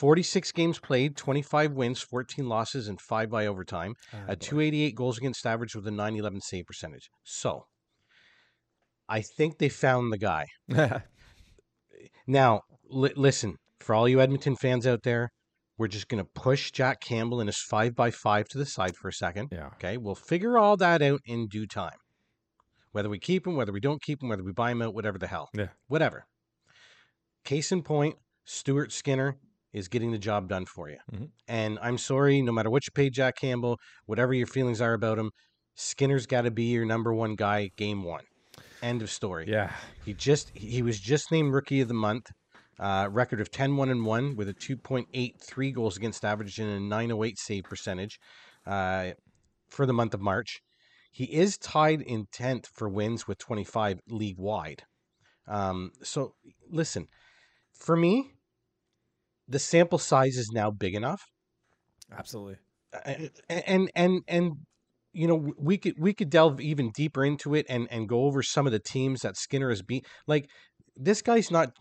46 0.03 0.51
games 0.51 0.79
played, 0.79 1.15
25 1.15 1.71
wins, 1.71 2.01
14 2.01 2.45
losses, 2.49 2.89
and 2.89 2.99
5 2.99 3.29
by 3.29 3.47
overtime. 3.47 3.93
Ah, 4.13 4.17
a 4.27 4.35
288 4.35 4.95
goals 4.95 5.17
against 5.17 5.45
average 5.45 5.75
with 5.75 5.87
a 5.87 5.91
911 5.91 6.41
save 6.41 6.65
percentage. 6.65 7.09
So, 7.23 7.67
I 9.07 9.21
think 9.21 9.59
they 9.59 9.69
found 9.69 10.11
the 10.11 10.17
guy. 10.17 10.47
Now, 12.27 12.61
li- 12.89 13.13
listen, 13.15 13.55
for 13.79 13.95
all 13.95 14.09
you 14.09 14.19
Edmonton 14.19 14.57
fans 14.57 14.85
out 14.85 15.03
there, 15.03 15.29
we're 15.77 15.87
just 15.87 16.09
going 16.09 16.21
to 16.21 16.29
push 16.35 16.71
Jack 16.71 16.99
Campbell 16.99 17.39
and 17.39 17.47
his 17.47 17.59
5 17.59 17.95
by 17.95 18.11
5 18.11 18.47
to 18.49 18.57
the 18.57 18.65
side 18.65 18.97
for 18.97 19.07
a 19.07 19.13
second. 19.13 19.49
yeah. 19.53 19.67
Okay, 19.75 19.95
we'll 19.95 20.15
figure 20.15 20.57
all 20.57 20.75
that 20.77 21.01
out 21.01 21.21
in 21.25 21.47
due 21.47 21.65
time. 21.65 21.97
Whether 22.91 23.09
we 23.09 23.19
keep 23.19 23.47
him, 23.47 23.55
whether 23.55 23.71
we 23.71 23.79
don't 23.79 24.01
keep 24.01 24.21
him, 24.21 24.27
whether 24.27 24.43
we 24.43 24.51
buy 24.51 24.71
him 24.71 24.81
out, 24.81 24.93
whatever 24.93 25.17
the 25.17 25.27
hell. 25.27 25.49
Yeah. 25.53 25.67
Whatever. 25.87 26.25
Case 27.45 27.71
in 27.71 27.83
point, 27.83 28.15
Stuart 28.43 28.91
Skinner 28.91 29.37
is 29.73 29.87
getting 29.87 30.11
the 30.11 30.17
job 30.17 30.47
done 30.47 30.65
for 30.65 30.89
you. 30.89 30.97
Mhm. 31.11 31.29
And 31.47 31.79
I'm 31.81 31.97
sorry, 31.97 32.41
no 32.41 32.51
matter 32.51 32.69
what 32.69 32.85
you 32.85 32.91
pay 32.91 33.09
Jack 33.09 33.37
Campbell, 33.37 33.79
whatever 34.05 34.33
your 34.33 34.47
feelings 34.47 34.79
are 34.81 34.93
about 34.93 35.17
him, 35.17 35.31
Skinner's 35.75 36.25
got 36.25 36.43
to 36.43 36.51
be 36.51 36.65
your 36.65 36.85
number 36.85 37.13
one 37.13 37.35
guy 37.35 37.71
game 37.75 38.03
one. 38.03 38.25
End 38.81 39.01
of 39.01 39.09
story. 39.09 39.45
Yeah. 39.47 39.73
He 40.05 40.13
just 40.13 40.49
he 40.55 40.81
was 40.81 40.99
just 40.99 41.31
named 41.31 41.53
rookie 41.53 41.81
of 41.81 41.87
the 41.87 41.93
month. 41.93 42.31
Uh, 42.79 43.07
record 43.09 43.39
of 43.39 43.51
10-1 43.51 43.91
and 43.91 44.03
1 44.03 44.35
with 44.35 44.49
a 44.49 44.53
2.83 44.53 45.71
goals 45.71 45.95
against 45.95 46.25
average 46.25 46.57
and 46.59 46.69
a 46.69 46.79
908 46.79 47.37
save 47.37 47.63
percentage 47.65 48.19
uh, 48.65 49.11
for 49.69 49.85
the 49.85 49.93
month 49.93 50.13
of 50.13 50.19
March. 50.19 50.59
He 51.11 51.25
is 51.25 51.57
tied 51.59 52.01
in 52.01 52.25
10th 52.25 52.65
for 52.73 52.89
wins 52.89 53.27
with 53.27 53.37
25 53.37 54.01
league 54.09 54.39
wide. 54.39 54.83
Um, 55.47 55.91
so 56.01 56.33
listen, 56.69 57.07
for 57.71 57.95
me, 57.95 58.32
the 59.47 59.59
sample 59.59 59.97
size 59.97 60.37
is 60.37 60.51
now 60.53 60.71
big 60.71 60.95
enough 60.95 61.21
Absolutely. 62.17 62.57
and 63.05 63.31
and 63.49 63.91
and 63.95 64.21
and 64.27 64.51
you 65.13 65.27
know 65.27 65.51
we 65.57 65.77
could 65.77 65.95
we 65.97 66.13
could 66.13 66.29
delve 66.29 66.59
even 66.59 66.91
deeper 66.91 67.25
into 67.25 67.55
it 67.55 67.65
and 67.69 67.87
and 67.91 68.09
go 68.09 68.25
over 68.25 68.43
some 68.43 68.65
of 68.65 68.71
the 68.71 68.79
teams 68.79 69.21
that 69.21 69.37
Skinner 69.37 69.69
has 69.69 69.81
beat. 69.81 70.05
Like 70.27 70.49
this 70.95 71.21
guy's 71.21 71.51
not 71.51 71.71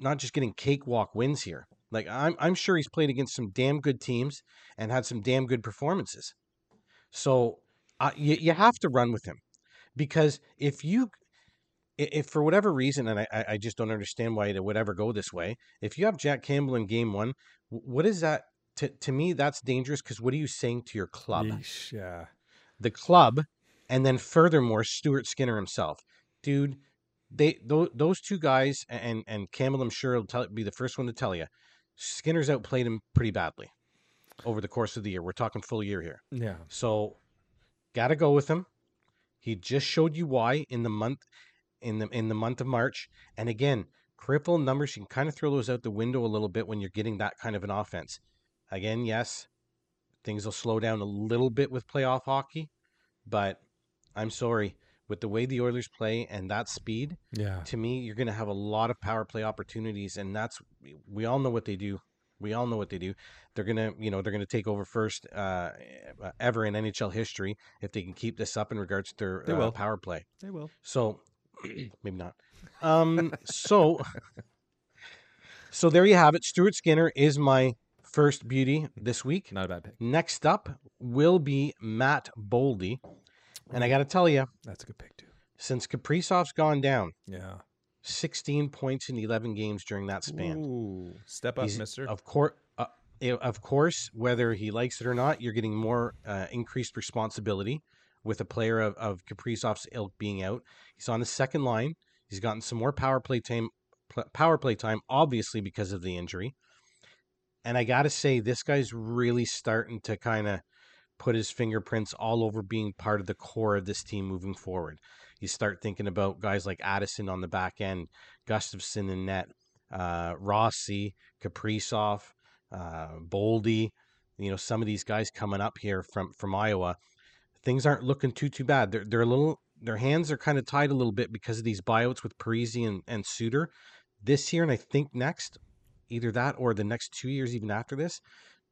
not 0.00 0.18
just 0.18 0.32
getting 0.32 0.54
cakewalk 0.54 1.14
wins 1.14 1.42
here. 1.42 1.66
Like 1.90 2.06
I'm 2.08 2.34
I'm 2.38 2.54
sure 2.54 2.76
he's 2.76 2.88
played 2.88 3.10
against 3.10 3.34
some 3.34 3.50
damn 3.50 3.80
good 3.80 4.00
teams 4.00 4.42
and 4.78 4.90
had 4.90 5.06
some 5.06 5.20
damn 5.20 5.46
good 5.46 5.62
performances. 5.62 6.34
So 7.10 7.58
uh, 8.00 8.12
you 8.16 8.36
you 8.40 8.52
have 8.52 8.74
to 8.80 8.88
run 8.88 9.12
with 9.12 9.26
him 9.26 9.36
because 9.96 10.40
if 10.58 10.84
you 10.84 11.08
if 11.98 12.26
for 12.26 12.42
whatever 12.42 12.72
reason, 12.72 13.08
and 13.08 13.20
I, 13.20 13.44
I 13.48 13.56
just 13.58 13.76
don't 13.76 13.90
understand 13.90 14.36
why 14.36 14.48
it 14.48 14.64
would 14.64 14.76
ever 14.76 14.94
go 14.94 15.12
this 15.12 15.32
way, 15.32 15.56
if 15.80 15.98
you 15.98 16.06
have 16.06 16.16
Jack 16.16 16.42
Campbell 16.42 16.74
in 16.74 16.86
game 16.86 17.12
one, 17.12 17.34
what 17.68 18.06
is 18.06 18.20
that? 18.20 18.42
To, 18.76 18.88
to 18.88 19.12
me, 19.12 19.34
that's 19.34 19.60
dangerous 19.60 20.00
because 20.00 20.20
what 20.20 20.32
are 20.32 20.38
you 20.38 20.46
saying 20.46 20.84
to 20.86 20.98
your 20.98 21.06
club? 21.06 21.46
Yeesh, 21.46 21.92
yeah. 21.92 22.26
The 22.80 22.90
club, 22.90 23.42
and 23.88 24.04
then 24.06 24.18
furthermore, 24.18 24.82
Stuart 24.84 25.26
Skinner 25.26 25.56
himself. 25.56 26.00
Dude, 26.42 26.76
they 27.30 27.58
those, 27.64 27.90
those 27.94 28.20
two 28.20 28.38
guys, 28.38 28.84
and 28.88 29.22
and 29.26 29.50
Campbell, 29.52 29.82
I'm 29.82 29.90
sure 29.90 30.14
will 30.14 30.26
tell, 30.26 30.48
be 30.48 30.62
the 30.62 30.72
first 30.72 30.98
one 30.98 31.06
to 31.06 31.12
tell 31.12 31.34
you, 31.34 31.46
Skinner's 31.96 32.48
outplayed 32.48 32.86
him 32.86 33.00
pretty 33.14 33.30
badly 33.30 33.68
over 34.44 34.60
the 34.60 34.68
course 34.68 34.96
of 34.96 35.04
the 35.04 35.10
year. 35.10 35.22
We're 35.22 35.32
talking 35.32 35.62
full 35.62 35.82
year 35.82 36.00
here. 36.00 36.22
Yeah. 36.30 36.56
So, 36.68 37.16
gotta 37.94 38.16
go 38.16 38.32
with 38.32 38.48
him. 38.48 38.66
He 39.38 39.54
just 39.56 39.86
showed 39.86 40.16
you 40.16 40.26
why 40.26 40.64
in 40.70 40.82
the 40.82 40.90
month 40.90 41.20
in 41.82 41.98
the 41.98 42.08
in 42.08 42.28
the 42.28 42.34
month 42.34 42.60
of 42.60 42.66
March. 42.66 43.08
And 43.36 43.48
again, 43.48 43.86
peripheral 44.18 44.58
numbers 44.58 44.96
you 44.96 45.02
can 45.02 45.08
kind 45.08 45.28
of 45.28 45.34
throw 45.34 45.50
those 45.50 45.68
out 45.68 45.82
the 45.82 45.90
window 45.90 46.24
a 46.24 46.26
little 46.26 46.48
bit 46.48 46.66
when 46.66 46.80
you're 46.80 46.90
getting 46.90 47.18
that 47.18 47.34
kind 47.42 47.56
of 47.56 47.64
an 47.64 47.70
offense. 47.70 48.20
Again, 48.70 49.04
yes, 49.04 49.48
things 50.24 50.44
will 50.44 50.52
slow 50.52 50.80
down 50.80 51.00
a 51.00 51.04
little 51.04 51.50
bit 51.50 51.70
with 51.70 51.86
playoff 51.86 52.22
hockey, 52.24 52.70
but 53.26 53.58
I'm 54.14 54.30
sorry 54.30 54.76
with 55.08 55.20
the 55.20 55.28
way 55.28 55.44
the 55.44 55.60
Oilers 55.60 55.88
play 55.88 56.26
and 56.30 56.50
that 56.50 56.68
speed. 56.68 57.18
Yeah. 57.32 57.60
To 57.64 57.76
me, 57.76 58.00
you're 58.00 58.14
going 58.14 58.28
to 58.28 58.32
have 58.32 58.48
a 58.48 58.54
lot 58.54 58.90
of 58.90 59.00
power 59.00 59.24
play 59.24 59.42
opportunities, 59.42 60.16
and 60.16 60.34
that's 60.34 60.58
we 61.06 61.26
all 61.26 61.38
know 61.38 61.50
what 61.50 61.64
they 61.64 61.76
do. 61.76 61.98
We 62.40 62.54
all 62.54 62.66
know 62.66 62.76
what 62.76 62.88
they 62.88 62.98
do. 62.98 63.14
They're 63.54 63.64
gonna, 63.64 63.92
you 63.98 64.10
know, 64.10 64.20
they're 64.20 64.32
gonna 64.32 64.46
take 64.46 64.66
over 64.66 64.84
first 64.84 65.26
uh, 65.32 65.70
ever 66.40 66.64
in 66.64 66.74
NHL 66.74 67.12
history 67.12 67.56
if 67.80 67.92
they 67.92 68.02
can 68.02 68.14
keep 68.14 68.36
this 68.36 68.56
up 68.56 68.72
in 68.72 68.78
regards 68.78 69.10
to 69.10 69.16
their 69.16 69.44
They 69.46 69.52
uh, 69.52 69.70
power 69.70 69.96
play. 69.96 70.24
They 70.40 70.50
will. 70.50 70.70
So 70.82 71.20
maybe 72.02 72.16
not. 72.16 72.34
Um, 72.80 73.32
so 73.44 74.00
so 75.70 75.88
there 75.90 76.04
you 76.04 76.14
have 76.16 76.34
it. 76.34 76.44
Stuart 76.44 76.74
Skinner 76.74 77.12
is 77.16 77.38
my 77.38 77.74
first 78.02 78.46
beauty 78.46 78.88
this 78.96 79.24
week. 79.24 79.52
Not 79.52 79.64
a 79.66 79.68
bad 79.68 79.84
pick. 79.84 79.94
Next 80.00 80.44
up 80.44 80.68
will 81.00 81.38
be 81.38 81.74
Matt 81.80 82.28
Boldy, 82.38 82.98
and 83.72 83.82
I 83.82 83.88
got 83.88 83.98
to 83.98 84.04
tell 84.04 84.28
you, 84.28 84.46
That's 84.64 84.84
a 84.84 84.86
good 84.86 84.98
pick 84.98 85.16
too. 85.16 85.26
since 85.56 85.86
Kaprizov's 85.86 86.52
gone 86.52 86.80
down, 86.80 87.12
Yeah. 87.26 87.58
16 88.02 88.68
points 88.68 89.08
in 89.08 89.16
11 89.18 89.54
games 89.54 89.84
during 89.84 90.06
that 90.08 90.24
span. 90.24 90.58
Ooh. 90.58 91.14
Step 91.24 91.58
up, 91.58 91.64
He's- 91.66 91.78
mister. 91.78 92.06
Of 92.08 92.24
course, 92.24 92.52
uh, 92.76 92.86
of 93.40 93.60
course, 93.60 94.10
whether 94.12 94.52
he 94.54 94.70
likes 94.72 95.00
it 95.00 95.06
or 95.06 95.14
not, 95.14 95.40
you're 95.40 95.52
getting 95.52 95.74
more 95.74 96.14
uh, 96.26 96.46
increased 96.50 96.96
responsibility 96.96 97.80
with 98.24 98.40
a 98.40 98.44
player 98.44 98.80
of, 98.80 98.94
of 98.94 99.24
Kaprizov's 99.26 99.86
ilk 99.92 100.12
being 100.18 100.42
out. 100.42 100.62
He's 100.96 101.08
on 101.08 101.20
the 101.20 101.26
second 101.26 101.64
line. 101.64 101.94
He's 102.28 102.40
gotten 102.40 102.60
some 102.60 102.78
more 102.78 102.92
power 102.92 103.20
play 103.20 103.40
time, 103.40 103.68
power 104.32 104.58
play 104.58 104.74
time, 104.74 105.00
obviously 105.08 105.60
because 105.60 105.92
of 105.92 106.02
the 106.02 106.16
injury. 106.16 106.54
And 107.64 107.78
I 107.78 107.84
got 107.84 108.02
to 108.02 108.10
say, 108.10 108.40
this 108.40 108.62
guy's 108.62 108.92
really 108.92 109.44
starting 109.44 110.00
to 110.02 110.16
kind 110.16 110.48
of 110.48 110.60
put 111.18 111.36
his 111.36 111.50
fingerprints 111.50 112.12
all 112.14 112.42
over 112.42 112.62
being 112.62 112.92
part 112.98 113.20
of 113.20 113.26
the 113.26 113.34
core 113.34 113.76
of 113.76 113.86
this 113.86 114.02
team 114.02 114.26
moving 114.26 114.54
forward. 114.54 114.98
You 115.40 115.48
start 115.48 115.80
thinking 115.82 116.06
about 116.06 116.40
guys 116.40 116.66
like 116.66 116.80
Addison 116.82 117.28
on 117.28 117.40
the 117.40 117.48
back 117.48 117.80
end, 117.80 118.08
Gustavsson 118.48 119.10
in 119.10 119.26
net, 119.26 119.48
uh, 119.92 120.34
Rossi, 120.38 121.14
Kaprizov, 121.42 122.22
uh, 122.72 123.18
Boldy. 123.28 123.90
You 124.38 124.50
know, 124.50 124.56
some 124.56 124.80
of 124.82 124.86
these 124.86 125.04
guys 125.04 125.30
coming 125.30 125.60
up 125.60 125.78
here 125.80 126.02
from 126.02 126.32
from 126.32 126.54
Iowa, 126.54 126.96
things 127.64 127.86
aren't 127.86 128.02
looking 128.04 128.32
too 128.32 128.48
too 128.48 128.64
bad. 128.64 128.92
They're 128.92 129.04
they're 129.04 129.22
a 129.22 129.26
little 129.26 129.60
their 129.80 129.96
hands 129.96 130.30
are 130.30 130.36
kind 130.38 130.58
of 130.58 130.66
tied 130.66 130.90
a 130.90 130.94
little 130.94 131.12
bit 131.12 131.32
because 131.32 131.58
of 131.58 131.64
these 131.64 131.80
buyouts 131.80 132.22
with 132.22 132.38
Parise 132.38 132.86
and, 132.86 133.02
and 133.08 133.26
Suter 133.26 133.68
this 134.22 134.52
year, 134.52 134.62
and 134.62 134.70
I 134.70 134.76
think 134.76 135.08
next, 135.12 135.58
either 136.08 136.30
that 136.32 136.54
or 136.58 136.72
the 136.74 136.84
next 136.84 137.12
two 137.12 137.28
years, 137.28 137.54
even 137.54 137.70
after 137.70 137.96
this. 137.96 138.20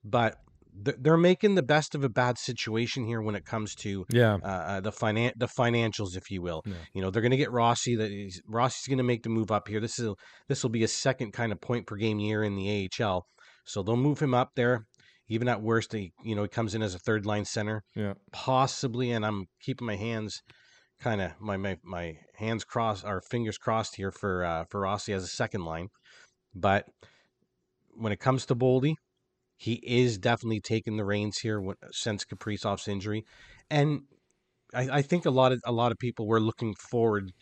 But 0.05 0.37
th- 0.85 0.97
they're 1.01 1.17
making 1.17 1.57
the 1.57 1.65
best 1.65 1.97
of 1.97 2.05
a 2.05 2.09
bad 2.09 2.39
situation 2.39 3.05
here 3.07 3.21
when 3.21 3.35
it 3.35 3.45
comes 3.45 3.75
to 3.77 4.07
Yeah. 4.13 4.35
uh, 4.43 4.47
uh, 4.47 4.81
the 4.81 4.93
finan- 4.93 5.33
the 5.37 5.49
financials, 5.49 6.17
if 6.17 6.31
you 6.31 6.43
will. 6.43 6.63
Yeah. 6.65 6.75
You 6.95 7.03
know, 7.03 7.11
they're 7.11 7.23
going 7.23 7.33
to 7.33 7.37
get 7.37 7.51
Rossi. 7.51 7.97
That 7.97 8.13
is, 8.13 8.41
Rossi's 8.47 8.87
going 8.87 8.99
to 8.99 9.05
make 9.05 9.25
the 9.25 9.29
move 9.31 9.51
up 9.51 9.67
here. 9.67 9.81
This 9.81 9.99
is 9.99 10.15
this 10.49 10.63
will 10.63 10.71
be 10.71 10.85
a 10.85 10.89
second 10.89 11.33
kind 11.33 11.51
of 11.51 11.61
point 11.61 11.89
per 11.89 11.97
game 11.97 12.21
year 12.21 12.45
in 12.45 12.55
the 12.55 12.89
AHL, 13.01 13.27
so 13.65 13.83
they'll 13.83 13.97
move 13.97 14.21
him 14.21 14.33
up 14.35 14.51
there. 14.55 14.87
Even 15.31 15.49
at 15.49 15.63
worst, 15.63 15.93
he 15.95 16.13
you 16.23 16.35
know 16.35 16.43
he 16.43 16.49
comes 16.49 16.75
in 16.75 16.83
as 16.83 16.95
a 16.95 16.99
third 16.99 17.25
line 17.25 17.47
center, 17.47 17.85
Yeah. 17.95 18.15
possibly. 18.33 19.13
And 19.13 19.25
I'm 19.25 19.47
keeping 19.63 19.87
my 19.87 19.97
hands 19.97 20.43
kind 21.01 21.23
of 21.23 21.33
my, 21.41 21.57
my 21.57 21.79
my 21.83 22.19
hands 22.37 22.65
crossed 22.65 23.05
or 23.05 23.23
fingers 23.23 23.59
crossed 23.59 23.97
here 23.97 24.11
for 24.13 24.45
uh, 24.45 24.65
for 24.71 24.81
Rossi 24.81 25.13
as 25.15 25.25
a 25.25 25.29
second 25.29 25.65
line. 25.65 25.89
But 26.55 26.87
when 27.95 28.13
it 28.13 28.21
comes 28.21 28.47
to 28.47 28.55
Boldy, 28.55 28.95
he 29.57 29.75
is 29.85 30.19
definitely 30.19 30.61
taking 30.61 30.97
the 30.97 31.05
reins 31.05 31.39
here 31.39 31.61
when, 31.61 31.77
since 31.93 32.25
Kaprizov's 32.25 32.89
injury, 32.89 33.25
and 33.71 34.03
I, 34.75 34.99
I 34.99 35.03
think 35.03 35.27
a 35.27 35.31
lot 35.31 35.53
of 35.53 35.61
a 35.67 35.73
lot 35.73 35.93
of 35.93 35.99
people 35.99 36.27
were 36.29 36.41
looking 36.41 36.75
forward 36.75 37.33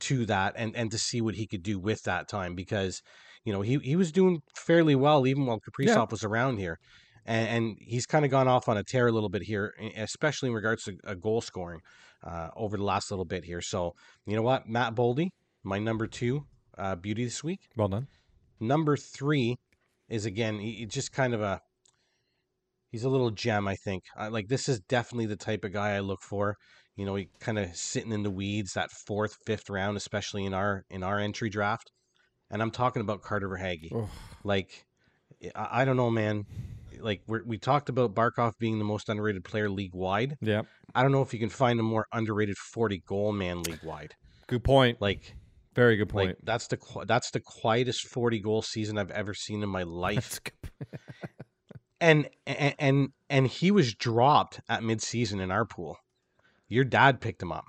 to 0.00 0.26
that 0.26 0.54
and 0.56 0.76
and 0.76 0.90
to 0.92 0.98
see 0.98 1.20
what 1.22 1.36
he 1.36 1.46
could 1.46 1.62
do 1.62 1.78
with 1.78 2.02
that 2.04 2.28
time 2.28 2.54
because 2.54 3.02
you 3.44 3.52
know 3.52 3.62
he 3.62 3.78
he 3.78 3.96
was 3.96 4.12
doing 4.12 4.40
fairly 4.56 4.96
well 4.96 5.26
even 5.26 5.46
while 5.46 5.60
Kaprizov 5.60 5.96
Yeah. 5.96 6.06
was 6.10 6.24
around 6.24 6.58
here. 6.58 6.78
And, 7.26 7.48
and 7.48 7.76
he's 7.80 8.06
kind 8.06 8.24
of 8.24 8.30
gone 8.30 8.48
off 8.48 8.68
on 8.68 8.76
a 8.76 8.82
tear 8.84 9.06
a 9.06 9.12
little 9.12 9.28
bit 9.28 9.42
here, 9.42 9.74
especially 9.96 10.50
in 10.50 10.54
regards 10.54 10.84
to 10.84 10.96
uh, 11.04 11.14
goal 11.14 11.40
scoring 11.40 11.80
uh, 12.22 12.48
over 12.56 12.76
the 12.76 12.84
last 12.84 13.10
little 13.10 13.24
bit 13.24 13.44
here. 13.44 13.60
So, 13.60 13.94
you 14.26 14.36
know 14.36 14.42
what? 14.42 14.68
Matt 14.68 14.94
Boldy, 14.94 15.30
my 15.62 15.78
number 15.78 16.06
two 16.06 16.44
uh, 16.76 16.96
beauty 16.96 17.24
this 17.24 17.42
week. 17.42 17.60
Well 17.76 17.88
done. 17.88 18.08
Number 18.60 18.96
three 18.96 19.56
is 20.08 20.26
again, 20.26 20.58
he, 20.58 20.86
just 20.86 21.12
kind 21.12 21.34
of 21.34 21.40
a 21.40 21.60
he's 22.90 23.04
a 23.04 23.08
little 23.08 23.30
gem. 23.30 23.66
I 23.66 23.74
think 23.74 24.04
uh, 24.16 24.30
like 24.30 24.48
this 24.48 24.68
is 24.68 24.80
definitely 24.80 25.26
the 25.26 25.36
type 25.36 25.64
of 25.64 25.72
guy 25.72 25.96
I 25.96 26.00
look 26.00 26.22
for. 26.22 26.56
You 26.96 27.04
know, 27.04 27.16
he 27.16 27.28
kind 27.40 27.58
of 27.58 27.74
sitting 27.74 28.12
in 28.12 28.22
the 28.22 28.30
weeds 28.30 28.74
that 28.74 28.90
fourth, 28.92 29.36
fifth 29.44 29.68
round, 29.68 29.96
especially 29.96 30.44
in 30.44 30.54
our 30.54 30.84
in 30.90 31.02
our 31.02 31.18
entry 31.18 31.50
draft. 31.50 31.90
And 32.50 32.62
I'm 32.62 32.70
talking 32.70 33.02
about 33.02 33.22
Carter 33.22 33.48
Verhaeghe. 33.48 33.90
Oh, 33.92 34.08
Like, 34.44 34.84
I, 35.56 35.80
I 35.80 35.84
don't 35.84 35.96
know, 35.96 36.10
man. 36.10 36.44
Like 37.00 37.22
we 37.26 37.40
we 37.44 37.58
talked 37.58 37.88
about 37.88 38.14
Barkov 38.14 38.52
being 38.58 38.78
the 38.78 38.84
most 38.84 39.08
underrated 39.08 39.44
player 39.44 39.68
league 39.70 39.94
wide. 39.94 40.36
yeah. 40.40 40.62
I 40.94 41.02
don't 41.02 41.12
know 41.12 41.22
if 41.22 41.32
you 41.32 41.40
can 41.40 41.48
find 41.48 41.80
a 41.80 41.82
more 41.82 42.06
underrated 42.12 42.56
40 42.56 43.02
goal 43.06 43.32
man 43.32 43.62
league 43.62 43.82
wide. 43.82 44.14
Good 44.46 44.62
point. 44.62 45.00
Like, 45.00 45.34
Very 45.74 45.96
good 45.96 46.08
point. 46.08 46.28
like 46.28 46.36
that's 46.44 46.68
the 46.68 46.78
that's 47.06 47.30
the 47.30 47.40
quietest 47.40 48.06
40 48.08 48.40
goal 48.40 48.62
season 48.62 48.96
I've 48.98 49.10
ever 49.10 49.34
seen 49.34 49.62
in 49.62 49.68
my 49.68 49.82
life. 50.06 50.40
And 52.00 52.28
and 52.46 52.74
and 52.78 53.08
and 53.30 53.46
he 53.46 53.70
was 53.70 53.94
dropped 53.94 54.60
at 54.68 54.82
midseason 54.82 55.40
in 55.40 55.50
our 55.50 55.64
pool. 55.64 55.96
Your 56.68 56.84
dad 56.84 57.20
picked 57.20 57.40
him 57.42 57.50
up. 57.52 57.64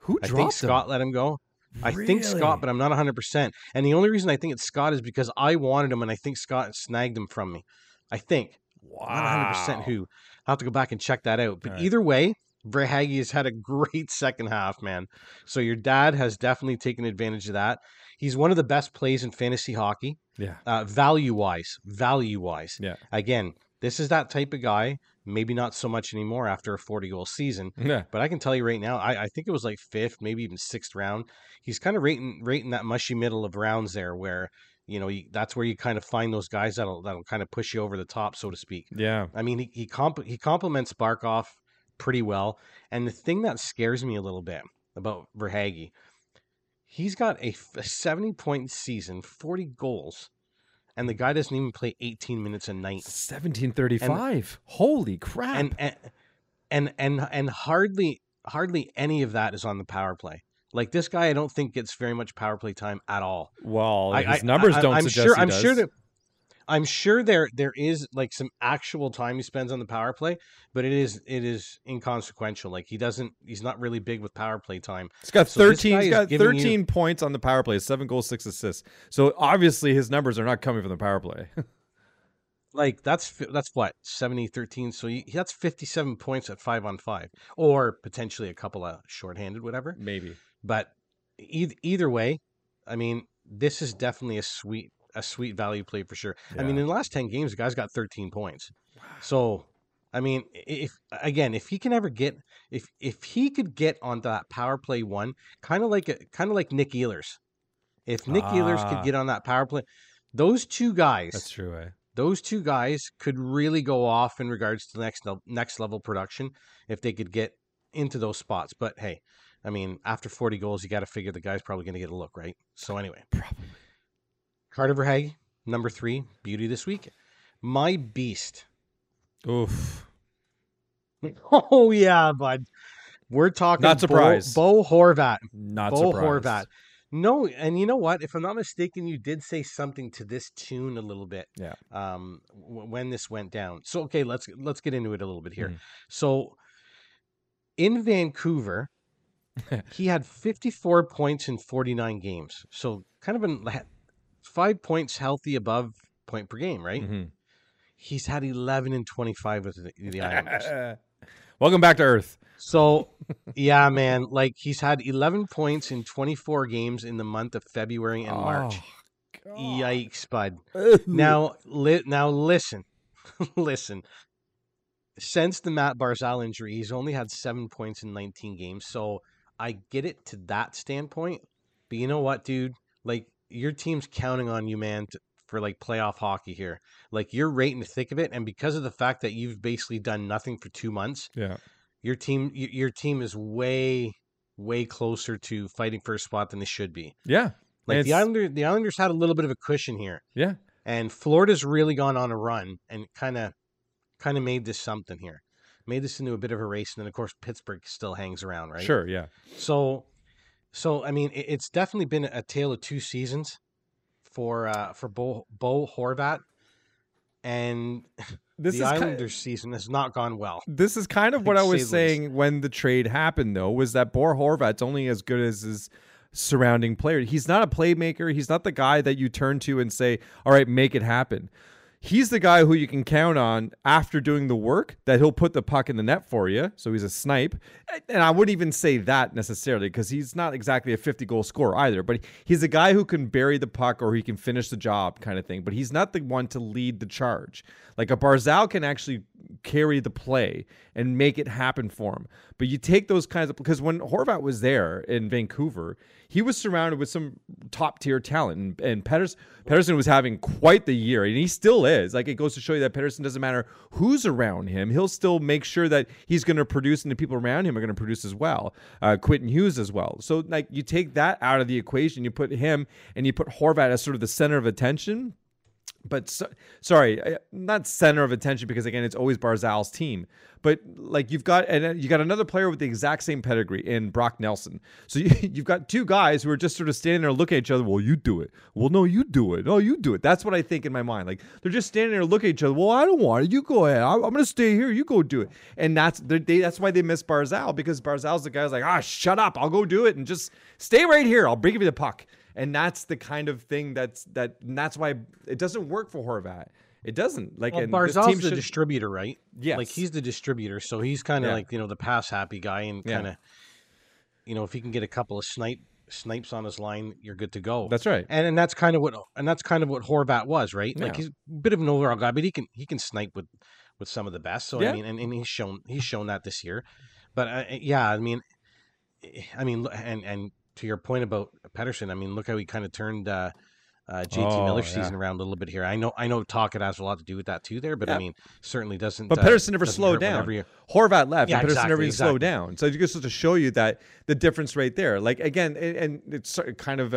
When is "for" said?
96.02-96.14, 185.46-185.60, 190.58-190.68, 196.04-196.14, 214.24-214.66, 214.94-215.08, 236.28-236.48, 251.88-252.12, 306.10-306.24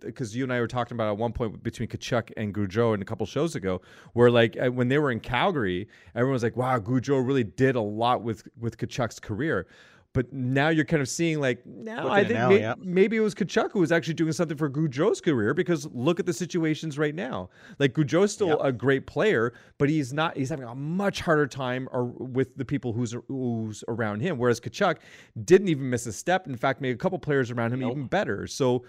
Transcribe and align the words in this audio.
because 0.00 0.36
you 0.36 0.44
and 0.44 0.52
I 0.52 0.60
were 0.60 0.68
talking 0.68 0.94
about 0.94 1.08
at 1.08 1.16
one 1.18 1.32
point 1.32 1.60
between 1.60 1.88
Tkachuk 1.88 2.30
and 2.36 2.54
Gaudreau 2.54 2.94
and 2.94 3.02
a 3.02 3.06
couple 3.06 3.26
shows 3.26 3.56
ago, 3.56 3.80
where 4.12 4.30
like 4.30 4.56
uh, 4.64 4.70
when 4.70 4.86
they 4.86 4.98
were 4.98 5.10
in 5.10 5.18
Calgary, 5.18 5.88
everyone 6.14 6.34
was 6.34 6.44
like, 6.44 6.56
"Wow, 6.56 6.78
Gaudreau 6.78 7.26
really 7.26 7.42
did 7.44 7.74
a 7.74 7.80
lot 7.80 8.22
with 8.22 8.46
with 8.60 8.76
Tkachuk's 8.76 9.18
career." 9.18 9.66
But 10.14 10.32
now 10.32 10.70
you're 10.70 10.86
kind 10.86 11.02
of 11.02 11.08
seeing 11.08 11.38
like 11.38 11.64
now 11.66 12.08
I 12.08 12.22
think 12.22 12.34
now, 12.34 12.48
may- 12.48 12.60
yeah. 12.60 12.74
maybe 12.78 13.16
it 13.16 13.20
was 13.20 13.34
Tkachuk 13.34 13.72
who 13.72 13.80
was 13.80 13.92
actually 13.92 14.14
doing 14.14 14.32
something 14.32 14.56
for 14.56 14.68
Gaudreau's 14.68 15.20
career 15.20 15.52
because 15.52 15.86
look 15.92 16.18
at 16.18 16.24
the 16.26 16.32
situations 16.32 16.98
right 16.98 17.14
now. 17.14 17.50
Like 17.78 17.92
Gaudreau's 17.92 18.32
still 18.32 18.48
Yep. 18.48 18.58
a 18.62 18.72
great 18.72 19.06
player, 19.06 19.52
but 19.76 19.90
he's 19.90 20.12
not. 20.14 20.36
He's 20.36 20.48
having 20.48 20.66
a 20.66 20.74
much 20.74 21.20
harder 21.20 21.46
time 21.46 21.88
or, 21.92 22.06
with 22.06 22.56
the 22.56 22.64
people 22.64 22.92
who's 22.94 23.14
who's 23.28 23.84
around 23.86 24.20
him. 24.20 24.38
Whereas 24.38 24.60
Tkachuk 24.60 24.96
didn't 25.44 25.68
even 25.68 25.88
miss 25.90 26.06
a 26.06 26.12
step. 26.12 26.46
In 26.48 26.56
fact, 26.56 26.80
made 26.80 26.94
a 26.94 26.98
couple 26.98 27.18
players 27.18 27.50
around 27.50 27.74
him 27.74 27.80
Nope. 27.80 27.92
even 27.92 28.06
better. 28.06 28.46
So, 28.46 28.84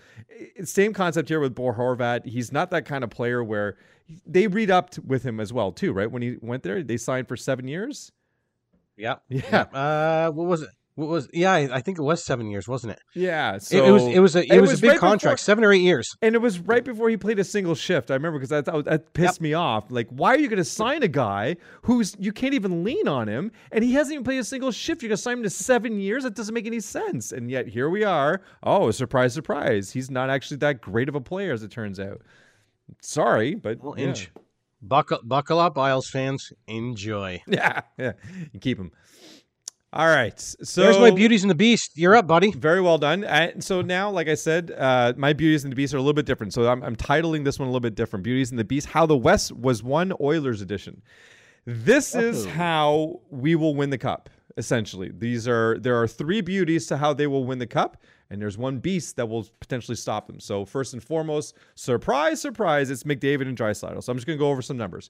same 0.63 0.93
concept 0.93 1.27
here 1.29 1.41
with 1.41 1.53
Bo 1.53 1.73
Horvat. 1.73 2.25
He's 2.25 2.51
not 2.53 2.71
that 2.71 2.85
kind 2.85 3.03
of 3.03 3.09
player 3.09 3.43
where 3.43 3.77
they 4.25 4.47
read 4.47 4.71
up 4.71 4.97
with 5.05 5.23
him 5.23 5.39
as 5.41 5.51
well 5.53 5.73
too, 5.73 5.91
right? 5.91 6.09
When 6.09 6.21
he 6.21 6.37
went 6.41 6.63
there, 6.63 6.81
they 6.81 6.97
signed 6.97 7.27
for 7.27 7.35
seven 7.37 7.67
years. 7.67 8.11
yeah, 8.97 9.15
Yeah. 9.29 9.61
Uh, 9.73 10.31
what 10.31 10.47
was 10.47 10.61
it? 10.63 10.69
What 10.99 11.07
was? 11.09 11.29
Yeah, 11.33 11.53
I, 11.53 11.77
I 11.77 11.81
think 11.81 11.97
it 11.97 12.01
was 12.01 12.23
seven 12.23 12.47
years, 12.47 12.67
wasn't 12.67 12.93
it? 12.93 12.99
Yeah, 13.15 13.55
It- 13.55 13.63
so 13.63 13.85
it, 13.85 13.91
was. 13.91 14.03
It 14.03 14.19
was 14.19 14.35
a. 14.35 14.39
It, 14.43 14.51
it 14.57 14.61
was, 14.61 14.71
was 14.71 14.79
a 14.79 14.81
big 14.81 14.87
right 14.89 14.95
before- 14.95 15.09
contract, 15.09 15.39
seven 15.39 15.63
or 15.63 15.71
eight 15.71 15.81
years. 15.81 16.13
And 16.21 16.35
it 16.35 16.39
was 16.39 16.59
right 16.59 16.83
before 16.83 17.09
he 17.09 17.15
played 17.17 17.39
a 17.39 17.43
single 17.43 17.73
shift. 17.73 18.11
I 18.11 18.15
remember 18.15 18.37
because 18.37 18.49
that, 18.49 18.65
that, 18.65 18.85
that 18.85 19.13
pissed 19.13 19.39
me 19.39 19.53
off. 19.53 19.85
Like, 19.89 20.07
why 20.09 20.35
are 20.35 20.39
you 20.39 20.49
going 20.49 20.57
to 20.57 20.65
sign 20.65 21.01
a 21.03 21.07
guy 21.07 21.55
who's 21.83 22.15
you 22.19 22.33
can't 22.33 22.53
even 22.53 22.83
lean 22.83 23.07
on 23.07 23.27
him, 23.29 23.51
and 23.71 23.83
he 23.83 23.93
hasn't 23.93 24.13
even 24.13 24.23
played 24.25 24.39
a 24.39 24.43
single 24.43 24.71
shift? 24.71 25.01
You're 25.01 25.07
going 25.09 25.15
to 25.17 25.21
sign 25.23 25.37
him 25.37 25.43
to 25.43 25.49
seven 25.49 25.99
years? 25.99 26.23
That 26.23 26.35
doesn't 26.35 26.53
make 26.53 26.65
any 26.67 26.81
sense. 26.81 27.31
And 27.31 27.49
yet 27.49 27.67
here 27.67 27.89
we 27.89 28.03
are. 28.03 28.41
Oh, 28.63 28.91
surprise, 28.91 29.33
surprise! 29.33 29.91
He's 29.91 30.11
not 30.11 30.29
actually 30.29 30.57
that 30.57 30.81
great 30.81 31.07
of 31.07 31.15
a 31.15 31.21
player, 31.21 31.53
as 31.53 31.63
it 31.63 31.71
turns 31.71 31.99
out. 31.99 32.21
Sorry, 33.01 33.55
but 33.55 33.81
Well, 33.83 33.95
yeah. 33.97 34.07
enj- 34.07 34.27
buckle, 34.81 35.19
buckle 35.23 35.59
up, 35.59 35.77
Isles 35.77 36.09
fans. 36.09 36.51
Enjoy. 36.67 37.41
yeah, 37.47 37.81
yeah, 37.97 38.13
you 38.51 38.59
keep 38.59 38.77
him. 38.77 38.91
All 39.91 40.05
right, 40.07 40.39
so 40.39 40.83
There's 40.83 40.99
my 40.99 41.09
beauties 41.09 41.43
and 41.43 41.49
the 41.49 41.55
beast. 41.55 41.93
You're 41.97 42.15
up, 42.15 42.27
buddy. 42.27 42.51
Very 42.51 42.79
well 42.79 42.99
done. 42.99 43.23
And 43.23 43.63
so 43.63 43.81
now, 43.81 44.11
like 44.11 44.27
I 44.27 44.35
said, 44.35 44.69
uh, 44.77 45.13
my 45.17 45.33
Beauties 45.33 45.63
and 45.63 45.71
the 45.71 45.75
Beast 45.75 45.95
are 45.95 45.97
a 45.97 45.99
little 46.01 46.13
bit 46.13 46.27
different. 46.27 46.53
So 46.53 46.69
I'm, 46.69 46.83
I'm 46.83 46.95
titling 46.95 47.43
this 47.43 47.57
one 47.57 47.67
a 47.67 47.71
little 47.71 47.79
bit 47.79 47.95
different. 47.95 48.21
Beauties 48.23 48.51
and 48.51 48.59
the 48.59 48.63
Beast: 48.63 48.85
How 48.87 49.07
the 49.07 49.17
West 49.17 49.51
Was 49.51 49.81
Won, 49.81 50.13
Oilers 50.21 50.61
Edition. 50.61 51.01
This 51.65 52.13
is 52.13 52.45
Oh. 52.45 52.49
how 52.49 53.21
we 53.31 53.55
will 53.55 53.73
win 53.73 53.89
the 53.89 53.97
cup. 53.97 54.29
Essentially, 54.57 55.11
these 55.17 55.47
are 55.47 55.79
there 55.79 55.99
are 55.99 56.07
three 56.07 56.41
beauties 56.41 56.85
to 56.87 56.97
how 56.97 57.13
they 57.13 57.25
will 57.25 57.45
win 57.45 57.57
the 57.57 57.65
cup, 57.67 57.97
and 58.29 58.39
there's 58.39 58.59
one 58.59 58.77
beast 58.77 59.15
that 59.15 59.25
will 59.27 59.47
potentially 59.59 59.95
stop 59.95 60.27
them. 60.27 60.39
So 60.39 60.65
first 60.65 60.93
and 60.93 61.03
foremost, 61.03 61.55
surprise, 61.73 62.39
surprise, 62.39 62.91
it's 62.91 63.03
McDavid 63.03 63.47
and 63.47 63.57
Draisaitl. 63.57 64.03
So 64.03 64.11
I'm 64.11 64.17
just 64.17 64.27
gonna 64.27 64.37
go 64.37 64.51
over 64.51 64.61
some 64.61 64.77
numbers. 64.77 65.09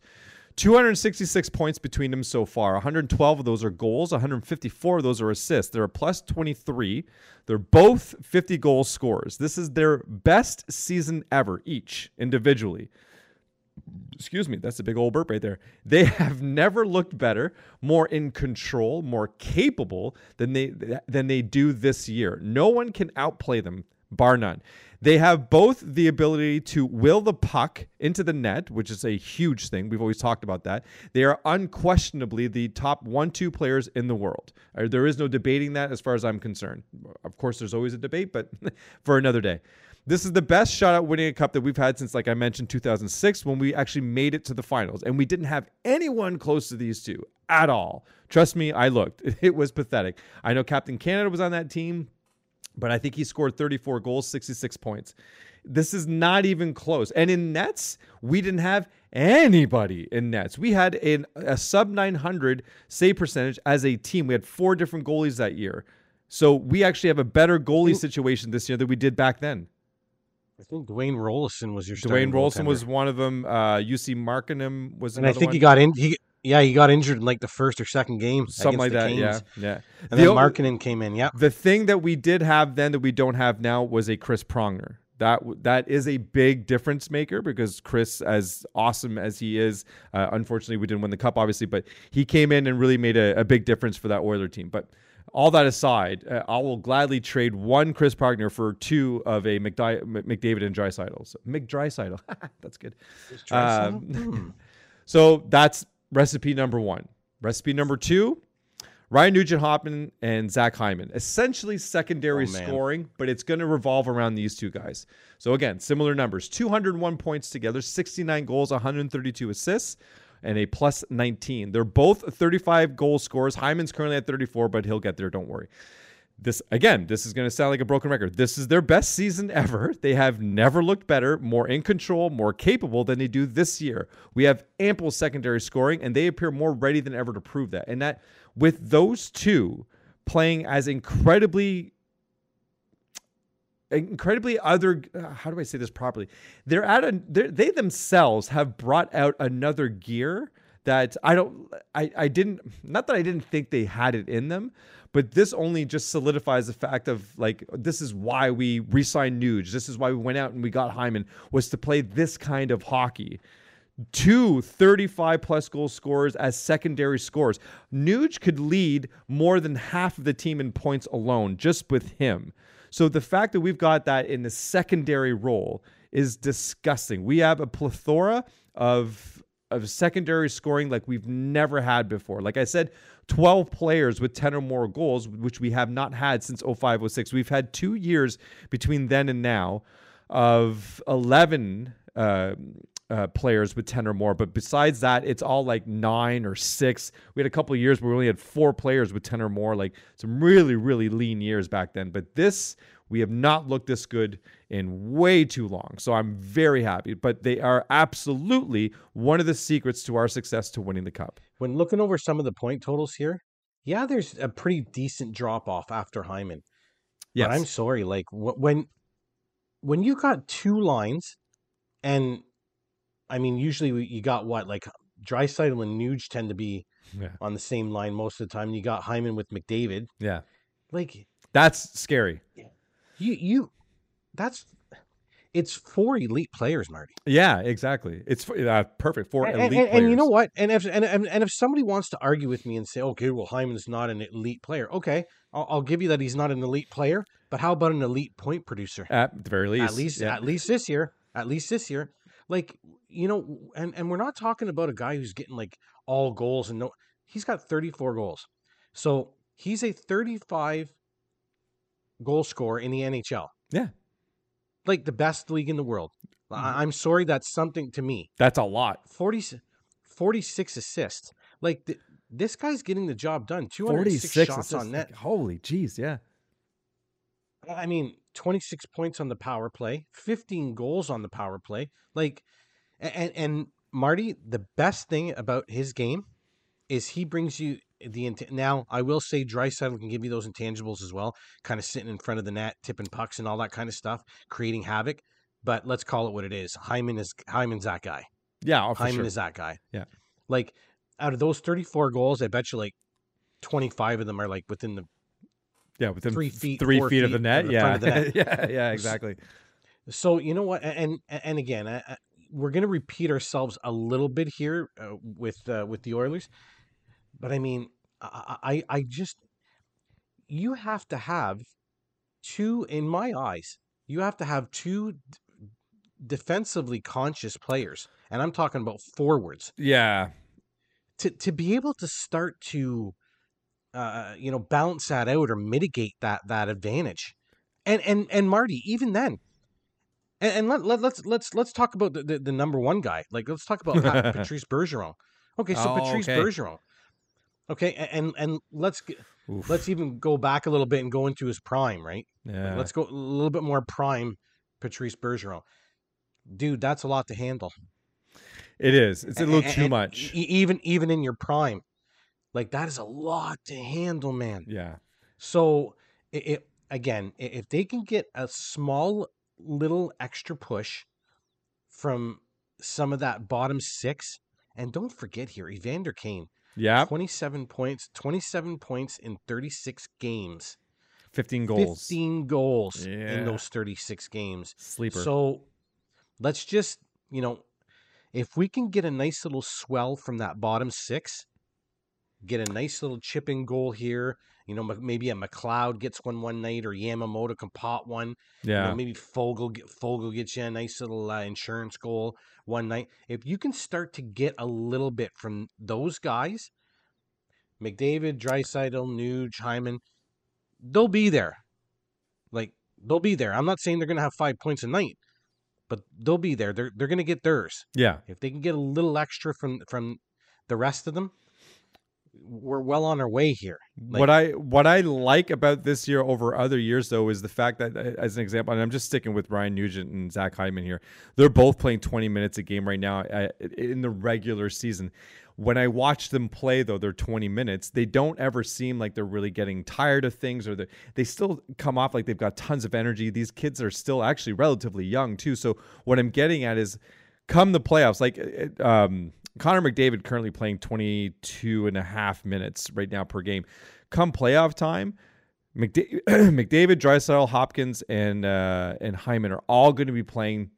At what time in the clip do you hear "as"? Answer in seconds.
35.92-36.02, 36.16-36.26, 63.66-63.86, 88.22-88.66, 89.18-89.38, 140.66-140.88, 166.36-166.58, 291.04-291.14, 428.22-428.38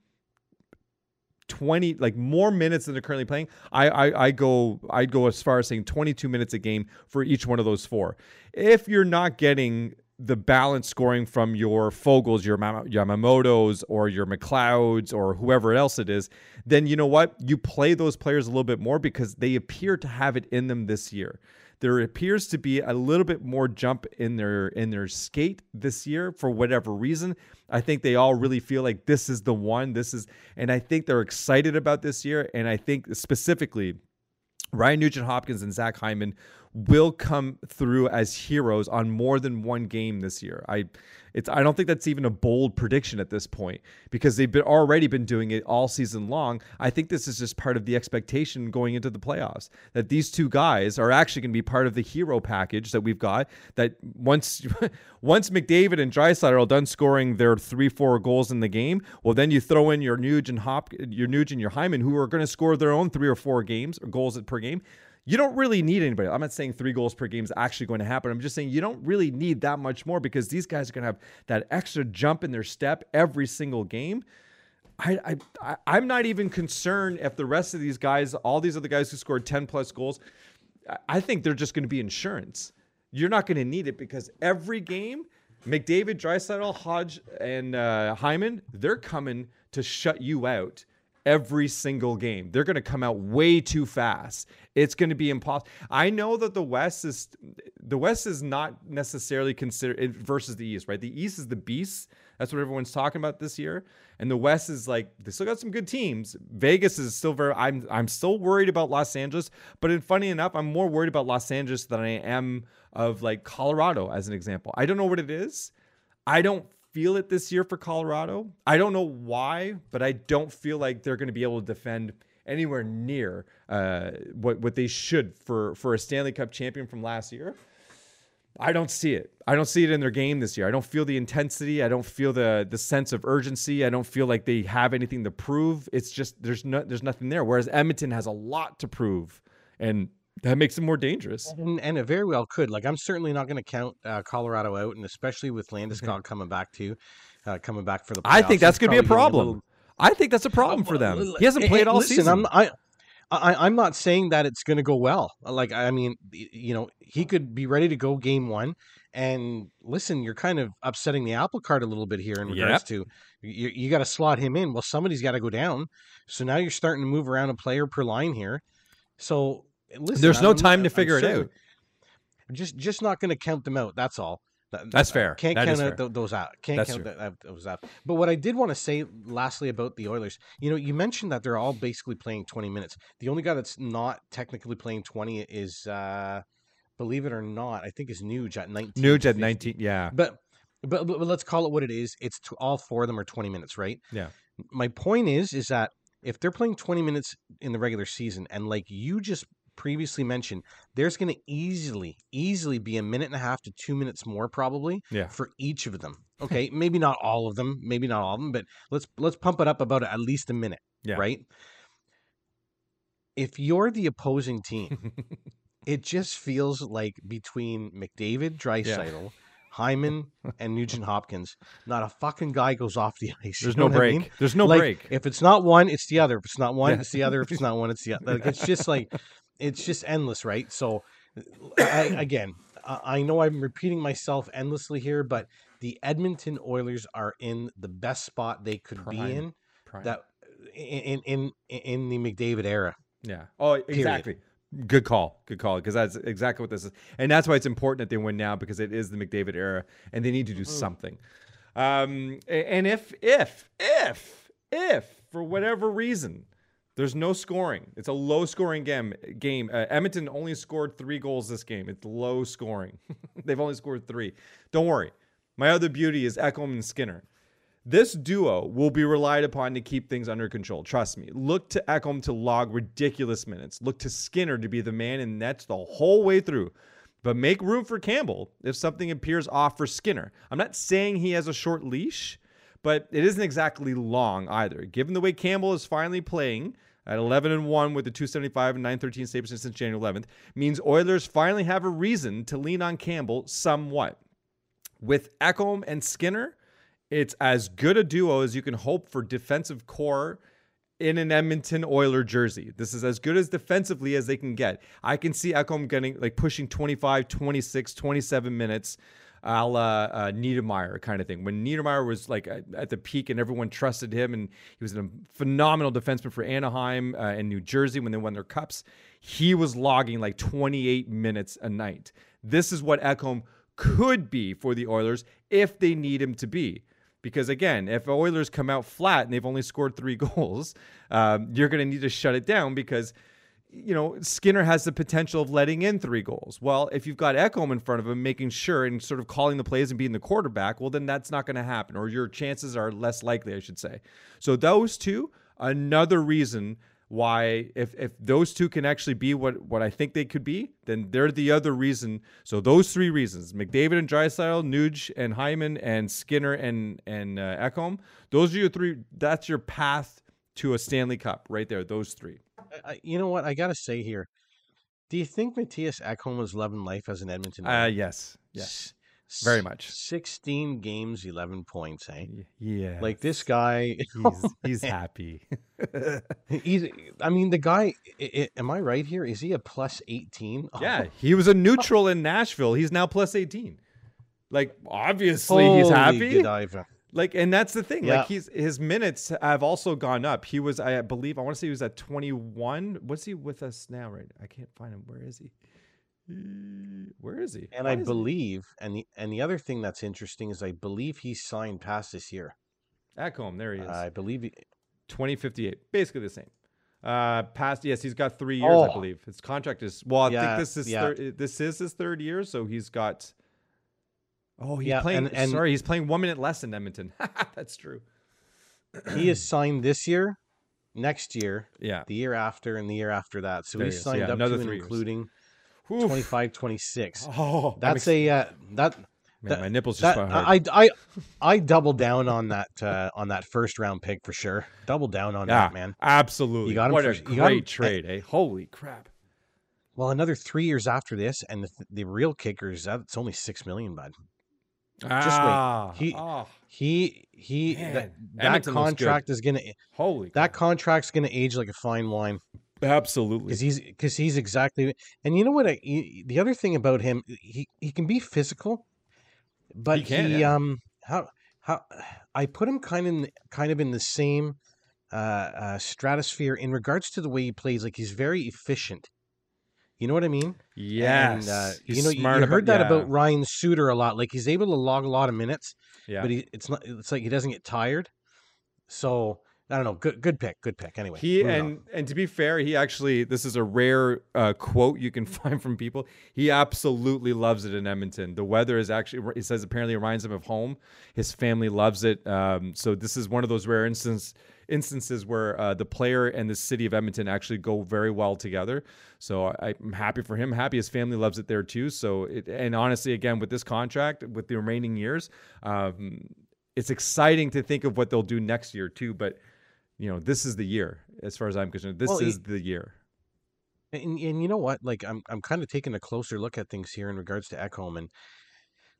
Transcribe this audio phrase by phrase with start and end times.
[1.47, 3.47] 20 like more minutes than they're currently playing.
[3.71, 7.23] I, I I go I'd go as far as saying 22 minutes a game for
[7.23, 8.15] each one of those four.
[8.53, 9.93] If you're not getting
[10.23, 15.99] the balance scoring from your Foegeles, your Yama- Yamamotos, or your McLeods, or whoever else
[15.99, 16.29] it is,
[16.65, 17.35] then you know what?
[17.39, 20.67] You play those players a little bit more because they appear to have it in
[20.67, 21.39] them this year.
[21.79, 26.05] There appears to be a little bit more jump in their in their skate this
[26.05, 27.35] year for whatever reason.
[27.69, 29.93] I think they all really feel like this is the one.
[29.93, 32.49] This is, and I think they're excited about this year.
[32.53, 33.95] And I think specifically
[34.73, 36.35] Ryan Nugent Hopkins and Zach Hyman
[36.73, 40.63] will come through as heroes on more than one game this year.
[40.69, 40.85] I
[41.33, 44.63] it's I don't think that's even a bold prediction at this point because they've been
[44.63, 46.61] already been doing it all season long.
[46.79, 50.29] I think this is just part of the expectation going into the playoffs that these
[50.29, 53.49] two guys are actually going to be part of the hero package that we've got.
[53.75, 54.65] That once
[55.21, 59.33] once McDavid and Draisaitl are done scoring their three four goals in the game, well
[59.33, 62.27] then you throw in your Nuge and Hop your Nuge and your Hyman who are
[62.27, 64.81] going to score their own three or four games or goals per game
[65.25, 66.27] you don't really need anybody.
[66.27, 68.31] I'm not saying three goals per game is actually going to happen.
[68.31, 71.03] I'm just saying you don't really need that much more because these guys are going
[71.03, 74.23] to have that extra jump in their step every single game.
[74.97, 78.87] I, I, I'm not even concerned if the rest of these guys, all these other
[78.87, 80.19] guys who scored 10 plus goals,
[81.07, 82.71] I- think they're just going to be insurance.
[83.11, 85.25] You're not going to need it because every game,
[85.65, 90.85] McDavid, Draisaitl, Hodge, and uh, Hyman, they're coming to shut you out
[91.25, 92.51] every single game.
[92.51, 94.49] They're going to come out way too fast.
[94.75, 95.69] It's going to be impossible.
[95.89, 97.29] I know that the West is
[97.81, 100.99] the West is not necessarily considered versus the East, right?
[100.99, 102.11] The East is the beast.
[102.37, 103.85] That's what everyone's talking about this year.
[104.19, 106.35] And the West is like they still got some good teams.
[106.53, 110.55] Vegas is still very I'm I'm still worried about Los Angeles, but in funny enough,
[110.55, 114.73] I'm more worried about Los Angeles than I am of like Colorado as an example.
[114.75, 115.71] I don't know what it is.
[116.25, 118.51] I don't feel it this year for Colorado.
[118.65, 121.65] I don't know why, but I don't feel like they're going to be able to
[121.65, 122.13] defend
[122.45, 127.31] anywhere near uh, what what they should for for a Stanley Cup champion from last
[127.31, 127.55] year.
[128.59, 129.31] I don't see it.
[129.47, 130.67] I don't see it in their game this year.
[130.67, 131.81] I don't feel the intensity.
[131.81, 133.85] I don't feel the the sense of urgency.
[133.85, 135.87] I don't feel like they have anything to prove.
[135.93, 137.43] It's just there's no there's nothing there.
[137.43, 139.41] Whereas Edmonton has a lot to prove,
[139.79, 140.09] and
[140.43, 141.51] that makes them more dangerous.
[141.57, 142.69] And, and it very well could.
[142.69, 146.49] Like I'm certainly not going to count uh, Colorado out, and especially with Landeskog coming
[146.49, 146.95] back to,
[147.45, 148.21] uh, coming back for the.
[148.21, 149.47] Playoffs, I think that's going to be a problem.
[149.47, 149.63] little-
[149.99, 151.33] I think that's a problem for them.
[151.37, 152.45] He hasn't eh, played eh, all listen, season.
[152.45, 152.71] I'm, I,
[153.29, 155.31] I, I'm not saying that it's going to go well.
[155.43, 158.73] Like, I mean, you know, he could be ready to go game one.
[159.13, 162.83] And listen, you're kind of upsetting the apple cart a little bit here in regards
[162.85, 163.05] to
[163.41, 164.73] you, you got to slot him in.
[164.73, 165.87] Well, somebody's got to go down.
[166.27, 168.61] So now you're starting to move around a player per line here.
[169.17, 169.65] So
[169.99, 171.49] listen, There's no I'm- time to I'm figure it certainly- out.
[172.53, 173.95] Just, just not going to count them out.
[173.95, 174.41] That's all.
[174.71, 175.35] That- That's that- fair.
[175.35, 176.49] Can't That count out those out.
[176.61, 177.85] Can't That's count that, those out.
[178.05, 181.31] But what I did want to say, lastly, about the Oilers, you know, you mentioned
[181.31, 182.97] that they're all basically playing 20 minutes.
[183.19, 186.41] The only guy that's not technically playing 20 is, uh,
[186.97, 189.03] believe it or not, I think is Nuge at 19.
[189.03, 189.75] Nuge at 19.
[189.79, 190.09] Yeah.
[190.13, 190.35] But,
[190.83, 192.15] but but let's call it what it is.
[192.21, 193.99] It's all four of them are 20 minutes, right?
[194.11, 194.27] Yeah.
[194.71, 195.91] My point is, is that
[196.21, 199.45] if they're playing 20 minutes in the regular season, and like you just
[199.81, 200.61] previously mentioned,
[200.95, 204.47] there's going to easily, easily be a minute and a half to two minutes more
[204.47, 205.27] probably Yeah.
[205.27, 206.13] for each of them.
[206.41, 209.61] Okay, maybe not all of them, maybe not all of them, but let's let's pump
[209.61, 211.13] it up about at least a minute, Yeah.
[211.15, 211.37] right?
[213.35, 215.11] If you're the opposing team,
[215.85, 219.29] it just feels like between McDavid, Draisaitl,
[219.73, 220.25] Hyman,
[220.59, 221.55] and Nugent Hopkins,
[221.85, 223.59] not a fucking guy goes off the ice.
[223.61, 224.19] There's no what I break.
[224.19, 224.29] mean?
[224.39, 225.07] There's no like, break.
[225.11, 226.37] If it's not one, it's the other.
[226.39, 226.99] If it's not one, Yeah.
[227.01, 227.41] it's the other.
[227.41, 228.33] If it's not one, it's the other.
[228.33, 229.13] Like it's just like
[229.61, 230.71] it's just endless, right?
[230.71, 231.03] So,
[231.77, 235.47] I, again, I know I'm repeating myself endlessly here, but
[235.79, 239.53] the Edmonton Oilers are in the best spot they could be in
[239.85, 240.03] Prime.
[240.03, 240.21] that
[240.73, 242.95] in in in the McDavid era.
[243.23, 243.45] Yeah.
[243.59, 244.37] Oh, exactly.
[244.87, 245.41] Good call.
[245.45, 245.77] Good call.
[245.77, 246.91] Because that's exactly what this is.
[247.17, 249.83] And that's why it's important that they win now because it is the McDavid era
[250.13, 251.17] and they need to do something.
[251.75, 256.45] Um, and if, if, if, if, for whatever reason,
[256.95, 259.13] there's no scoring, it's a low scoring game.
[259.39, 259.69] game.
[259.73, 261.87] Uh, Edmonton only scored three goals this game.
[261.89, 262.97] It's low scoring.
[263.45, 264.33] They've only scored three.
[264.71, 265.11] Don't worry.
[265.57, 267.23] My other beauty is Ekholm and Skinner.
[267.85, 270.83] This duo will be relied upon to keep things under control.
[270.83, 271.29] Trust me.
[271.33, 273.81] Look to Ekholm to log ridiculous minutes.
[273.81, 276.71] Look to Skinner to be the man in nets the whole way through.
[277.23, 280.31] But make room for Campbell if something appears off for Skinner.
[280.51, 282.39] I'm not saying he has a short leash,
[282.83, 284.85] but it isn't exactly long either.
[284.85, 286.75] Given the way Campbell is finally playing
[287.05, 290.25] at 11 and 1 with the 275 and 913 saves since January 11th,
[290.55, 294.19] means Oilers finally have a reason to lean on Campbell somewhat.
[294.99, 296.55] With Ekholm and Skinner,
[297.09, 300.39] it's as good a duo as you can hope for defensive core
[300.99, 302.71] in an Edmonton Oiler jersey.
[302.77, 304.81] This is as good as defensively as they can get.
[305.03, 308.97] I can see Ekholm getting like pushing 25, 26, 27 minutes
[309.43, 311.43] a la uh, Niedermayer kind of thing.
[311.43, 315.07] When Niedermayer was like at, the peak and everyone trusted him and he was a
[315.33, 318.83] phenomenal defenseman for Anaheim uh, and New Jersey when they won their cups,
[319.19, 322.11] he was logging like 28 minutes a night.
[322.43, 323.43] This is what Ekholm
[323.75, 326.83] could be for the Oilers if they need him to be.
[327.21, 330.73] Because again, if Oilers come out flat and they've only scored three goals,
[331.09, 333.13] um, you're going to need to shut it down because,
[333.73, 336.59] you know, Skinner has the potential of letting in three goals.
[336.61, 339.57] Well, if you've got Ekholm in front of him, making sure and sort of calling
[339.57, 342.27] the plays and being the quarterback, well, then that's not going to happen, or your
[342.27, 344.01] chances are less likely, I should say.
[344.39, 346.77] So those two, another reason
[347.11, 350.71] why if if those two can actually be what what I think they could be,
[350.85, 352.21] then they're the other reason.
[352.45, 357.57] So those three reasons: McDavid and Draisaitl, Nuge and Hyman, and Skinner and and uh,
[357.57, 357.99] Ekholm.
[358.29, 358.97] Those are your three.
[359.17, 360.21] That's your path
[360.55, 361.83] to a Stanley Cup, right there.
[361.83, 362.39] Those three.
[362.85, 363.45] I, you know what?
[363.45, 364.27] I got to say here.
[365.09, 367.67] Do you think Mattias Ekholm was loving life as an Edmonton?
[367.67, 368.93] Uh, yes, yes,
[369.29, 369.91] S- very much.
[369.91, 372.27] 16 games, 11 points, eh?
[372.59, 372.97] Yeah.
[373.01, 375.41] Like this guy, he's he's happy.
[376.49, 376.85] he's,
[377.19, 379.25] I mean, the guy, i i am I right here?
[379.25, 380.69] Is he a plus 18?
[380.81, 382.73] yeah, he was a neutral in Nashville.
[382.73, 383.79] He's now plus eighteen.
[384.49, 386.41] Like obviously he's Holy happy.
[386.41, 386.85] Godiva.
[387.13, 388.05] Like, and that's the thing.
[388.05, 388.19] Yeah.
[388.19, 390.45] Like, he's his minutes have also gone up.
[390.45, 392.99] He was, I believe, I want to say he was at 21.
[393.01, 394.09] What's he with us now?
[394.09, 394.31] Right?
[394.41, 395.03] I can't find him.
[395.05, 395.51] Where is he?
[396.29, 397.67] Uh, Where is he?
[397.71, 400.63] And Why I is he- believe, and the and the other thing that's interesting is
[400.63, 402.55] I believe he's signed past this year.
[403.17, 403.89] Ekholm, there he is.
[403.89, 404.53] I believe he,
[405.09, 405.91] 2058.
[405.91, 406.49] Basically the same.
[407.03, 408.93] Uh, past yes, he's got three years, I Oh.
[408.93, 409.23] believe.
[409.25, 410.21] His contract is well.
[410.23, 411.01] I Yeah, think this is yeah.
[411.13, 413.33] thir- this is his third year, so he's got.
[414.61, 415.25] Oh, he's Yeah, playing.
[415.27, 417.13] and- and- sorry, he's playing one minute less in Edmonton.
[417.55, 418.01] That's true.
[419.15, 420.37] he is signed this year,
[420.93, 422.03] next year, Yeah.
[422.07, 423.65] the year after, and the year after that.
[423.65, 424.81] So There he's he signed Yeah, up to years.
[424.83, 425.29] including
[425.89, 426.05] Oof.
[426.05, 427.27] 25, 26.
[427.37, 429.05] Oh, That's a uh, that man,
[429.43, 430.29] that- my nipples just that.
[430.31, 430.89] I I
[431.41, 434.67] I double down on that uh, on that first round pick for sure.
[434.85, 435.95] Double down on Yeah, that, man.
[436.01, 436.69] absolutely.
[436.69, 438.19] You got him what for- a great him- trade, eh?
[438.19, 439.09] Holy crap!
[439.95, 443.31] Well, another three years after this, and the, the real kicker is that it's only
[443.33, 444.13] six million, bud.
[445.09, 448.97] Ah, He- ah, He he Man, that, that Edmonton looks good.
[449.05, 449.59] contract is gonna
[449.93, 452.39] holy that contract's gonna age like a fine wine
[452.83, 453.47] absolutely.
[453.47, 457.01] because he's because he's exactly and you know what I, he- the other thing about
[457.01, 458.85] him he he can be physical,
[459.75, 460.55] but He can, he yeah.
[460.55, 461.27] um how
[461.61, 461.81] how
[462.33, 464.53] I put him kind of in, kind of in the same
[465.11, 469.09] uh, uh stratosphere in regards to the way he plays like he's very efficient.
[470.01, 470.55] You know what I mean?
[470.75, 473.87] Yes, And, uh, he's you know, you- you about- heard that yeah, about Ryan Suter
[473.89, 474.17] a lot.
[474.17, 475.75] Like he's able to log a lot of minutes,
[476.07, 476.21] yeah.
[476.21, 476.81] but he, it's not.
[476.85, 478.09] It's like he doesn't get tired.
[478.87, 479.93] So I don't know.
[479.93, 480.59] Good, good pick.
[480.61, 480.97] Good pick.
[480.99, 481.65] Anyway, He moving on.
[481.67, 485.25] and and to be fair, he actually this is a rare uh, quote you can
[485.39, 486.07] find from people.
[486.33, 488.35] He absolutely loves it in Edmonton.
[488.35, 490.77] The weather is actually he says apparently it reminds him of home.
[491.13, 492.25] His family loves it.
[492.27, 494.33] Um, so this is one of those rare instances
[494.71, 498.83] instances where uh, the player and the city of Edmonton actually go very well together.
[499.19, 500.51] So I, I'm happy for him.
[500.51, 501.89] Happy his family loves it there too.
[501.89, 505.29] So it, and honestly, again with this contract with the remaining years,
[505.63, 506.27] um,
[506.75, 509.13] it's exciting to think of what they'll do next year too.
[509.13, 509.37] But
[509.99, 511.99] you know, this is the year as far as I'm concerned.
[511.99, 512.93] This Well, is he- the year.
[513.93, 514.79] And, and you know what?
[514.81, 517.57] Like I'm I'm kind of taking a closer look at things here in regards to
[517.57, 518.09] Ekholm and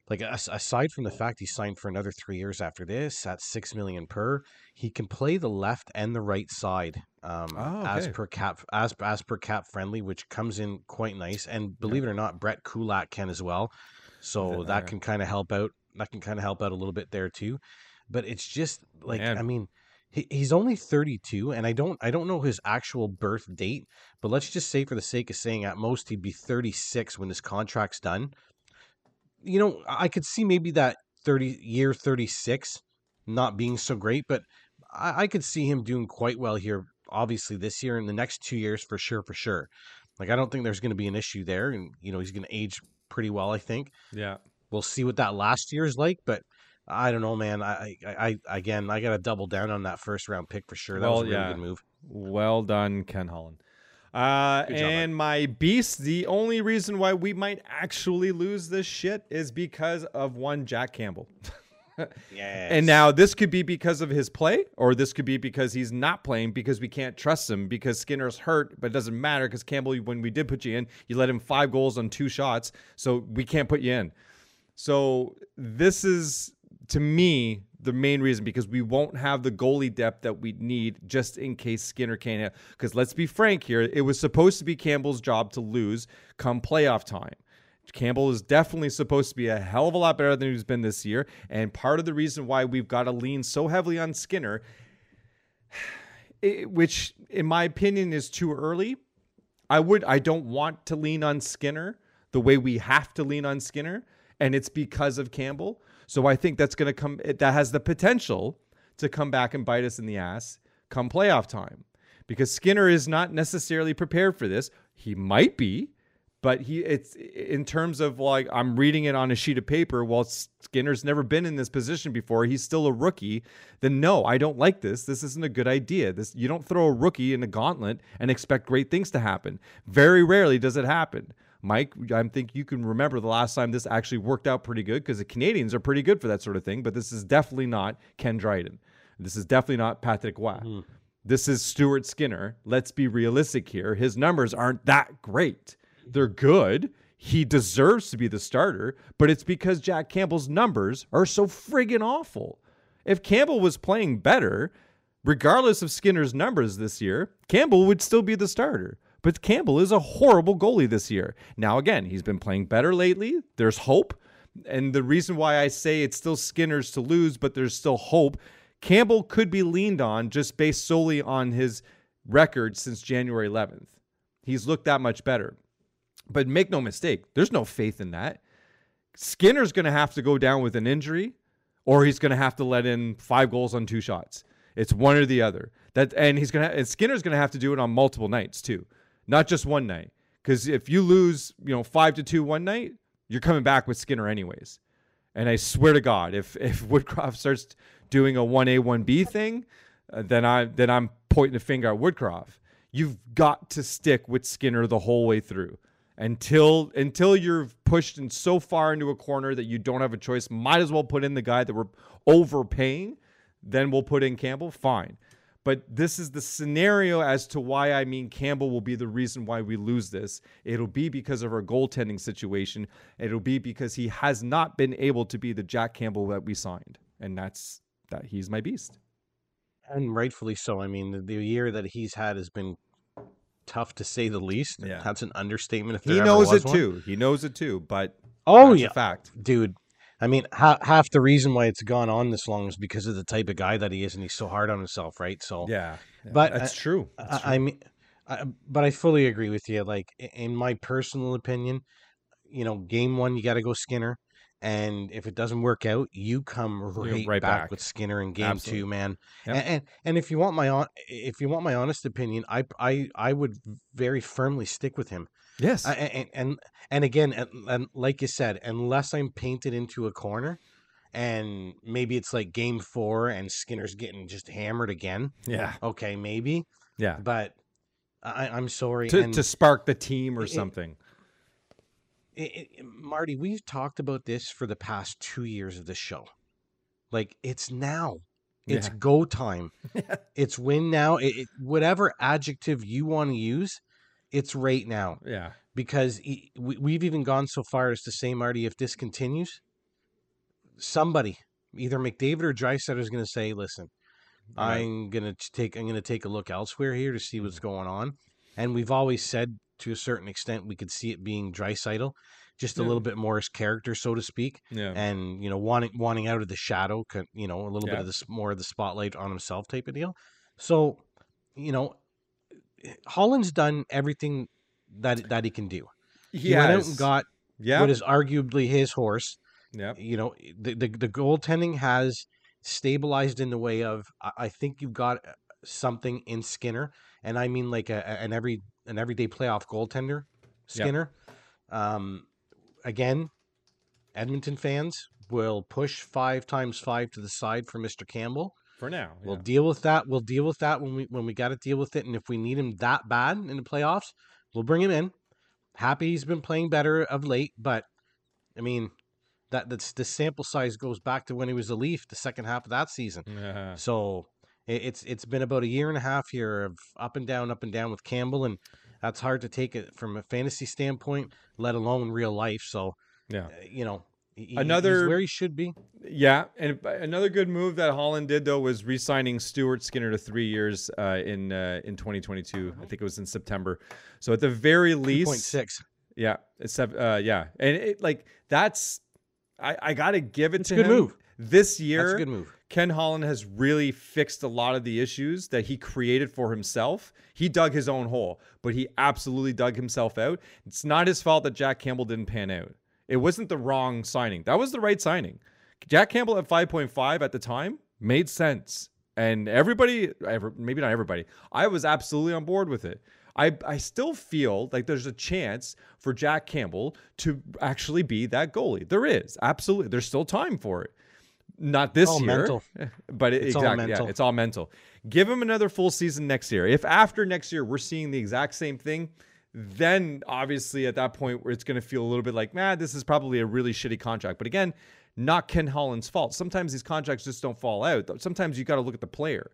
[0.10, 3.74] like aside from the fact he signed for another three years after this at six
[3.74, 4.42] million per,
[4.74, 8.94] he can play the left and the right side um, Oh, as per cap as
[9.02, 11.46] as per cap friendly, which comes in quite nice.
[11.46, 13.72] And believe it or not, Brett Kulak can as well,
[14.20, 15.72] so Th- that can kind of help out.
[15.96, 17.60] That can kind of help out a little bit there too.
[18.10, 19.38] But it's just like Man.
[19.38, 19.68] I mean.
[20.14, 23.86] He, he's only 32 and I don't I don't know his actual birth date
[24.22, 27.30] but let's just say, for the sake of saying, at most he'd be 36 when
[27.30, 28.34] this contract's done.
[29.44, 32.78] You know, I could see maybe that 30 year 36
[33.28, 34.42] not being so great, but
[34.94, 36.86] I, I could see him doing quite well here.
[37.10, 39.68] Obviously, this year and the next two years for sure, for sure.
[40.20, 42.32] Like I don't think there's going to be an issue there, and you know he's
[42.32, 43.52] going to age pretty well.
[43.52, 44.38] I think Yeah.
[44.70, 46.42] we'll see what that last year is like, but
[46.88, 47.62] I don't know, man.
[47.62, 48.16] I, I,
[48.48, 51.00] I again, I got to double down on that first round pick for sure.
[51.00, 51.52] That was a really yeah.
[51.54, 51.84] good move.
[52.08, 53.62] Well done, Ken Holland.
[54.14, 59.24] Uh, job, and my beast, the only reason why we might actually lose this shit
[59.30, 61.28] is because of one Jack Campbell.
[61.98, 62.08] Yeah.
[62.72, 65.92] And now this could be because of his play, or this could be because he's
[65.92, 69.62] not playing because we can't trust him because Skinner's hurt, but it doesn't matter because
[69.62, 72.72] Campbell, when we did put you in, you let him five goals on two shots,
[72.96, 74.12] so we can't put you in.
[74.76, 76.54] So this is
[76.88, 81.00] to me the main reason because we won't have the goalie depth that we need
[81.08, 82.54] just in case Skinner can't.
[82.72, 86.62] Because let's be frank here, it was supposed to be Campbell's job to lose come
[86.62, 87.36] playoff time.
[87.94, 90.82] Campbell is definitely supposed to be a hell of a lot better than he's been
[90.82, 91.28] this year.
[91.50, 94.62] And part of the reason why we've got to lean so heavily on Skinner,
[96.42, 98.98] which in my opinion is too early.
[99.70, 101.98] I would I don't want to lean on Skinner
[102.32, 104.06] the way we have to lean on Skinner,
[104.40, 105.82] and it's because of Campbell.
[106.12, 107.22] So I think that's going to come.
[107.24, 108.60] That has the potential
[108.98, 110.60] to come back and bite us in the ass
[110.90, 111.86] come playoff time,
[112.28, 114.70] because Skinner is not necessarily prepared for this.
[114.94, 115.92] He might be,
[116.42, 120.04] but he it's in terms of like I'm reading it on a sheet of paper.
[120.04, 123.44] While Skinner's never been in this position before, he's still a rookie.
[123.80, 125.06] Then no, I don't like this.
[125.06, 126.12] This isn't a good idea.
[126.12, 129.62] This you don't throw a rookie in a gauntlet and expect great things to happen.
[129.88, 131.32] Very rarely does it happen.
[131.62, 135.04] Mike, I think you can remember the last time this actually worked out pretty good
[135.04, 136.82] because the Canadiens are pretty good for that sort of thing.
[136.82, 138.80] But this is definitely not Ken Dryden.
[139.20, 140.54] This is definitely not Patrick Roy.
[140.54, 140.80] Hmm.
[141.24, 142.58] This is Stuart Skinner.
[142.66, 143.94] Let's be realistic here.
[143.94, 145.78] His numbers aren't that great.
[146.08, 146.92] They're good.
[147.16, 152.02] He deserves to be the starter, but it's because Jack Campbell's numbers are so friggin'
[152.02, 152.58] awful.
[153.06, 154.72] If Campbell was playing better,
[155.24, 158.98] regardless of Skinner's numbers this year, Campbell would still be the starter.
[159.22, 161.36] But Campbell is a horrible goalie this year.
[161.56, 163.40] Now, again, he's been playing better lately.
[163.58, 164.14] There's hope.
[164.66, 168.38] And the reason why I say it's still Skinner's to lose, but there's still hope,
[168.82, 171.84] Campbell could be leaned on just based solely on his
[172.28, 173.86] record since January 11th.
[174.44, 175.56] He's looked that much better.
[176.30, 178.42] But make no mistake, there's no faith in that.
[179.16, 181.34] Skinner's going to have to go down with an injury
[181.86, 184.44] or he's going to have to let in five goals on two shots.
[184.76, 185.72] It's one or the other.
[185.94, 188.30] That and he's going to and Skinner's going to have to do it on multiple
[188.30, 188.86] nights too.
[189.32, 190.12] Not just one night.
[190.44, 192.94] Cuz if you lose, you know, 5 to 2 one night,
[193.30, 194.80] you're coming back with Skinner anyways.
[195.34, 197.76] And I swear to God, if if Woodcroft starts
[198.10, 199.66] doing a 1A 1B thing,
[200.12, 202.60] uh, then I then I'm pointing the finger at Woodcroft.
[202.92, 205.78] You've got to stick with Skinner the whole way through
[206.18, 210.18] until until you're pushed in so far into a corner that you don't have a
[210.18, 210.50] choice.
[210.50, 211.88] Might as well put in the guy that we're
[212.28, 213.18] overpaying.
[213.64, 214.72] Then we'll put in Campbell.
[214.72, 215.18] Fine,
[215.64, 219.46] But this is the scenario as to why I mean Campbell will be the reason
[219.46, 220.42] why we lose this.
[220.66, 222.88] It'll be because of our goaltending situation.
[223.20, 226.56] It'll be because he has not been able to be the Jack Campbell that we
[226.56, 226.98] signed.
[227.20, 228.98] And that's that he's my beast.
[229.90, 230.82] And rightfully so.
[230.82, 232.76] I mean, the, the year that he's had has been
[233.68, 234.80] tough to say the least.
[234.84, 235.02] Yeah.
[235.04, 235.96] That's an understatement.
[235.98, 236.76] If He knows it one.
[236.76, 237.04] too.
[237.06, 237.82] He knows it too.
[237.82, 238.16] But
[238.48, 239.32] Oh yeah, fact.
[239.42, 239.76] dude.
[240.22, 243.16] I mean, ha- half the reason why it's gone on this long is because of
[243.16, 245.42] the type of guy that he is, and he's so hard on himself, right?
[245.42, 245.98] So, Yeah.
[246.24, 247.10] yeah, But, that's uh, true.
[247.18, 247.80] That's I, I mean,
[248.28, 249.84] I, but I fully agree with you.
[249.84, 251.82] Like, in my personal opinion,
[252.50, 254.18] you know, game one you got to go Skinner,
[254.62, 257.72] and if it doesn't work out, you come right, right back, back.
[257.72, 258.82] with Skinner in game Absolutely.
[258.82, 259.18] two, man.
[259.48, 259.56] Yep.
[259.56, 262.66] And, and and if you want my on, if you want my honest opinion, I
[262.80, 263.56] I I would
[263.96, 265.28] very firmly stick with him.
[265.62, 265.86] Yes.
[265.86, 266.60] I, and and
[266.90, 270.60] and again, and, and like you said, unless I'm painted into a corner,
[271.14, 275.32] and maybe it's like game four and Skinner's getting just hammered again.
[275.46, 275.74] yeah.
[275.82, 276.66] Okay, maybe,
[276.98, 277.18] Yeah.
[277.22, 277.54] but
[278.24, 279.10] I, I'm sorry.
[279.10, 280.96] To, and to spark the team or it- something.
[282.36, 286.26] it, it, Marty, we've talked about this for the past two years of the show.
[287.12, 288.18] Like it's now.
[288.68, 288.94] It's Yeah.
[289.00, 289.72] go time.
[290.36, 291.18] it's win now.
[291.60, 293.82] Whatever adjective you want to use,
[294.32, 295.18] it's right now.
[295.26, 295.54] Yeah.
[295.76, 299.62] because we, we've even gone so far as to say, Marty, if this continues,
[300.78, 301.38] somebody,
[301.76, 303.88] either McDavid or Draisaitl, is going to say, "Listen,
[304.56, 304.92] Right.
[304.92, 307.60] I'm going to take I'm going to take a look elsewhere here to see what's
[307.60, 307.68] Mm-hmm.
[307.68, 308.14] going on."
[308.58, 312.14] And we've always said, to a certain extent, we could see it being Draisaitl,
[312.60, 312.88] just a Yeah.
[312.88, 314.94] little bit more his character, so to speak, Yeah.
[314.96, 317.04] and you know, wanting wanting out of the shadow,
[317.34, 319.96] you know, a little bit of this more of the spotlight on himself type of
[319.96, 320.16] deal.
[320.60, 320.98] So,
[321.56, 321.96] you know,
[323.08, 324.48] Holland's done everything
[325.00, 325.88] that that he can do.
[326.32, 327.26] He went out and got
[327.60, 327.82] yeah.
[327.82, 329.38] what is arguably his horse.
[329.74, 329.94] yeah.
[329.98, 332.26] You know, the, the the goaltending has
[332.62, 335.32] stabilized in the way of I, think you've got uh,
[335.66, 336.92] something in Skinner,
[337.24, 340.24] and I mean like a, an every an everyday playoff goaltender,
[340.68, 341.12] Skinner.
[341.72, 342.26] Um,
[342.86, 343.30] again,
[344.16, 348.56] Edmonton fans will push five times five to the side for Mister Campbell.
[348.82, 349.12] For now.
[349.24, 349.44] We'll yeah.
[349.44, 350.08] deal with that.
[350.08, 352.08] We'll deal with that when we when we got to deal with it.
[352.08, 354.08] And if we need him that bad in the playoffs,
[354.56, 355.12] we'll bring him in.
[355.76, 357.84] Happy he's been playing better of late, but
[358.58, 358.90] I mean
[359.52, 362.46] that that's the sample size goes back to when he was a Leaf, the second
[362.46, 363.24] half of that season.
[363.28, 363.76] Yeah.
[363.76, 364.26] So
[364.66, 367.52] it, it's it's been about a year and a half here of up and down,
[367.52, 368.58] up and down with Campbell, and
[369.00, 372.64] that's hard to take it from a fantasy standpoint, let alone real life.
[372.64, 372.94] So
[373.30, 373.46] Yeah.
[373.46, 374.06] uh, you know,
[374.46, 375.74] he- he- Another- where he should be.
[376.04, 380.48] Yeah, and another good move that Holland did though was re-signing Stuart Skinner to three
[380.48, 382.74] years uh, in uh, in 2022.
[382.82, 383.80] I think it was in September.
[384.20, 385.84] So at the very least, six.
[386.16, 389.00] yeah, it's sev- uh, yeah, and it, like that's
[389.60, 390.92] I, I got to give it It's to a good him.
[390.92, 391.18] move.
[391.38, 392.04] This year.
[392.04, 392.54] That's a good move.
[392.70, 397.12] Ken Holland has really fixed a lot of the issues that he created for himself.
[397.34, 400.40] He dug his own hole, but he absolutely dug himself out.
[400.66, 402.74] It's not his fault that Jack Campbell didn't pan out.
[403.12, 404.44] It wasn't the wrong signing.
[404.44, 405.40] That was the right signing.
[405.90, 408.88] Jack Campbell at 5.5 at the time made sense.
[409.18, 413.02] And everybody, ever, maybe not everybody, I was absolutely on board with it.
[413.36, 418.54] I, I still feel like there's a chance for Jack Campbell to actually be that
[418.54, 418.88] goalie.
[418.88, 419.90] There is, absolutely.
[419.90, 420.92] There's still time for it.
[421.60, 422.64] Not this all year, mental.
[423.12, 424.06] but it, It's all exactly, mental.
[424.06, 424.72] yeah, it's all mental.
[425.10, 426.66] Give him another full season next year.
[426.66, 429.10] If after next year we're seeing the exact same thing,
[429.54, 432.80] then obviously at that point where it's going to feel a little bit like, man,
[432.80, 434.38] this is probably a really shitty contract.
[434.38, 434.74] But again,
[435.18, 436.34] not Ken Holland's fault.
[436.34, 438.10] Sometimes these contracts just don't fall out.
[438.22, 439.52] Sometimes you got to look at the player.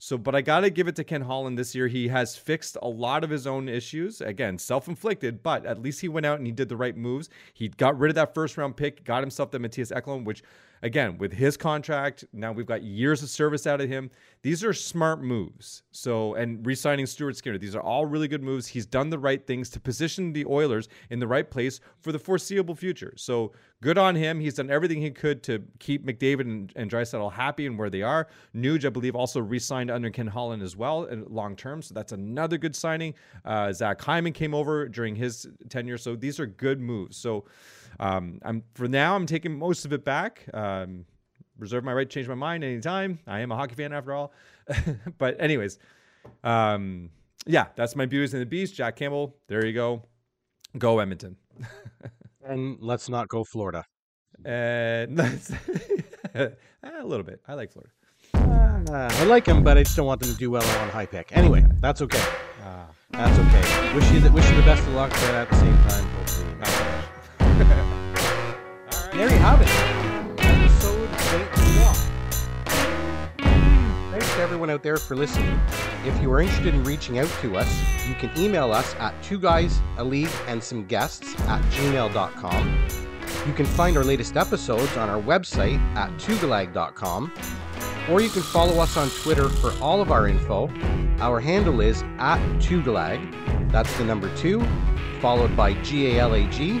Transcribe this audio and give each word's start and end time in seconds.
So, 0.00 0.16
but 0.16 0.34
I 0.34 0.42
got 0.42 0.60
to 0.60 0.70
give 0.70 0.86
it 0.86 0.94
to 0.96 1.04
Ken 1.04 1.22
Holland 1.22 1.58
this 1.58 1.74
year. 1.74 1.88
He 1.88 2.06
has 2.08 2.36
fixed 2.36 2.76
a 2.82 2.88
lot 2.88 3.24
of 3.24 3.30
his 3.30 3.48
own 3.48 3.68
issues. 3.68 4.20
Again, 4.20 4.56
self 4.56 4.86
inflicted, 4.86 5.42
but 5.42 5.66
at 5.66 5.82
least 5.82 6.00
he 6.00 6.08
went 6.08 6.24
out 6.24 6.38
and 6.38 6.46
he 6.46 6.52
did 6.52 6.68
the 6.68 6.76
right 6.76 6.96
moves. 6.96 7.30
He 7.52 7.68
got 7.68 7.98
rid 7.98 8.10
of 8.10 8.14
that 8.14 8.32
first 8.32 8.56
round 8.56 8.76
pick, 8.76 9.02
got 9.02 9.22
himself 9.22 9.50
the 9.50 9.58
Mattias 9.58 9.90
Ekholm, 9.90 10.24
which, 10.24 10.44
again, 10.82 11.18
with 11.18 11.32
his 11.32 11.56
contract, 11.56 12.24
now 12.32 12.52
we've 12.52 12.66
got 12.66 12.82
years 12.82 13.22
of 13.22 13.28
service 13.28 13.66
out 13.66 13.80
of 13.80 13.88
him. 13.88 14.10
These 14.42 14.62
are 14.62 14.72
smart 14.72 15.22
moves. 15.22 15.82
So, 15.90 16.34
and 16.34 16.64
re 16.64 16.74
signing 16.74 17.06
Stuart 17.06 17.36
Skinner, 17.36 17.58
these 17.58 17.74
are 17.74 17.82
all 17.82 18.06
really 18.06 18.28
good 18.28 18.42
moves. 18.42 18.66
He's 18.66 18.86
done 18.86 19.10
the 19.10 19.18
right 19.18 19.44
things 19.46 19.68
to 19.70 19.80
position 19.80 20.32
the 20.32 20.44
Oilers 20.46 20.88
in 21.10 21.18
the 21.18 21.26
right 21.26 21.50
place 21.50 21.80
for 22.00 22.12
the 22.12 22.18
foreseeable 22.18 22.74
future. 22.74 23.12
So, 23.16 23.52
good 23.82 23.98
on 23.98 24.14
him. 24.14 24.40
He's 24.40 24.54
done 24.54 24.70
everything 24.70 25.00
he 25.00 25.10
could 25.10 25.42
to 25.44 25.62
keep 25.78 26.06
McDavid 26.06 26.42
and, 26.42 26.72
and 26.76 26.90
Draisaitl 26.90 27.32
happy 27.32 27.66
and 27.66 27.78
where 27.78 27.90
they 27.90 28.02
are. 28.02 28.28
Nuge, 28.54 28.84
I 28.84 28.90
believe, 28.90 29.16
also 29.16 29.40
re 29.40 29.58
signed 29.58 29.90
under 29.90 30.10
Ken 30.10 30.26
Holland 30.26 30.62
as 30.62 30.76
well 30.76 31.04
in 31.04 31.24
long 31.28 31.56
term. 31.56 31.82
So, 31.82 31.94
that's 31.94 32.12
another 32.12 32.58
good 32.58 32.76
signing. 32.76 33.14
Uh, 33.44 33.72
Zach 33.72 34.00
Hyman 34.00 34.32
came 34.32 34.54
over 34.54 34.88
during 34.88 35.16
his 35.16 35.48
tenure. 35.68 35.98
So, 35.98 36.14
these 36.14 36.38
are 36.38 36.46
good 36.46 36.80
moves. 36.80 37.16
So, 37.16 37.44
um, 38.00 38.40
I'm 38.42 38.62
for 38.74 38.88
now, 38.88 39.14
I'm 39.14 39.26
taking 39.26 39.58
most 39.58 39.84
of 39.84 39.92
it 39.92 40.04
back. 40.04 40.44
Um, 40.52 41.04
reserve 41.58 41.84
my 41.84 41.92
right 41.92 42.08
to 42.08 42.14
change 42.14 42.28
my 42.28 42.34
mind 42.34 42.64
anytime. 42.64 43.18
I 43.26 43.40
am 43.40 43.52
a 43.52 43.56
hockey 43.56 43.74
fan 43.74 43.92
after 43.92 44.12
all. 44.12 44.32
but 45.18 45.40
anyways, 45.40 45.78
um, 46.44 47.10
yeah, 47.46 47.66
that's 47.76 47.96
my 47.96 48.06
beauties 48.06 48.34
and 48.34 48.42
the 48.42 48.46
beast. 48.46 48.74
Jack 48.74 48.96
Campbell. 48.96 49.36
There 49.48 49.64
you 49.64 49.72
go. 49.72 50.02
Go 50.76 50.98
Edmonton. 50.98 51.36
And 52.48 52.78
let's 52.80 53.10
not 53.10 53.28
go 53.28 53.44
Florida. 53.44 53.84
That's 54.42 55.50
a 56.34 56.50
little 57.04 57.24
bit. 57.24 57.40
I 57.46 57.52
like 57.52 57.70
Florida. 57.70 57.92
Uh, 58.90 59.08
I 59.12 59.24
like 59.24 59.44
him, 59.44 59.62
but 59.62 59.76
I 59.76 59.82
just 59.82 59.96
don't 59.96 60.06
want 60.06 60.22
them 60.22 60.32
to 60.32 60.36
do 60.36 60.50
well 60.50 60.66
on 60.80 60.88
high 60.88 61.04
pick. 61.04 61.36
Anyway, 61.36 61.66
that's 61.80 62.00
okay. 62.00 62.22
Ah. 62.62 62.86
That's 63.10 63.38
okay. 63.38 63.94
Wish 63.94 64.10
you 64.12 64.20
the, 64.20 64.32
wish 64.32 64.48
you 64.48 64.56
the 64.56 64.62
best 64.62 64.82
of 64.86 64.94
luck, 64.94 65.10
but 65.10 65.34
at 65.34 65.50
the 65.50 65.56
same 65.56 65.76
time, 65.76 66.04
hopefully. 66.10 66.97
There 69.18 69.28
you 69.28 69.38
have 69.38 69.60
it. 69.60 69.68
Episode. 70.44 71.08
Thanks 74.12 74.34
to 74.36 74.40
everyone 74.40 74.70
out 74.70 74.84
there 74.84 74.96
for 74.96 75.16
listening. 75.16 75.60
If 76.04 76.22
you 76.22 76.30
are 76.30 76.40
interested 76.40 76.72
in 76.72 76.84
reaching 76.84 77.18
out 77.18 77.28
to 77.40 77.56
us, 77.56 77.68
you 78.06 78.14
can 78.14 78.30
email 78.38 78.70
us 78.70 78.94
at 79.00 79.20
two 79.24 79.40
guys, 79.40 79.80
a 79.96 80.04
league, 80.04 80.30
and 80.46 80.62
some 80.62 80.86
guests 80.86 81.34
at 81.48 81.60
gmail.com. 81.72 82.86
You 83.44 83.52
can 83.54 83.66
find 83.66 83.96
our 83.96 84.04
latest 84.04 84.36
episodes 84.36 84.96
on 84.96 85.10
our 85.10 85.20
website 85.20 85.80
at 85.96 86.12
tugalag.com, 86.12 87.32
or 88.08 88.20
you 88.20 88.28
can 88.28 88.42
follow 88.42 88.80
us 88.80 88.96
on 88.96 89.10
Twitter 89.24 89.48
for 89.48 89.72
all 89.82 90.00
of 90.00 90.12
our 90.12 90.28
info. 90.28 90.70
Our 91.18 91.40
handle 91.40 91.80
is 91.80 92.04
at 92.18 92.38
tugalag. 92.60 93.72
That's 93.72 93.92
the 93.98 94.04
number 94.04 94.32
two, 94.36 94.64
followed 95.20 95.56
by 95.56 95.72
G 95.82 96.12
A 96.12 96.20
L 96.20 96.36
A 96.36 96.46
G. 96.46 96.80